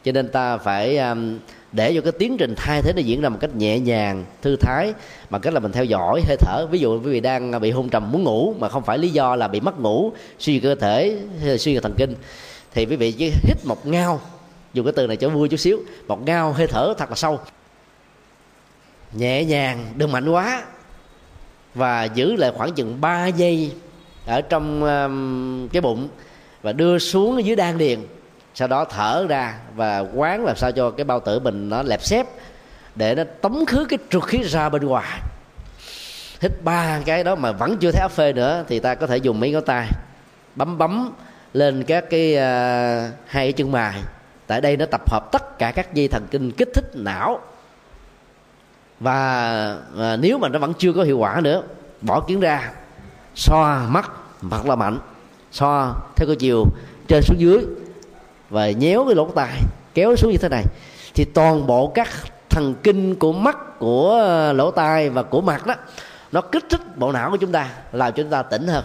Cho 0.05 0.13
nên 0.13 0.29
ta 0.29 0.57
phải 0.57 0.99
um, 0.99 1.39
để 1.73 1.95
cho 1.95 2.01
cái 2.01 2.13
tiến 2.13 2.37
trình 2.37 2.55
thay 2.57 2.83
thế 2.83 2.93
nó 2.93 3.01
diễn 3.01 3.21
ra 3.21 3.29
một 3.29 3.39
cách 3.41 3.55
nhẹ 3.55 3.79
nhàng 3.79 4.25
thư 4.43 4.57
thái 4.57 4.95
bằng 5.31 5.41
cách 5.41 5.55
là 5.55 5.61
mình 5.61 5.73
theo 5.73 5.85
dõi 5.85 6.23
hơi 6.27 6.37
thở. 6.37 6.67
Ví 6.71 6.79
dụ 6.79 7.01
quý 7.01 7.11
vị 7.11 7.21
đang 7.21 7.61
bị 7.61 7.71
hôn 7.71 7.89
trầm 7.89 8.13
muốn 8.13 8.23
ngủ 8.23 8.55
mà 8.59 8.69
không 8.69 8.83
phải 8.83 8.99
lý 8.99 9.09
do 9.09 9.37
là 9.37 9.49
bị 9.49 9.61
mất 9.61 9.81
ngủ 9.81 10.13
suy 10.39 10.61
cơ 10.61 10.75
thể 10.75 11.19
suy 11.41 11.59
suy 11.59 11.81
thần 11.81 11.95
kinh 11.97 12.15
thì 12.75 12.87
quý 12.87 12.97
vị 12.97 13.13
chỉ 13.13 13.33
hít 13.45 13.65
một 13.65 13.87
ngao 13.87 14.21
dùng 14.73 14.87
cái 14.87 14.93
từ 14.97 15.07
này 15.07 15.17
cho 15.17 15.29
vui 15.29 15.49
chút 15.49 15.57
xíu 15.57 15.79
một 16.09 16.27
ngao 16.27 16.53
hơi 16.53 16.67
thở 16.67 16.95
thật 16.99 17.11
là 17.11 17.17
sâu. 17.17 17.41
Nhẹ 19.13 19.45
nhàng 19.45 19.93
đừng 19.97 20.13
mạnh 20.13 20.29
quá. 20.29 20.63
Và 21.75 22.05
giữ 22.05 22.37
lại 22.37 22.53
khoảng 22.57 22.73
chừng 22.73 23.01
3 23.01 23.27
giây 23.27 23.73
ở 24.27 24.41
trong 24.41 24.85
um, 24.85 25.69
cái 25.69 25.83
bụng 25.83 26.09
và 26.63 26.73
đưa 26.73 26.99
xuống 26.99 27.45
dưới 27.45 27.57
đan 27.57 27.79
điền 27.79 28.01
sau 28.55 28.69
đó 28.69 28.85
thở 28.85 29.27
ra 29.29 29.55
và 29.75 30.05
quán 30.15 30.45
làm 30.45 30.57
sao 30.57 30.73
cho 30.73 30.91
cái 30.91 31.05
bao 31.05 31.21
tử 31.21 31.41
mình 31.41 31.69
nó 31.69 31.83
lẹp 31.83 32.03
xếp 32.03 32.27
để 32.95 33.15
nó 33.15 33.23
tống 33.41 33.67
khứ 33.67 33.87
cái 33.89 33.99
trượt 34.11 34.23
khí 34.23 34.43
ra 34.43 34.69
bên 34.69 34.87
ngoài. 34.87 35.21
Hít 36.41 36.53
ba 36.65 37.01
cái 37.05 37.25
đó 37.25 37.35
mà 37.35 37.53
vẫn 37.53 37.77
chưa 37.77 37.91
thấy 37.93 38.01
áp 38.01 38.11
phê 38.11 38.33
nữa 38.33 38.65
thì 38.69 38.81
ta 38.81 38.95
có 38.95 39.07
thể 39.07 39.17
dùng 39.17 39.41
mấy 39.41 39.51
ngón 39.51 39.65
tay 39.65 39.89
bấm 40.57 40.79
bấm 40.79 41.13
lên 41.53 41.85
các 41.85 42.05
cái 42.11 42.33
uh, 42.35 43.13
hai 43.27 43.47
cái 43.47 43.53
chân 43.53 43.73
mài. 43.73 43.95
Tại 44.47 44.61
đây 44.61 44.77
nó 44.77 44.87
tập 44.87 45.11
hợp 45.11 45.33
tất 45.33 45.59
cả 45.59 45.73
các 45.73 45.95
dây 45.95 46.09
thần 46.09 46.27
kinh 46.31 46.53
kích 46.53 46.69
thích 46.75 46.91
não. 46.95 47.41
Và 49.01 49.77
uh, 49.95 50.21
nếu 50.21 50.39
mà 50.39 50.49
nó 50.49 50.59
vẫn 50.59 50.73
chưa 50.79 50.93
có 50.93 51.03
hiệu 51.03 51.19
quả 51.19 51.41
nữa 51.41 51.63
bỏ 52.01 52.21
kiến 52.21 52.41
ra 52.41 52.73
xoa 53.35 53.87
mắt 53.89 54.11
mặt 54.41 54.67
là 54.67 54.77
mạnh. 54.77 54.99
Xoa 55.53 55.93
theo 56.17 56.27
cái 56.27 56.37
chiều 56.37 56.65
trên 57.09 57.23
xuống 57.23 57.41
dưới 57.41 57.65
và 58.53 58.71
nhéo 58.71 59.05
cái 59.05 59.15
lỗ 59.15 59.31
tai, 59.31 59.61
kéo 59.95 60.17
xuống 60.17 60.33
như 60.33 60.39
thế 60.39 60.49
này. 60.49 60.65
Thì 61.15 61.25
toàn 61.25 61.67
bộ 61.67 61.93
các 61.95 62.09
thần 62.51 62.75
kinh 62.83 63.15
của 63.15 63.33
mắt, 63.33 63.79
của 63.79 64.11
ờ, 64.11 64.53
lỗ 64.53 64.71
tai 64.71 65.11
và 65.11 65.23
của 65.23 65.41
mặt 65.41 65.67
đó, 65.67 65.75
nó 66.33 66.41
kích 66.41 66.65
thích 66.71 66.81
bộ 66.97 67.13
não 67.13 67.31
của 67.31 67.37
chúng 67.37 67.53
ta, 67.53 67.69
làm 67.93 68.13
cho 68.13 68.23
chúng 68.23 68.31
ta 68.31 68.43
tỉnh 68.43 68.67
hơn. 68.67 68.85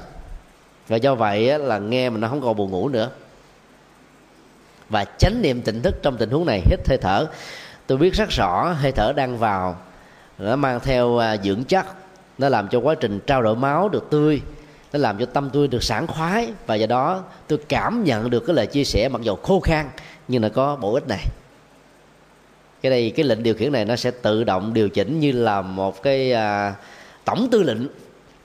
Và 0.87 0.97
do 0.97 1.15
vậy 1.15 1.59
là 1.59 1.79
nghe 1.79 2.09
mình 2.09 2.21
nó 2.21 2.27
không 2.27 2.41
còn 2.41 2.55
buồn 2.55 2.71
ngủ 2.71 2.89
nữa. 2.89 3.09
Và 4.89 5.05
chánh 5.05 5.41
niệm 5.41 5.61
tỉnh 5.61 5.81
thức 5.81 5.95
trong 6.01 6.17
tình 6.17 6.29
huống 6.29 6.45
này 6.45 6.61
hít 6.69 6.87
hơi 6.89 6.97
thở. 6.97 7.27
Tôi 7.87 7.97
biết 7.97 8.13
rất 8.13 8.29
rõ 8.29 8.73
hơi 8.81 8.91
thở 8.91 9.13
đang 9.15 9.37
vào, 9.37 9.77
nó 10.37 10.55
mang 10.55 10.79
theo 10.79 11.17
à, 11.17 11.37
dưỡng 11.43 11.63
chất. 11.63 11.85
Nó 12.37 12.49
làm 12.49 12.67
cho 12.67 12.79
quá 12.79 12.95
trình 12.95 13.19
trao 13.27 13.41
đổi 13.41 13.55
máu 13.55 13.89
được 13.89 14.09
tươi 14.09 14.41
nó 14.93 14.99
làm 14.99 15.17
cho 15.17 15.25
tâm 15.25 15.49
tôi 15.53 15.67
được 15.67 15.83
sảng 15.83 16.07
khoái 16.07 16.49
và 16.67 16.75
do 16.75 16.87
đó 16.87 17.23
tôi 17.47 17.59
cảm 17.69 18.03
nhận 18.03 18.29
được 18.29 18.39
cái 18.39 18.55
lời 18.55 18.67
chia 18.67 18.83
sẻ 18.83 19.09
mặc 19.09 19.21
dù 19.21 19.35
khô 19.35 19.59
khan 19.59 19.85
nhưng 20.27 20.43
là 20.43 20.49
có 20.49 20.75
bổ 20.75 20.93
ích 20.93 21.07
này. 21.07 21.25
Cái 22.81 22.89
đây 22.89 23.13
cái 23.15 23.25
lệnh 23.25 23.43
điều 23.43 23.53
khiển 23.53 23.71
này 23.71 23.85
nó 23.85 23.95
sẽ 23.95 24.11
tự 24.11 24.43
động 24.43 24.73
điều 24.73 24.89
chỉnh 24.89 25.19
như 25.19 25.31
là 25.31 25.61
một 25.61 26.03
cái 26.03 26.33
à, 26.33 26.75
tổng 27.25 27.47
tư 27.51 27.63
lệnh. 27.63 27.77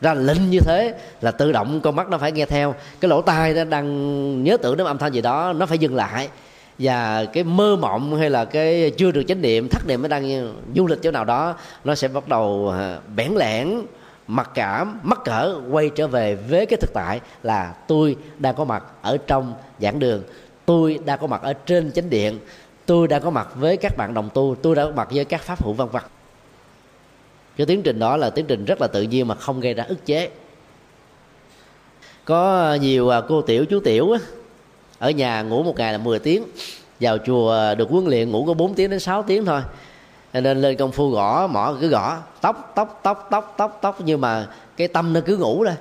Ra 0.00 0.14
lệnh 0.14 0.50
như 0.50 0.60
thế 0.60 0.94
là 1.20 1.30
tự 1.30 1.52
động 1.52 1.80
con 1.80 1.96
mắt 1.96 2.08
nó 2.08 2.18
phải 2.18 2.32
nghe 2.32 2.46
theo. 2.46 2.74
Cái 3.00 3.08
lỗ 3.08 3.22
tai 3.22 3.54
nó 3.54 3.64
đang 3.64 4.44
nhớ 4.44 4.56
tưởng 4.56 4.76
đến 4.76 4.86
âm 4.86 4.98
thanh 4.98 5.12
gì 5.12 5.20
đó 5.20 5.52
nó 5.52 5.66
phải 5.66 5.78
dừng 5.78 5.94
lại. 5.94 6.28
Và 6.78 7.24
cái 7.24 7.44
mơ 7.44 7.76
mộng 7.76 8.16
hay 8.16 8.30
là 8.30 8.44
cái 8.44 8.92
chưa 8.96 9.10
được 9.10 9.22
chánh 9.28 9.42
niệm 9.42 9.68
thất 9.68 9.86
niệm 9.86 10.02
nó 10.02 10.08
đang 10.08 10.52
du 10.74 10.86
lịch 10.86 11.02
chỗ 11.02 11.10
nào 11.10 11.24
đó 11.24 11.56
nó 11.84 11.94
sẽ 11.94 12.08
bắt 12.08 12.28
đầu 12.28 12.72
à, 12.78 12.98
bẽn 13.16 13.32
lẽn 13.36 13.82
mặc 14.26 14.50
cảm 14.54 15.00
mắc 15.02 15.18
cỡ 15.24 15.60
quay 15.70 15.90
trở 15.94 16.06
về 16.06 16.34
với 16.34 16.66
cái 16.66 16.76
thực 16.80 16.90
tại 16.94 17.20
là 17.42 17.74
tôi 17.88 18.16
đang 18.38 18.54
có 18.54 18.64
mặt 18.64 18.84
ở 19.02 19.18
trong 19.26 19.54
giảng 19.80 19.98
đường 19.98 20.22
tôi 20.66 20.98
đang 21.04 21.18
có 21.18 21.26
mặt 21.26 21.42
ở 21.42 21.52
trên 21.52 21.92
chánh 21.92 22.10
điện 22.10 22.38
tôi 22.86 23.08
đang 23.08 23.22
có 23.22 23.30
mặt 23.30 23.48
với 23.54 23.76
các 23.76 23.96
bạn 23.96 24.14
đồng 24.14 24.28
tu 24.34 24.56
tôi 24.62 24.74
đang 24.74 24.86
có 24.86 24.92
mặt 24.96 25.08
với 25.10 25.24
các 25.24 25.40
pháp 25.42 25.64
hữu 25.64 25.72
văn 25.72 25.88
vật 25.88 26.04
cái 27.56 27.66
tiến 27.66 27.82
trình 27.82 27.98
đó 27.98 28.16
là 28.16 28.30
tiến 28.30 28.46
trình 28.46 28.64
rất 28.64 28.80
là 28.80 28.86
tự 28.86 29.02
nhiên 29.02 29.28
mà 29.28 29.34
không 29.34 29.60
gây 29.60 29.74
ra 29.74 29.84
ức 29.84 30.06
chế. 30.06 30.30
Có 32.24 32.74
nhiều 32.80 33.08
à, 33.08 33.20
cô 33.28 33.42
tiểu 33.42 33.64
chú 33.64 33.80
tiểu 33.80 34.12
á, 34.12 34.18
ở 34.98 35.10
nhà 35.10 35.42
ngủ 35.42 35.62
một 35.62 35.76
ngày 35.76 35.92
là 35.92 35.98
10 35.98 36.18
tiếng 36.18 36.44
vào 37.00 37.18
chùa 37.18 37.74
được 37.74 37.90
huấn 37.90 38.04
luyện 38.04 38.30
ngủ 38.30 38.44
có 38.46 38.54
4 38.54 38.74
tiếng 38.74 38.90
đến 38.90 39.00
6 39.00 39.22
tiếng 39.22 39.44
thôi 39.44 39.60
nên 40.40 40.60
lên 40.60 40.76
công 40.76 40.92
phu 40.92 41.10
gõ 41.10 41.46
mỏ 41.46 41.76
cứ 41.80 41.88
gõ. 41.88 42.18
Tóc 42.40 42.72
tóc 42.74 43.00
tóc 43.02 43.28
tóc 43.30 43.54
tóc 43.56 43.78
tóc 43.82 44.00
nhưng 44.04 44.20
mà 44.20 44.46
cái 44.76 44.88
tâm 44.88 45.12
nó 45.12 45.20
cứ 45.26 45.36
ngủ 45.36 45.64
đây 45.64 45.76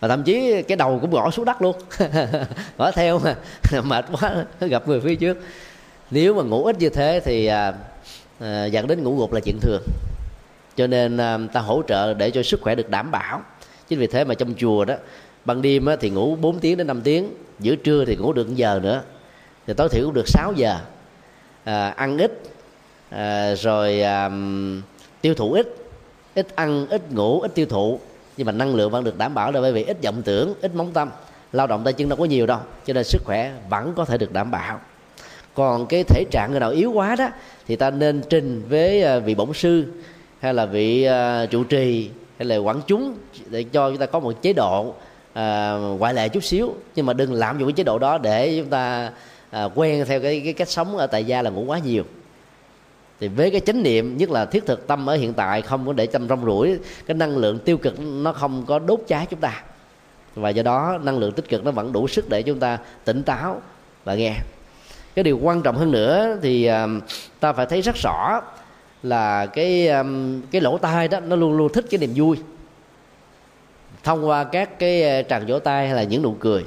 và 0.00 0.08
thậm 0.08 0.22
chí 0.22 0.62
cái 0.62 0.76
đầu 0.76 0.98
cũng 1.00 1.10
gõ 1.10 1.30
xuống 1.30 1.44
đất 1.44 1.62
luôn. 1.62 1.76
Gõ 2.78 2.90
theo 2.90 3.18
mà. 3.18 3.36
Mệt 3.84 4.04
quá 4.20 4.44
gặp 4.60 4.88
người 4.88 5.00
phía 5.00 5.14
trước. 5.14 5.38
Nếu 6.10 6.34
mà 6.34 6.42
ngủ 6.42 6.64
ít 6.64 6.78
như 6.78 6.88
thế 6.88 7.20
thì 7.24 7.46
à, 7.46 7.74
à, 8.40 8.64
dẫn 8.64 8.86
đến 8.86 9.02
ngủ 9.02 9.16
gục 9.16 9.32
là 9.32 9.40
chuyện 9.40 9.58
thường. 9.60 9.82
Cho 10.76 10.86
nên 10.86 11.16
à, 11.16 11.38
ta 11.52 11.60
hỗ 11.60 11.82
trợ 11.88 12.14
để 12.14 12.30
cho 12.30 12.42
sức 12.42 12.60
khỏe 12.62 12.74
được 12.74 12.90
đảm 12.90 13.10
bảo. 13.10 13.42
Chính 13.88 13.98
vì 13.98 14.06
thế 14.06 14.24
mà 14.24 14.34
trong 14.34 14.54
chùa 14.54 14.84
đó 14.84 14.94
ban 15.44 15.62
đêm 15.62 15.86
á, 15.86 15.96
thì 16.00 16.10
ngủ 16.10 16.36
4 16.40 16.58
tiếng 16.58 16.76
đến 16.76 16.86
5 16.86 17.00
tiếng. 17.02 17.34
Giữa 17.58 17.76
trưa 17.76 18.04
thì 18.04 18.16
ngủ 18.16 18.32
được 18.32 18.48
1 18.48 18.54
giờ 18.56 18.80
nữa. 18.82 19.02
Thì 19.66 19.74
tối 19.74 19.88
thiểu 19.88 20.04
cũng 20.04 20.14
được 20.14 20.28
6 20.28 20.52
giờ. 20.56 20.78
À, 21.64 21.88
ăn 21.88 22.18
ít 22.18 22.40
à, 23.10 23.54
rồi 23.54 24.02
à, 24.02 24.30
tiêu 25.20 25.34
thụ 25.34 25.52
ít 25.52 25.74
ít 26.34 26.56
ăn 26.56 26.86
ít 26.90 27.12
ngủ 27.12 27.40
ít 27.40 27.54
tiêu 27.54 27.66
thụ. 27.66 28.00
Nhưng 28.36 28.46
mà 28.46 28.52
năng 28.52 28.74
lượng 28.74 28.90
vẫn 28.90 29.04
được 29.04 29.18
đảm 29.18 29.34
bảo 29.34 29.52
là 29.52 29.60
bởi 29.60 29.72
vì 29.72 29.84
ít 29.84 29.96
vọng 30.02 30.22
tưởng 30.22 30.54
ít 30.60 30.74
móng 30.74 30.92
tâm 30.92 31.10
lao 31.52 31.66
động 31.66 31.84
tay 31.84 31.92
chân 31.92 32.08
đâu 32.08 32.18
có 32.18 32.24
nhiều 32.24 32.46
đâu 32.46 32.58
cho 32.86 32.92
nên 32.92 33.04
sức 33.04 33.22
khỏe 33.24 33.52
vẫn 33.68 33.92
có 33.96 34.04
thể 34.04 34.18
được 34.18 34.32
đảm 34.32 34.50
bảo. 34.50 34.80
Còn 35.54 35.86
cái 35.86 36.04
thể 36.04 36.24
trạng 36.30 36.50
người 36.50 36.60
nào 36.60 36.70
yếu 36.70 36.92
quá 36.92 37.16
đó 37.16 37.28
thì 37.68 37.76
ta 37.76 37.90
nên 37.90 38.22
trình 38.28 38.62
với 38.68 39.02
ờ, 39.02 39.20
vị 39.20 39.34
bổn 39.34 39.52
sư 39.52 39.84
hay 40.40 40.54
là 40.54 40.66
vị 40.66 41.08
uh, 41.08 41.50
trụ 41.50 41.64
trì 41.64 42.10
hay 42.38 42.46
là 42.46 42.56
quản 42.56 42.80
chúng 42.86 43.14
để 43.46 43.62
cho 43.62 43.90
chúng 43.90 43.98
ta 43.98 44.06
có 44.06 44.20
một 44.20 44.42
chế 44.42 44.52
độ 44.52 44.80
uh, 44.88 45.98
ngoại 45.98 46.14
lệ 46.14 46.28
chút 46.28 46.44
xíu. 46.44 46.74
Nhưng 46.94 47.06
mà 47.06 47.12
đừng 47.12 47.32
lạm 47.32 47.58
dụng 47.58 47.68
cái 47.68 47.72
chế 47.72 47.84
độ 47.84 47.98
đó 47.98 48.18
để 48.18 48.56
chúng 48.58 48.70
ta 48.70 49.12
uh, 49.64 49.72
quen 49.74 50.04
theo 50.06 50.20
cái 50.20 50.40
cái 50.44 50.52
cách 50.52 50.68
sống 50.68 50.96
ở 50.96 51.06
tại 51.06 51.24
gia 51.24 51.42
là 51.42 51.50
ngủ 51.50 51.64
quá 51.64 51.78
nhiều 51.78 52.04
thì 53.20 53.28
với 53.28 53.50
cái 53.50 53.60
chánh 53.60 53.82
niệm, 53.82 54.16
nhất 54.16 54.30
là 54.30 54.44
thiết 54.44 54.66
thực 54.66 54.86
tâm 54.86 55.08
ở 55.10 55.16
hiện 55.16 55.34
tại, 55.34 55.62
không 55.62 55.86
có 55.86 55.92
để 55.92 56.06
tâm 56.06 56.28
rong 56.28 56.44
rủi 56.44 56.78
cái 57.06 57.14
năng 57.14 57.36
lượng 57.36 57.58
tiêu 57.58 57.78
cực 57.78 58.00
nó 58.00 58.32
không 58.32 58.64
có 58.66 58.78
đốt 58.78 59.00
cháy 59.06 59.26
chúng 59.30 59.40
ta. 59.40 59.62
Và 60.34 60.50
do 60.50 60.62
đó, 60.62 60.98
năng 61.02 61.18
lượng 61.18 61.32
tích 61.32 61.48
cực 61.48 61.64
nó 61.64 61.70
vẫn 61.70 61.92
đủ 61.92 62.08
sức 62.08 62.28
để 62.28 62.42
chúng 62.42 62.60
ta 62.60 62.78
tỉnh 63.04 63.22
táo 63.22 63.62
và 64.04 64.14
nghe. 64.14 64.36
Cái 65.14 65.22
điều 65.22 65.38
quan 65.38 65.62
trọng 65.62 65.76
hơn 65.76 65.90
nữa 65.90 66.38
thì 66.42 66.64
à, 66.64 66.86
ta 67.40 67.52
phải 67.52 67.66
thấy 67.66 67.82
rất 67.82 67.96
rõ 67.96 68.40
là 69.02 69.46
cái 69.46 69.88
à, 69.88 70.04
cái 70.50 70.60
lỗ 70.60 70.78
tai 70.78 71.08
đó, 71.08 71.20
nó 71.20 71.36
luôn 71.36 71.56
luôn 71.56 71.72
thích 71.72 71.86
cái 71.90 71.98
niềm 71.98 72.12
vui. 72.14 72.36
Thông 74.04 74.28
qua 74.28 74.44
các 74.44 74.78
cái 74.78 75.02
à, 75.02 75.22
tràng 75.22 75.46
vỗ 75.46 75.58
tay 75.58 75.86
hay 75.86 75.96
là 75.96 76.02
những 76.02 76.22
nụ 76.22 76.36
cười 76.40 76.64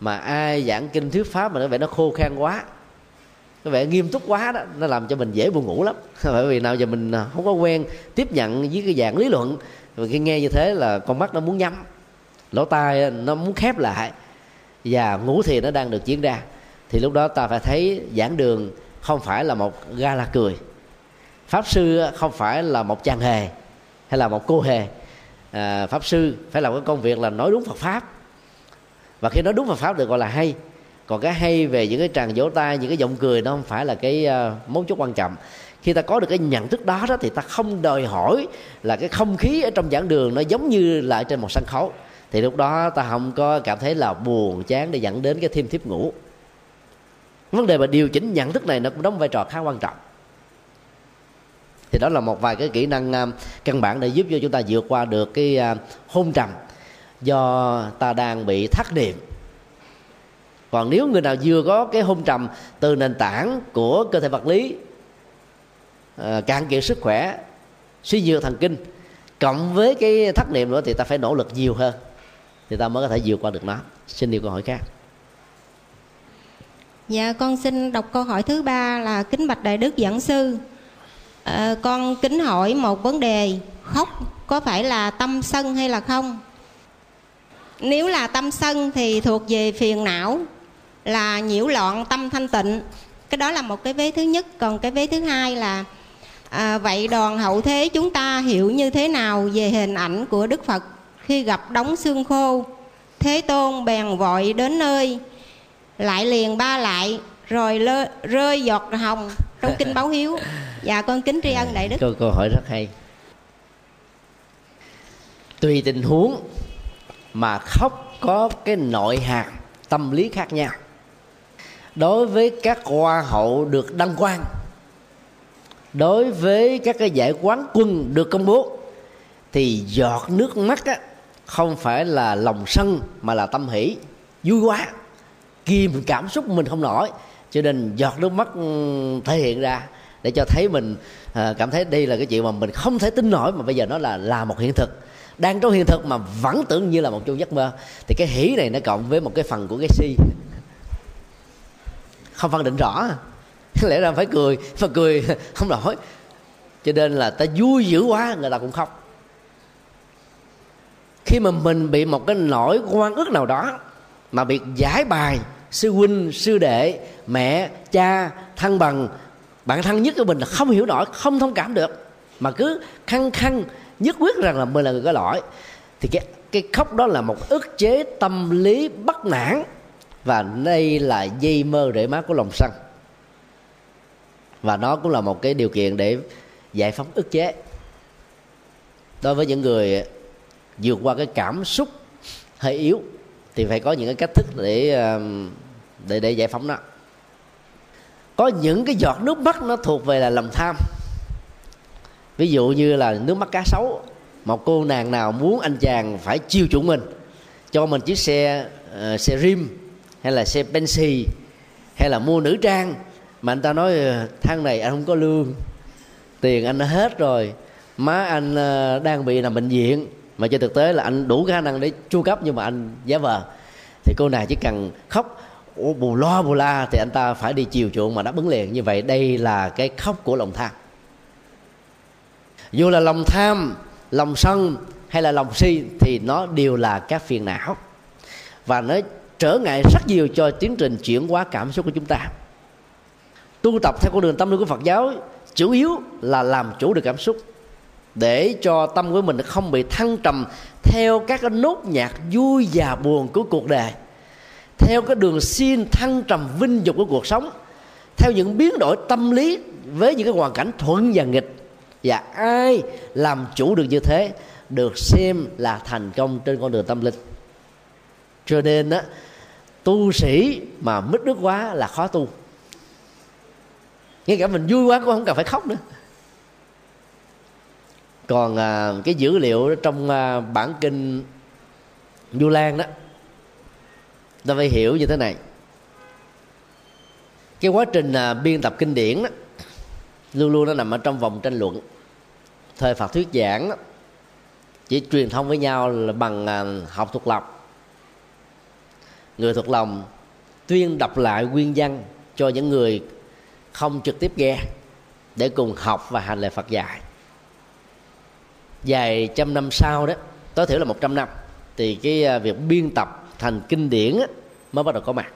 mà 0.00 0.16
ai 0.16 0.62
giảng 0.62 0.88
kinh 0.88 1.10
thuyết 1.10 1.32
pháp 1.32 1.52
mà 1.52 1.60
nó 1.60 1.68
vẻ 1.68 1.78
nó 1.78 1.86
khô 1.86 2.10
khan 2.10 2.36
quá 2.36 2.64
cái 3.64 3.72
vẻ 3.72 3.86
nghiêm 3.86 4.08
túc 4.08 4.22
quá 4.26 4.52
đó 4.52 4.60
nó 4.78 4.86
làm 4.86 5.06
cho 5.06 5.16
mình 5.16 5.32
dễ 5.32 5.50
buồn 5.50 5.66
ngủ 5.66 5.84
lắm. 5.84 5.94
Bởi 6.24 6.46
vì 6.46 6.60
nào 6.60 6.74
giờ 6.74 6.86
mình 6.86 7.12
à, 7.12 7.26
không 7.34 7.44
có 7.44 7.52
quen 7.52 7.84
tiếp 8.14 8.32
nhận 8.32 8.60
với 8.60 8.82
cái 8.84 8.94
dạng 8.94 9.16
lý 9.16 9.28
luận 9.28 9.56
và 9.96 10.06
khi 10.10 10.18
nghe 10.18 10.40
như 10.40 10.48
thế 10.48 10.74
là 10.74 10.98
con 10.98 11.18
mắt 11.18 11.34
nó 11.34 11.40
muốn 11.40 11.58
nhắm 11.58 11.74
lỗ 12.52 12.64
tai 12.64 13.10
nó 13.10 13.34
muốn 13.34 13.54
khép 13.54 13.78
lại 13.78 14.12
và 14.84 15.16
ngủ 15.16 15.42
thì 15.42 15.60
nó 15.60 15.70
đang 15.70 15.90
được 15.90 16.04
diễn 16.04 16.20
ra. 16.20 16.42
Thì 16.90 16.98
lúc 16.98 17.12
đó 17.12 17.28
ta 17.28 17.48
phải 17.48 17.60
thấy 17.60 18.00
giảng 18.16 18.36
đường 18.36 18.70
không 19.00 19.20
phải 19.20 19.44
là 19.44 19.54
một 19.54 19.74
ga 19.96 20.14
la 20.14 20.24
cười. 20.24 20.56
Pháp 21.46 21.66
sư 21.66 22.02
không 22.14 22.32
phải 22.32 22.62
là 22.62 22.82
một 22.82 23.04
chàng 23.04 23.20
hề 23.20 23.48
hay 24.08 24.18
là 24.18 24.28
một 24.28 24.46
cô 24.46 24.60
hề. 24.60 24.86
À, 25.50 25.86
pháp 25.86 26.04
sư 26.04 26.36
phải 26.50 26.62
làm 26.62 26.72
cái 26.72 26.82
công 26.84 27.00
việc 27.00 27.18
là 27.18 27.30
nói 27.30 27.50
đúng 27.50 27.64
phật 27.64 27.76
pháp. 27.76 28.04
Và 29.20 29.28
khi 29.28 29.42
nói 29.42 29.52
đúng 29.52 29.68
phật 29.68 29.78
pháp 29.78 29.96
được 29.96 30.08
gọi 30.08 30.18
là 30.18 30.26
hay 30.26 30.54
còn 31.08 31.20
cái 31.20 31.32
hay 31.32 31.66
về 31.66 31.88
những 31.88 31.98
cái 31.98 32.08
tràng 32.14 32.32
vỗ 32.34 32.50
tay 32.50 32.78
những 32.78 32.88
cái 32.88 32.96
giọng 32.96 33.16
cười 33.16 33.42
nó 33.42 33.50
không 33.50 33.62
phải 33.62 33.84
là 33.84 33.94
cái 33.94 34.26
uh, 34.26 34.70
mấu 34.70 34.84
chốt 34.88 35.00
quan 35.00 35.12
trọng. 35.12 35.36
Khi 35.82 35.92
ta 35.92 36.02
có 36.02 36.20
được 36.20 36.26
cái 36.30 36.38
nhận 36.38 36.68
thức 36.68 36.86
đó 36.86 37.06
đó 37.08 37.16
thì 37.20 37.30
ta 37.30 37.42
không 37.42 37.82
đòi 37.82 38.04
hỏi 38.04 38.46
là 38.82 38.96
cái 38.96 39.08
không 39.08 39.36
khí 39.36 39.62
ở 39.62 39.70
trong 39.70 39.90
giảng 39.90 40.08
đường 40.08 40.34
nó 40.34 40.40
giống 40.40 40.68
như 40.68 41.00
là 41.00 41.22
trên 41.22 41.40
một 41.40 41.50
sân 41.50 41.64
khấu. 41.66 41.92
Thì 42.30 42.40
lúc 42.40 42.56
đó 42.56 42.90
ta 42.90 43.06
không 43.10 43.32
có 43.36 43.60
cảm 43.60 43.78
thấy 43.78 43.94
là 43.94 44.14
buồn 44.14 44.62
chán 44.62 44.90
để 44.90 44.98
dẫn 44.98 45.22
đến 45.22 45.40
cái 45.40 45.50
thêm 45.52 45.68
thiếp 45.68 45.86
ngủ. 45.86 46.12
Vấn 47.52 47.66
đề 47.66 47.78
mà 47.78 47.86
điều 47.86 48.08
chỉnh 48.08 48.32
nhận 48.32 48.52
thức 48.52 48.66
này 48.66 48.80
nó 48.80 48.90
cũng 48.90 49.02
đóng 49.02 49.18
vai 49.18 49.28
trò 49.28 49.44
khá 49.44 49.58
quan 49.58 49.78
trọng. 49.78 49.94
Thì 51.92 51.98
đó 51.98 52.08
là 52.08 52.20
một 52.20 52.40
vài 52.40 52.56
cái 52.56 52.68
kỹ 52.68 52.86
năng 52.86 53.10
uh, 53.10 53.28
căn 53.64 53.80
bản 53.80 54.00
để 54.00 54.08
giúp 54.08 54.26
cho 54.30 54.38
chúng 54.42 54.50
ta 54.50 54.62
vượt 54.68 54.84
qua 54.88 55.04
được 55.04 55.34
cái 55.34 55.58
uh, 55.72 55.78
hôn 56.08 56.32
trầm 56.32 56.48
do 57.20 57.82
ta 57.98 58.12
đang 58.12 58.46
bị 58.46 58.66
thắt 58.66 58.92
niệm 58.92 59.16
còn 60.70 60.90
nếu 60.90 61.06
người 61.06 61.20
nào 61.20 61.36
vừa 61.44 61.62
có 61.62 61.84
cái 61.84 62.02
hôn 62.02 62.22
trầm 62.24 62.48
từ 62.80 62.96
nền 62.96 63.14
tảng 63.14 63.60
của 63.72 64.04
cơ 64.12 64.20
thể 64.20 64.28
vật 64.28 64.46
lý 64.46 64.74
uh, 66.20 66.46
cạn 66.46 66.66
kiệt 66.66 66.84
sức 66.84 66.98
khỏe 67.00 67.38
suy 68.02 68.22
nhược 68.22 68.42
thần 68.42 68.56
kinh 68.60 68.76
cộng 69.40 69.74
với 69.74 69.94
cái 69.94 70.32
thất 70.32 70.50
niệm 70.50 70.70
nữa 70.70 70.80
thì 70.84 70.94
ta 70.94 71.04
phải 71.04 71.18
nỗ 71.18 71.34
lực 71.34 71.48
nhiều 71.54 71.74
hơn. 71.74 71.94
Thì 72.70 72.76
ta 72.76 72.88
mới 72.88 73.08
có 73.08 73.14
thể 73.14 73.22
vượt 73.24 73.38
qua 73.42 73.50
được 73.50 73.64
nó. 73.64 73.76
Xin 74.06 74.30
điều 74.30 74.40
câu 74.40 74.50
hỏi 74.50 74.62
khác. 74.62 74.80
Dạ 77.08 77.32
con 77.32 77.56
xin 77.56 77.92
đọc 77.92 78.04
câu 78.12 78.22
hỏi 78.22 78.42
thứ 78.42 78.62
ba 78.62 78.98
là 78.98 79.22
kính 79.22 79.46
bạch 79.46 79.62
đại 79.62 79.78
đức 79.78 79.94
giảng 79.98 80.20
sư. 80.20 80.58
À, 81.44 81.74
con 81.82 82.16
kính 82.16 82.40
hỏi 82.40 82.74
một 82.74 83.02
vấn 83.02 83.20
đề 83.20 83.58
khóc 83.82 84.08
có 84.46 84.60
phải 84.60 84.84
là 84.84 85.10
tâm 85.10 85.42
sân 85.42 85.74
hay 85.74 85.88
là 85.88 86.00
không? 86.00 86.38
Nếu 87.80 88.08
là 88.08 88.26
tâm 88.26 88.50
sân 88.50 88.90
thì 88.94 89.20
thuộc 89.20 89.42
về 89.48 89.72
phiền 89.72 90.04
não 90.04 90.40
là 91.08 91.40
nhiễu 91.40 91.66
loạn 91.66 92.04
tâm 92.04 92.30
thanh 92.30 92.48
tịnh. 92.48 92.80
Cái 93.30 93.38
đó 93.38 93.50
là 93.50 93.62
một 93.62 93.84
cái 93.84 93.92
vế 93.92 94.10
thứ 94.10 94.22
nhất. 94.22 94.46
Còn 94.58 94.78
cái 94.78 94.90
vế 94.90 95.06
thứ 95.06 95.20
hai 95.20 95.56
là 95.56 95.84
à, 96.50 96.78
vậy 96.78 97.08
đoàn 97.08 97.38
hậu 97.38 97.60
thế 97.60 97.88
chúng 97.92 98.10
ta 98.10 98.38
hiểu 98.38 98.70
như 98.70 98.90
thế 98.90 99.08
nào 99.08 99.48
về 99.54 99.68
hình 99.68 99.94
ảnh 99.94 100.26
của 100.26 100.46
đức 100.46 100.64
phật 100.64 100.82
khi 101.24 101.42
gặp 101.42 101.70
đống 101.70 101.96
xương 101.96 102.24
khô? 102.24 102.64
Thế 103.18 103.40
tôn 103.40 103.84
bèn 103.84 104.16
vội 104.16 104.52
đến 104.52 104.78
nơi 104.78 105.18
lại 105.98 106.26
liền 106.26 106.56
ba 106.56 106.78
lại 106.78 107.20
rồi 107.48 107.78
lơ, 107.78 108.04
rơi 108.22 108.62
giọt 108.62 108.88
hồng 108.92 109.30
trong 109.60 109.74
kinh 109.78 109.94
báo 109.94 110.08
hiếu. 110.08 110.38
Dạ 110.82 111.02
con 111.02 111.22
kính 111.22 111.40
tri 111.42 111.52
ân 111.52 111.68
đại 111.74 111.88
đức. 111.88 111.96
Câu 112.00 112.14
câu 112.18 112.30
hỏi 112.30 112.48
rất 112.48 112.68
hay. 112.68 112.88
Tùy 115.60 115.82
tình 115.84 116.02
huống 116.02 116.48
mà 117.32 117.58
khóc 117.58 118.16
có 118.20 118.48
cái 118.64 118.76
nội 118.76 119.16
hạt 119.16 119.52
tâm 119.88 120.10
lý 120.10 120.28
khác 120.28 120.52
nhau 120.52 120.70
đối 121.98 122.26
với 122.26 122.50
các 122.62 122.84
hoa 122.84 123.22
hậu 123.22 123.64
được 123.64 123.96
đăng 123.96 124.16
quang 124.16 124.44
đối 125.92 126.30
với 126.30 126.78
các 126.78 126.96
cái 126.98 127.10
giải 127.10 127.34
quán 127.42 127.66
quân 127.74 128.14
được 128.14 128.30
công 128.30 128.46
bố 128.46 128.78
thì 129.52 129.82
giọt 129.86 130.30
nước 130.30 130.56
mắt 130.56 130.84
á, 130.84 130.98
không 131.46 131.76
phải 131.76 132.04
là 132.04 132.34
lòng 132.34 132.64
sân 132.66 133.00
mà 133.22 133.34
là 133.34 133.46
tâm 133.46 133.68
hỷ. 133.68 133.96
Vui 134.42 134.60
quá 134.60 134.88
kìm 135.64 136.02
cảm 136.06 136.28
xúc 136.28 136.48
mình 136.48 136.66
không 136.66 136.80
nổi. 136.80 137.08
Cho 137.50 137.62
nên 137.62 137.92
giọt 137.96 138.14
nước 138.18 138.32
mắt 138.32 138.48
ừ, 138.54 139.20
thể 139.24 139.36
hiện 139.36 139.60
ra 139.60 139.88
để 140.22 140.30
cho 140.30 140.44
thấy 140.48 140.68
mình 140.68 140.96
à, 141.32 141.54
cảm 141.58 141.70
thấy 141.70 141.84
đây 141.84 142.06
là 142.06 142.16
cái 142.16 142.26
chuyện 142.26 142.44
mà 142.44 142.50
mình 142.50 142.70
không 142.70 142.98
thể 142.98 143.10
tin 143.10 143.30
nổi 143.30 143.52
mà 143.52 143.62
bây 143.62 143.76
giờ 143.76 143.86
nó 143.86 143.98
là 143.98 144.16
là 144.16 144.44
một 144.44 144.58
hiện 144.58 144.72
thực. 144.72 144.90
Đang 145.38 145.60
trong 145.60 145.72
hiện 145.72 145.86
thực 145.86 146.06
mà 146.06 146.16
vẫn 146.16 146.64
tưởng 146.68 146.90
như 146.90 147.00
là 147.00 147.10
một 147.10 147.26
chung 147.26 147.38
giấc 147.38 147.52
mơ. 147.52 147.72
Thì 148.06 148.14
cái 148.18 148.26
hỷ 148.26 148.56
này 148.56 148.70
nó 148.70 148.78
cộng 148.84 149.08
với 149.08 149.20
một 149.20 149.34
cái 149.34 149.44
phần 149.48 149.68
của 149.68 149.78
cái 149.78 149.88
si 149.88 150.16
không 152.38 152.50
phân 152.50 152.64
định 152.64 152.76
rõ. 152.76 153.08
Lẽ 153.82 154.00
ra 154.00 154.12
phải 154.12 154.26
cười. 154.26 154.58
Mà 154.80 154.88
cười, 154.94 155.24
không 155.54 155.68
nổi. 155.68 155.96
Cho 156.84 156.92
nên 156.92 157.12
là 157.12 157.30
ta 157.30 157.44
vui 157.56 157.86
dữ 157.86 158.02
quá, 158.02 158.36
người 158.40 158.50
ta 158.50 158.58
cũng 158.58 158.72
khóc. 158.72 159.04
Khi 161.24 161.40
mà 161.40 161.50
mình 161.50 161.90
bị 161.90 162.04
một 162.04 162.26
cái 162.26 162.36
nỗi 162.36 162.80
quan 162.90 163.14
ức 163.14 163.28
nào 163.30 163.46
đó, 163.46 163.78
mà 164.32 164.44
bị 164.44 164.60
giải 164.74 165.04
bài, 165.04 165.38
sư 165.70 165.90
huynh, 165.90 166.32
sư 166.32 166.58
đệ, 166.58 167.00
mẹ, 167.26 167.70
cha 167.92 168.30
thân 168.56 168.78
bằng, 168.78 169.08
bạn 169.64 169.82
thân 169.82 170.02
nhất 170.02 170.14
của 170.16 170.24
mình 170.24 170.38
là 170.38 170.46
không 170.46 170.70
hiểu 170.70 170.86
nổi, 170.86 171.04
không 171.12 171.38
thông 171.38 171.54
cảm 171.54 171.74
được, 171.74 172.06
mà 172.40 172.50
cứ 172.50 172.80
khăng 173.06 173.30
khăng 173.30 173.64
nhất 173.98 174.16
quyết 174.18 174.36
rằng 174.36 174.58
là 174.58 174.64
mình 174.64 174.84
là 174.84 174.90
người 174.92 175.02
có 175.04 175.12
lỗi, 175.12 175.40
thì 176.00 176.08
cái 176.12 176.24
cái 176.52 176.62
khóc 176.72 176.94
đó 176.94 177.06
là 177.06 177.20
một 177.20 177.48
ức 177.48 177.78
chế 177.78 178.04
tâm 178.20 178.50
lý 178.64 178.88
bất 178.88 179.26
mãn 179.26 179.62
và 180.24 180.42
đây 180.42 180.98
là 180.98 181.22
dây 181.22 181.64
mơ 181.64 181.92
rễ 181.94 182.06
má 182.06 182.20
của 182.20 182.34
lòng 182.34 182.50
sân. 182.52 182.70
Và 184.62 184.76
nó 184.76 184.96
cũng 184.96 185.12
là 185.12 185.20
một 185.20 185.42
cái 185.42 185.54
điều 185.54 185.68
kiện 185.68 185.96
để 185.96 186.18
giải 186.72 186.92
phóng 186.92 187.06
ức 187.14 187.30
chế. 187.30 187.54
Đối 189.22 189.34
với 189.34 189.46
những 189.46 189.60
người 189.60 190.04
vượt 190.78 190.98
qua 191.02 191.14
cái 191.14 191.26
cảm 191.26 191.64
xúc 191.64 191.88
hơi 192.58 192.74
yếu 192.74 193.02
thì 193.54 193.64
phải 193.64 193.80
có 193.80 193.92
những 193.92 194.06
cái 194.06 194.14
cách 194.14 194.30
thức 194.34 194.46
để 194.56 195.08
để 196.08 196.20
để 196.20 196.30
giải 196.30 196.48
phóng 196.48 196.66
nó. 196.66 196.76
Có 198.36 198.48
những 198.48 198.84
cái 198.84 198.94
giọt 198.94 199.18
nước 199.22 199.38
mắt 199.38 199.62
nó 199.62 199.76
thuộc 199.76 200.06
về 200.06 200.20
là 200.20 200.30
lòng 200.30 200.48
tham. 200.52 200.76
Ví 202.36 202.50
dụ 202.50 202.68
như 202.68 202.96
là 202.96 203.12
nước 203.12 203.34
mắt 203.34 203.48
cá 203.52 203.62
sấu 203.66 204.02
một 204.44 204.64
cô 204.64 204.84
nàng 204.84 205.10
nào 205.10 205.32
muốn 205.32 205.60
anh 205.60 205.76
chàng 205.80 206.18
phải 206.18 206.38
chiêu 206.38 206.66
chuộng 206.70 206.86
mình 206.86 207.00
cho 207.70 207.86
mình 207.86 208.00
chiếc 208.00 208.18
xe 208.18 208.66
uh, 209.14 209.20
xe 209.20 209.38
rim 209.38 209.77
hay 210.28 210.32
là 210.32 210.44
xe 210.44 210.62
Benzi 210.62 211.24
hay 211.96 212.10
là 212.10 212.18
mua 212.18 212.40
nữ 212.40 212.56
trang. 212.62 212.94
Mà 213.42 213.52
anh 213.52 213.62
ta 213.62 213.72
nói 213.72 213.98
ờ, 213.98 214.28
tháng 214.42 214.62
này 214.62 214.80
anh 214.80 214.92
không 214.92 215.04
có 215.04 215.14
lương, 215.14 215.54
tiền 216.40 216.66
anh 216.66 216.78
đã 216.78 216.86
hết 216.86 217.18
rồi, 217.18 217.52
má 217.96 218.24
anh 218.24 218.54
ờ, 218.54 218.98
đang 218.98 219.24
bị 219.24 219.40
nằm 219.40 219.54
bệnh 219.54 219.68
viện. 219.68 220.06
Mà 220.38 220.48
trên 220.48 220.60
thực 220.60 220.74
tế 220.74 220.92
là 220.92 221.02
anh 221.02 221.28
đủ 221.28 221.44
khả 221.44 221.60
năng 221.60 221.80
để 221.80 221.92
chu 222.08 222.22
cấp, 222.22 222.38
nhưng 222.42 222.54
mà 222.54 222.64
anh 222.64 222.90
giá 223.04 223.18
vờ. 223.18 223.44
Thì 224.04 224.14
cô 224.16 224.28
này 224.28 224.46
chỉ 224.46 224.54
cần 224.54 224.90
khóc 225.08 225.42
bù 225.76 226.16
lo, 226.16 226.42
bù 226.42 226.54
la, 226.54 226.86
thì 226.92 226.98
anh 226.98 227.10
ta 227.10 227.34
phải 227.34 227.52
đi 227.52 227.64
chiều 227.64 227.90
chuộng 227.94 228.14
mà 228.14 228.22
đáp 228.22 228.36
ứng 228.36 228.48
liền. 228.48 228.72
Như 228.72 228.82
vậy 228.82 229.02
đây 229.02 229.38
là 229.38 229.68
cái 229.68 229.90
khóc 229.96 230.24
của 230.24 230.36
lòng 230.36 230.52
tham. 230.52 230.70
Dù 232.72 232.90
là 232.90 233.00
lòng 233.00 233.24
tham, 233.26 233.74
lòng 234.10 234.36
sân 234.36 234.76
hay 235.08 235.22
là 235.22 235.32
lòng 235.32 235.54
si 235.54 235.82
thì 236.00 236.18
nó 236.18 236.46
đều 236.46 236.76
là 236.76 236.98
các 236.98 237.22
phiền 237.22 237.44
não. 237.44 237.76
Và 238.66 238.80
nó 238.80 238.94
trở 239.38 239.58
ngại 239.58 239.82
rất 239.92 240.06
nhiều 240.06 240.28
cho 240.28 240.50
tiến 240.50 240.76
trình 240.76 240.96
chuyển 241.02 241.28
hóa 241.28 241.44
cảm 241.44 241.72
xúc 241.72 241.84
của 241.84 241.90
chúng 241.94 242.04
ta. 242.04 242.28
Tu 243.62 243.78
tập 243.82 243.94
theo 244.00 244.10
con 244.12 244.22
đường 244.22 244.36
tâm 244.36 244.50
linh 244.50 244.60
của 244.60 244.66
phật 244.66 244.82
giáo, 244.84 245.12
chủ 245.54 245.70
yếu 245.70 245.90
là 246.20 246.42
làm 246.42 246.72
chủ 246.78 246.94
được 246.94 247.00
cảm 247.04 247.18
xúc. 247.18 247.36
Để 248.14 248.54
cho 248.62 248.86
tâm 248.86 249.12
của 249.12 249.22
mình 249.22 249.42
không 249.42 249.70
bị 249.70 249.82
thăng 249.82 250.16
trầm 250.16 250.44
theo 250.82 251.20
các 251.20 251.40
cái 251.40 251.50
nốt 251.50 251.82
nhạc 251.84 252.12
vui 252.32 252.68
và 252.72 252.96
buồn 252.96 253.28
của 253.28 253.42
cuộc 253.42 253.66
đời, 253.66 253.92
theo 254.78 255.02
cái 255.02 255.16
đường 255.16 255.40
xin 255.40 255.84
thăng 255.90 256.22
trầm 256.22 256.48
vinh 256.60 256.86
dục 256.86 256.96
của 256.96 257.04
cuộc 257.04 257.26
sống, 257.26 257.50
theo 258.16 258.32
những 258.32 258.58
biến 258.58 258.78
đổi 258.78 258.96
tâm 259.08 259.30
lý 259.30 259.58
với 259.84 260.14
những 260.14 260.24
cái 260.24 260.34
hoàn 260.34 260.52
cảnh 260.52 260.70
thuận 260.78 261.12
và 261.14 261.24
nghịch. 261.24 261.54
Và 262.04 262.22
ai 262.34 262.82
làm 263.14 263.46
chủ 263.54 263.74
được 263.74 263.84
như 263.84 264.00
thế 264.00 264.32
được 264.70 264.98
xem 264.98 265.46
là 265.58 265.80
thành 265.84 266.10
công 266.16 266.40
trên 266.44 266.60
con 266.60 266.72
đường 266.72 266.86
tâm 266.86 267.00
linh. 267.00 267.14
Cho 268.46 268.60
nên 268.60 268.90
á 268.90 269.02
tu 269.88 270.12
sĩ 270.12 270.60
mà 270.80 271.00
mít 271.00 271.20
nước 271.20 271.36
quá 271.40 271.74
là 271.74 271.86
khó 271.86 272.06
tu. 272.06 272.28
Ngay 274.26 274.36
cả 274.36 274.46
mình 274.46 274.66
vui 274.70 274.84
quá 274.84 274.98
cũng 274.98 275.14
không 275.14 275.24
cần 275.24 275.36
phải 275.36 275.44
khóc 275.44 275.66
nữa. 275.66 275.76
Còn 278.26 278.56
à, 278.56 278.92
cái 279.04 279.14
dữ 279.14 279.38
liệu 279.38 279.74
trong 279.74 280.10
à, 280.10 280.40
bản 280.40 280.74
kinh 280.80 281.24
du 282.32 282.48
lan 282.48 282.76
đó 282.76 282.84
ta 284.46 284.54
phải 284.54 284.68
hiểu 284.68 284.96
như 284.96 285.06
thế 285.06 285.16
này. 285.16 285.36
Cái 287.60 287.70
quá 287.70 287.84
trình 287.84 288.12
à, 288.12 288.34
biên 288.34 288.60
tập 288.60 288.74
kinh 288.78 288.94
điển 288.94 289.22
đó 289.22 289.28
luôn 290.34 290.52
luôn 290.52 290.66
nó 290.66 290.74
nằm 290.74 290.94
ở 290.94 290.98
trong 290.98 291.18
vòng 291.18 291.40
tranh 291.42 291.58
luận. 291.58 291.80
Thời 292.78 292.94
phật 292.94 293.12
thuyết 293.12 293.28
giảng 293.34 293.68
đó, 293.68 293.76
chỉ 294.88 295.02
truyền 295.12 295.30
thông 295.30 295.48
với 295.48 295.58
nhau 295.58 295.90
là 295.90 296.12
bằng 296.12 296.46
à, 296.46 296.64
học 296.88 297.10
thuộc 297.12 297.26
lòng 297.26 297.57
người 299.38 299.54
thuộc 299.54 299.68
lòng 299.68 300.04
tuyên 300.66 300.98
đọc 300.98 301.18
lại 301.18 301.44
nguyên 301.44 301.72
văn 301.76 302.02
cho 302.36 302.48
những 302.48 302.68
người 302.68 303.02
không 303.72 304.00
trực 304.04 304.20
tiếp 304.20 304.32
nghe 304.36 304.58
để 305.36 305.48
cùng 305.48 305.74
học 305.76 306.06
và 306.10 306.20
hành 306.20 306.40
lời 306.40 306.50
Phật 306.50 306.68
dạy. 306.68 307.00
Vài 308.82 309.28
trăm 309.34 309.54
năm 309.54 309.70
sau 309.70 310.06
đó, 310.06 310.14
tối 310.54 310.66
thiểu 310.66 310.78
là 310.78 310.84
một 310.84 311.00
trăm 311.00 311.14
năm, 311.14 311.28
thì 311.76 311.94
cái 311.94 312.24
à, 312.24 312.38
việc 312.38 312.56
biên 312.68 312.90
tập 312.90 313.28
thành 313.38 313.60
kinh 313.68 313.90
điển 313.90 314.16
mới 314.72 314.84
bắt 314.84 314.92
đầu 314.92 315.02
có 315.06 315.12
mặt. 315.12 315.32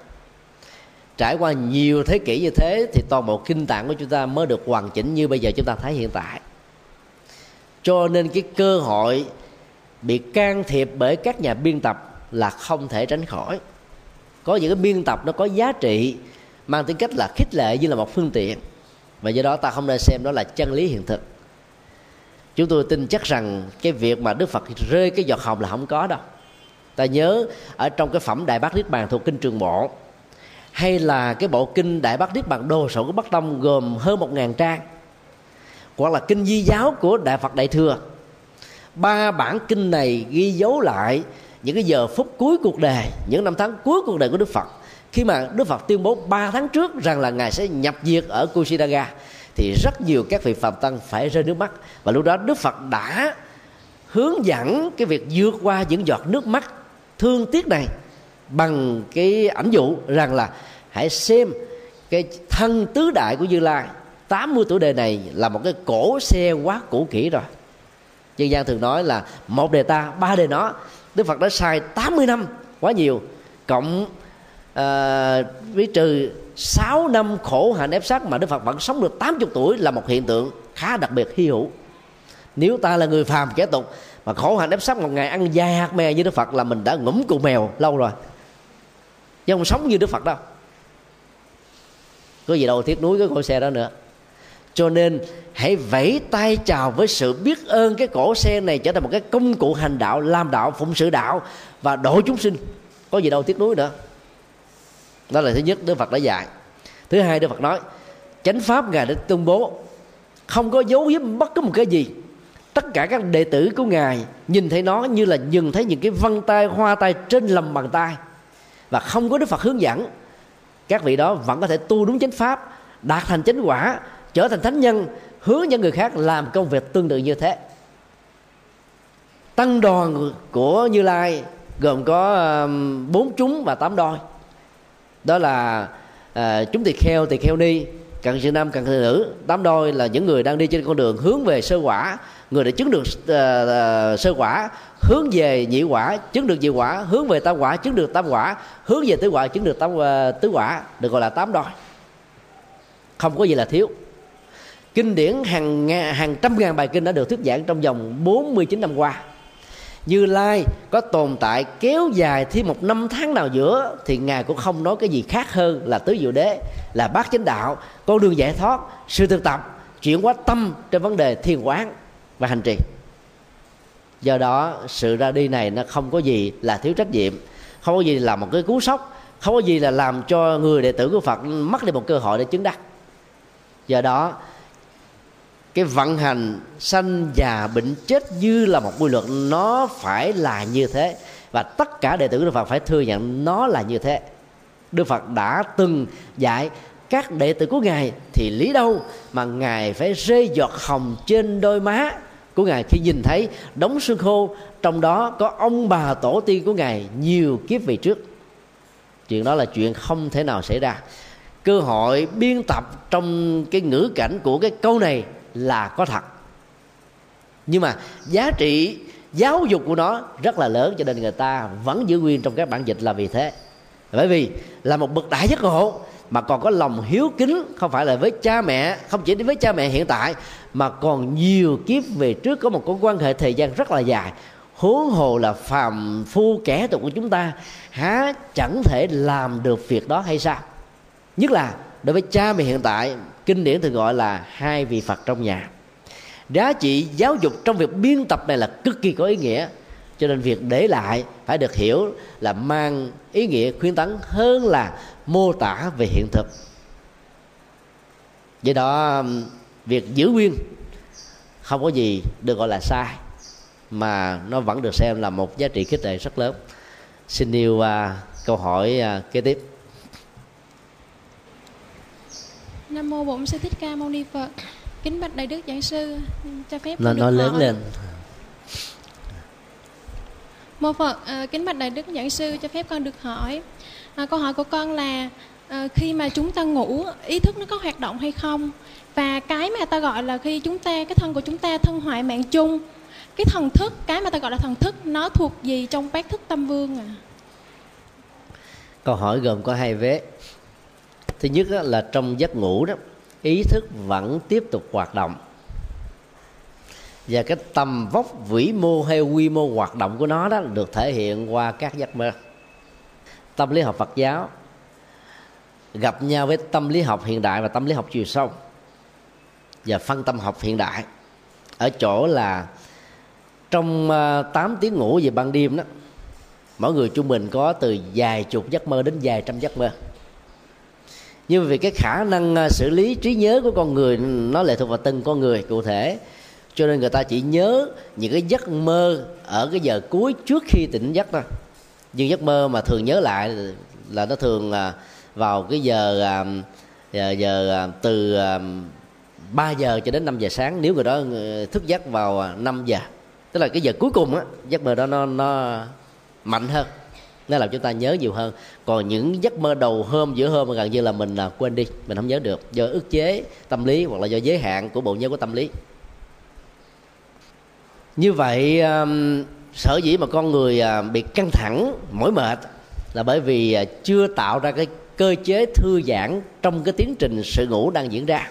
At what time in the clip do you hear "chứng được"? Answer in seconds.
142.71-143.03, 146.17-146.57, 147.77-148.13, 149.49-149.79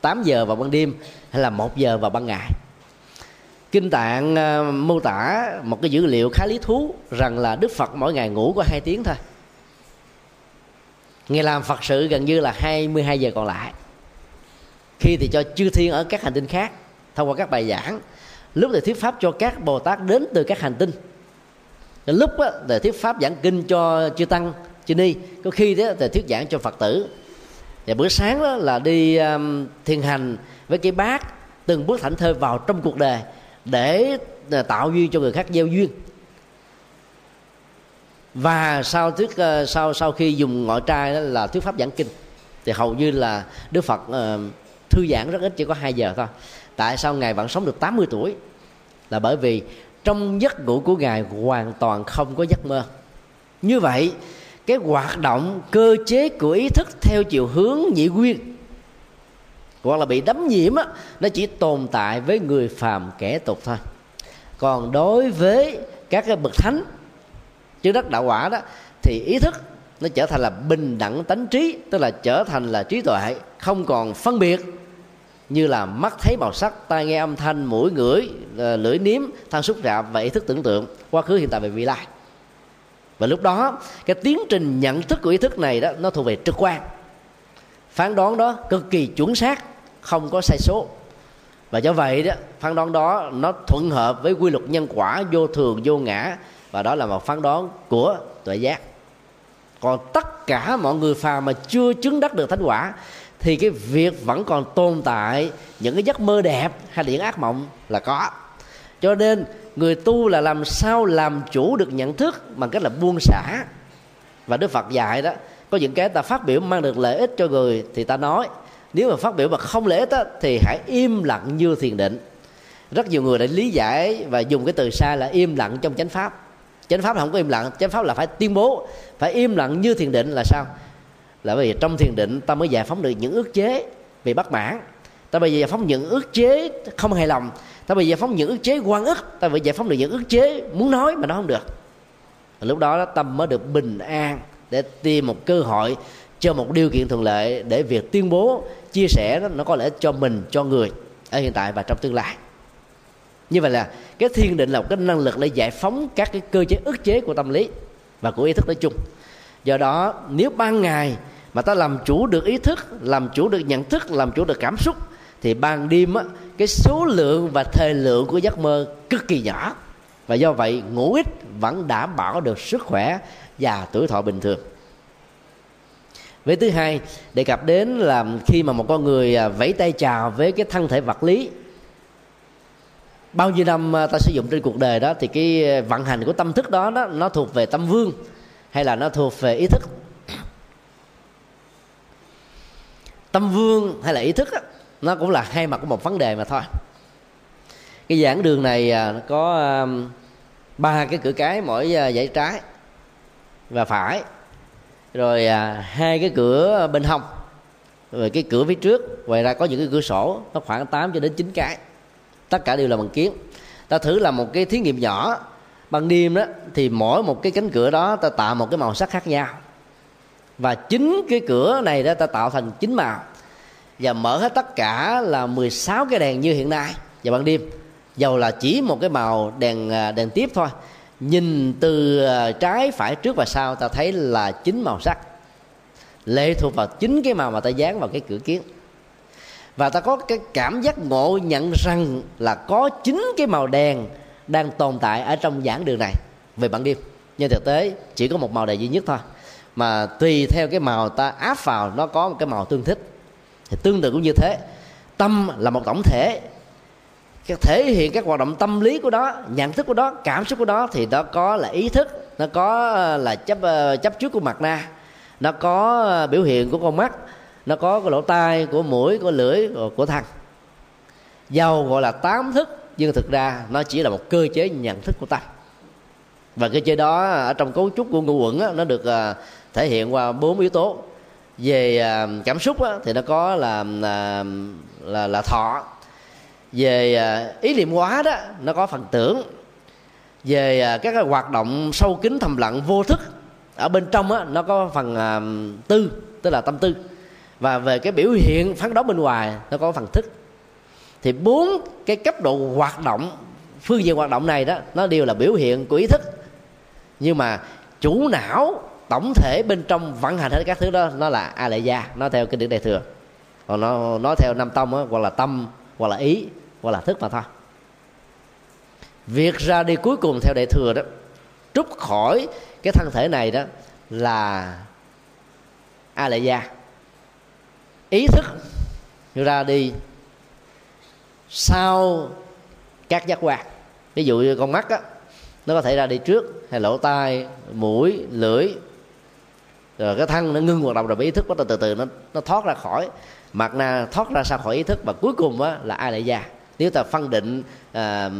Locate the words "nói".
118.16-118.48, 140.90-141.16, 158.66-158.74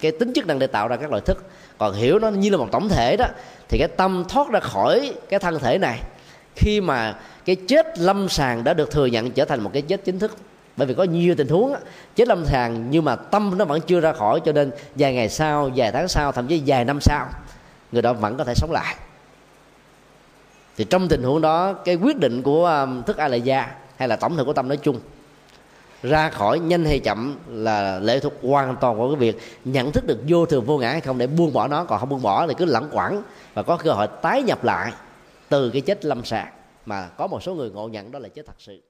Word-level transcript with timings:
cái 0.00 0.12
tính 0.12 0.32
chức 0.34 0.46
năng 0.46 0.58
để 0.58 0.66
tạo 0.66 0.88
ra 0.88 0.96
các 0.96 1.10
loại 1.10 1.22
thức 1.26 1.44
còn 1.78 1.94
hiểu 1.94 2.18
nó 2.18 2.28
như 2.28 2.50
là 2.50 2.56
một 2.56 2.68
tổng 2.72 2.88
thể 2.88 3.16
đó 3.16 3.26
thì 3.68 3.78
cái 3.78 3.88
tâm 3.96 4.24
thoát 4.28 4.48
ra 4.50 4.60
khỏi 4.60 5.14
cái 5.28 5.40
thân 5.40 5.58
thể 5.58 5.78
này 5.78 6.00
khi 6.56 6.80
mà 6.80 7.14
cái 7.44 7.56
chết 7.56 7.98
lâm 7.98 8.28
sàng 8.28 8.64
đã 8.64 8.74
được 8.74 8.90
thừa 8.90 9.06
nhận 9.06 9.30
trở 9.30 9.44
thành 9.44 9.60
một 9.60 9.70
cái 9.72 9.82
chết 9.82 10.04
chính 10.04 10.18
thức. 10.18 10.36
Bởi 10.76 10.86
vì 10.86 10.94
có 10.94 11.04
nhiều 11.04 11.34
tình 11.34 11.48
huống 11.48 11.74
chết 12.16 12.28
lâm 12.28 12.44
sàng 12.44 12.90
nhưng 12.90 13.04
mà 13.04 13.16
tâm 13.16 13.58
nó 13.58 13.64
vẫn 13.64 13.80
chưa 13.80 14.00
ra 14.00 14.12
khỏi 14.12 14.40
cho 14.44 14.52
nên 14.52 14.70
vài 14.94 15.14
ngày 15.14 15.28
sau 15.28 15.70
vài 15.76 15.92
tháng 15.92 16.08
sau 16.08 16.32
thậm 16.32 16.46
chí 16.46 16.62
vài 16.66 16.84
năm 16.84 17.00
sau 17.00 17.26
người 17.92 18.02
đó 18.02 18.12
vẫn 18.12 18.36
có 18.36 18.44
thể 18.44 18.54
sống 18.54 18.72
lại. 18.72 18.96
Thì 20.76 20.84
trong 20.84 21.08
tình 21.08 21.22
huống 21.22 21.40
đó 21.40 21.72
cái 21.72 21.94
quyết 21.94 22.18
định 22.18 22.42
của 22.42 22.66
um, 22.66 23.02
thức 23.02 23.16
a 23.16 23.28
la 23.28 23.36
gia 23.36 23.74
hay 23.98 24.08
là 24.08 24.16
tổng 24.16 24.36
thể 24.36 24.44
của 24.44 24.52
tâm 24.52 24.68
nói 24.68 24.76
chung. 24.76 25.00
Ra 26.02 26.30
khỏi 26.30 26.58
nhanh 26.58 26.84
hay 26.84 26.98
chậm 26.98 27.38
là 27.48 27.98
lệ 27.98 28.20
thuộc 28.20 28.32
hoàn 28.42 28.76
toàn 28.76 28.98
vào 28.98 29.08
cái 29.08 29.16
việc 29.16 29.38
nhận 29.64 29.92
thức 29.92 30.06
được 30.06 30.18
vô 30.28 30.46
thường 30.46 30.64
vô 30.64 30.78
ngã 30.78 30.90
hay 30.90 31.00
không 31.00 31.18
để 31.18 31.26
buông 31.26 31.52
bỏ 31.52 31.68
nó. 31.68 31.84
Còn 31.84 32.00
không 32.00 32.08
buông 32.08 32.22
bỏ 32.22 32.46
thì 32.46 32.54
cứ 32.58 32.64
lẳng 32.64 32.88
quẳng 32.92 33.22
và 33.54 33.62
có 33.62 33.76
cơ 33.76 33.92
hội 33.92 34.06
tái 34.22 34.42
nhập 34.42 34.64
lại 34.64 34.92
từ 35.48 35.70
cái 35.70 35.80
chết 35.80 36.04
lâm 36.04 36.24
sàng. 36.24 36.52
Mà 36.86 37.08
có 37.08 37.26
một 37.26 37.42
số 37.42 37.54
người 37.54 37.70
ngộ 37.70 37.88
nhận 37.88 38.12
đó 38.12 38.18
là 38.18 38.28
chết 38.28 38.46
thật 38.46 38.56
sự. 38.58 38.80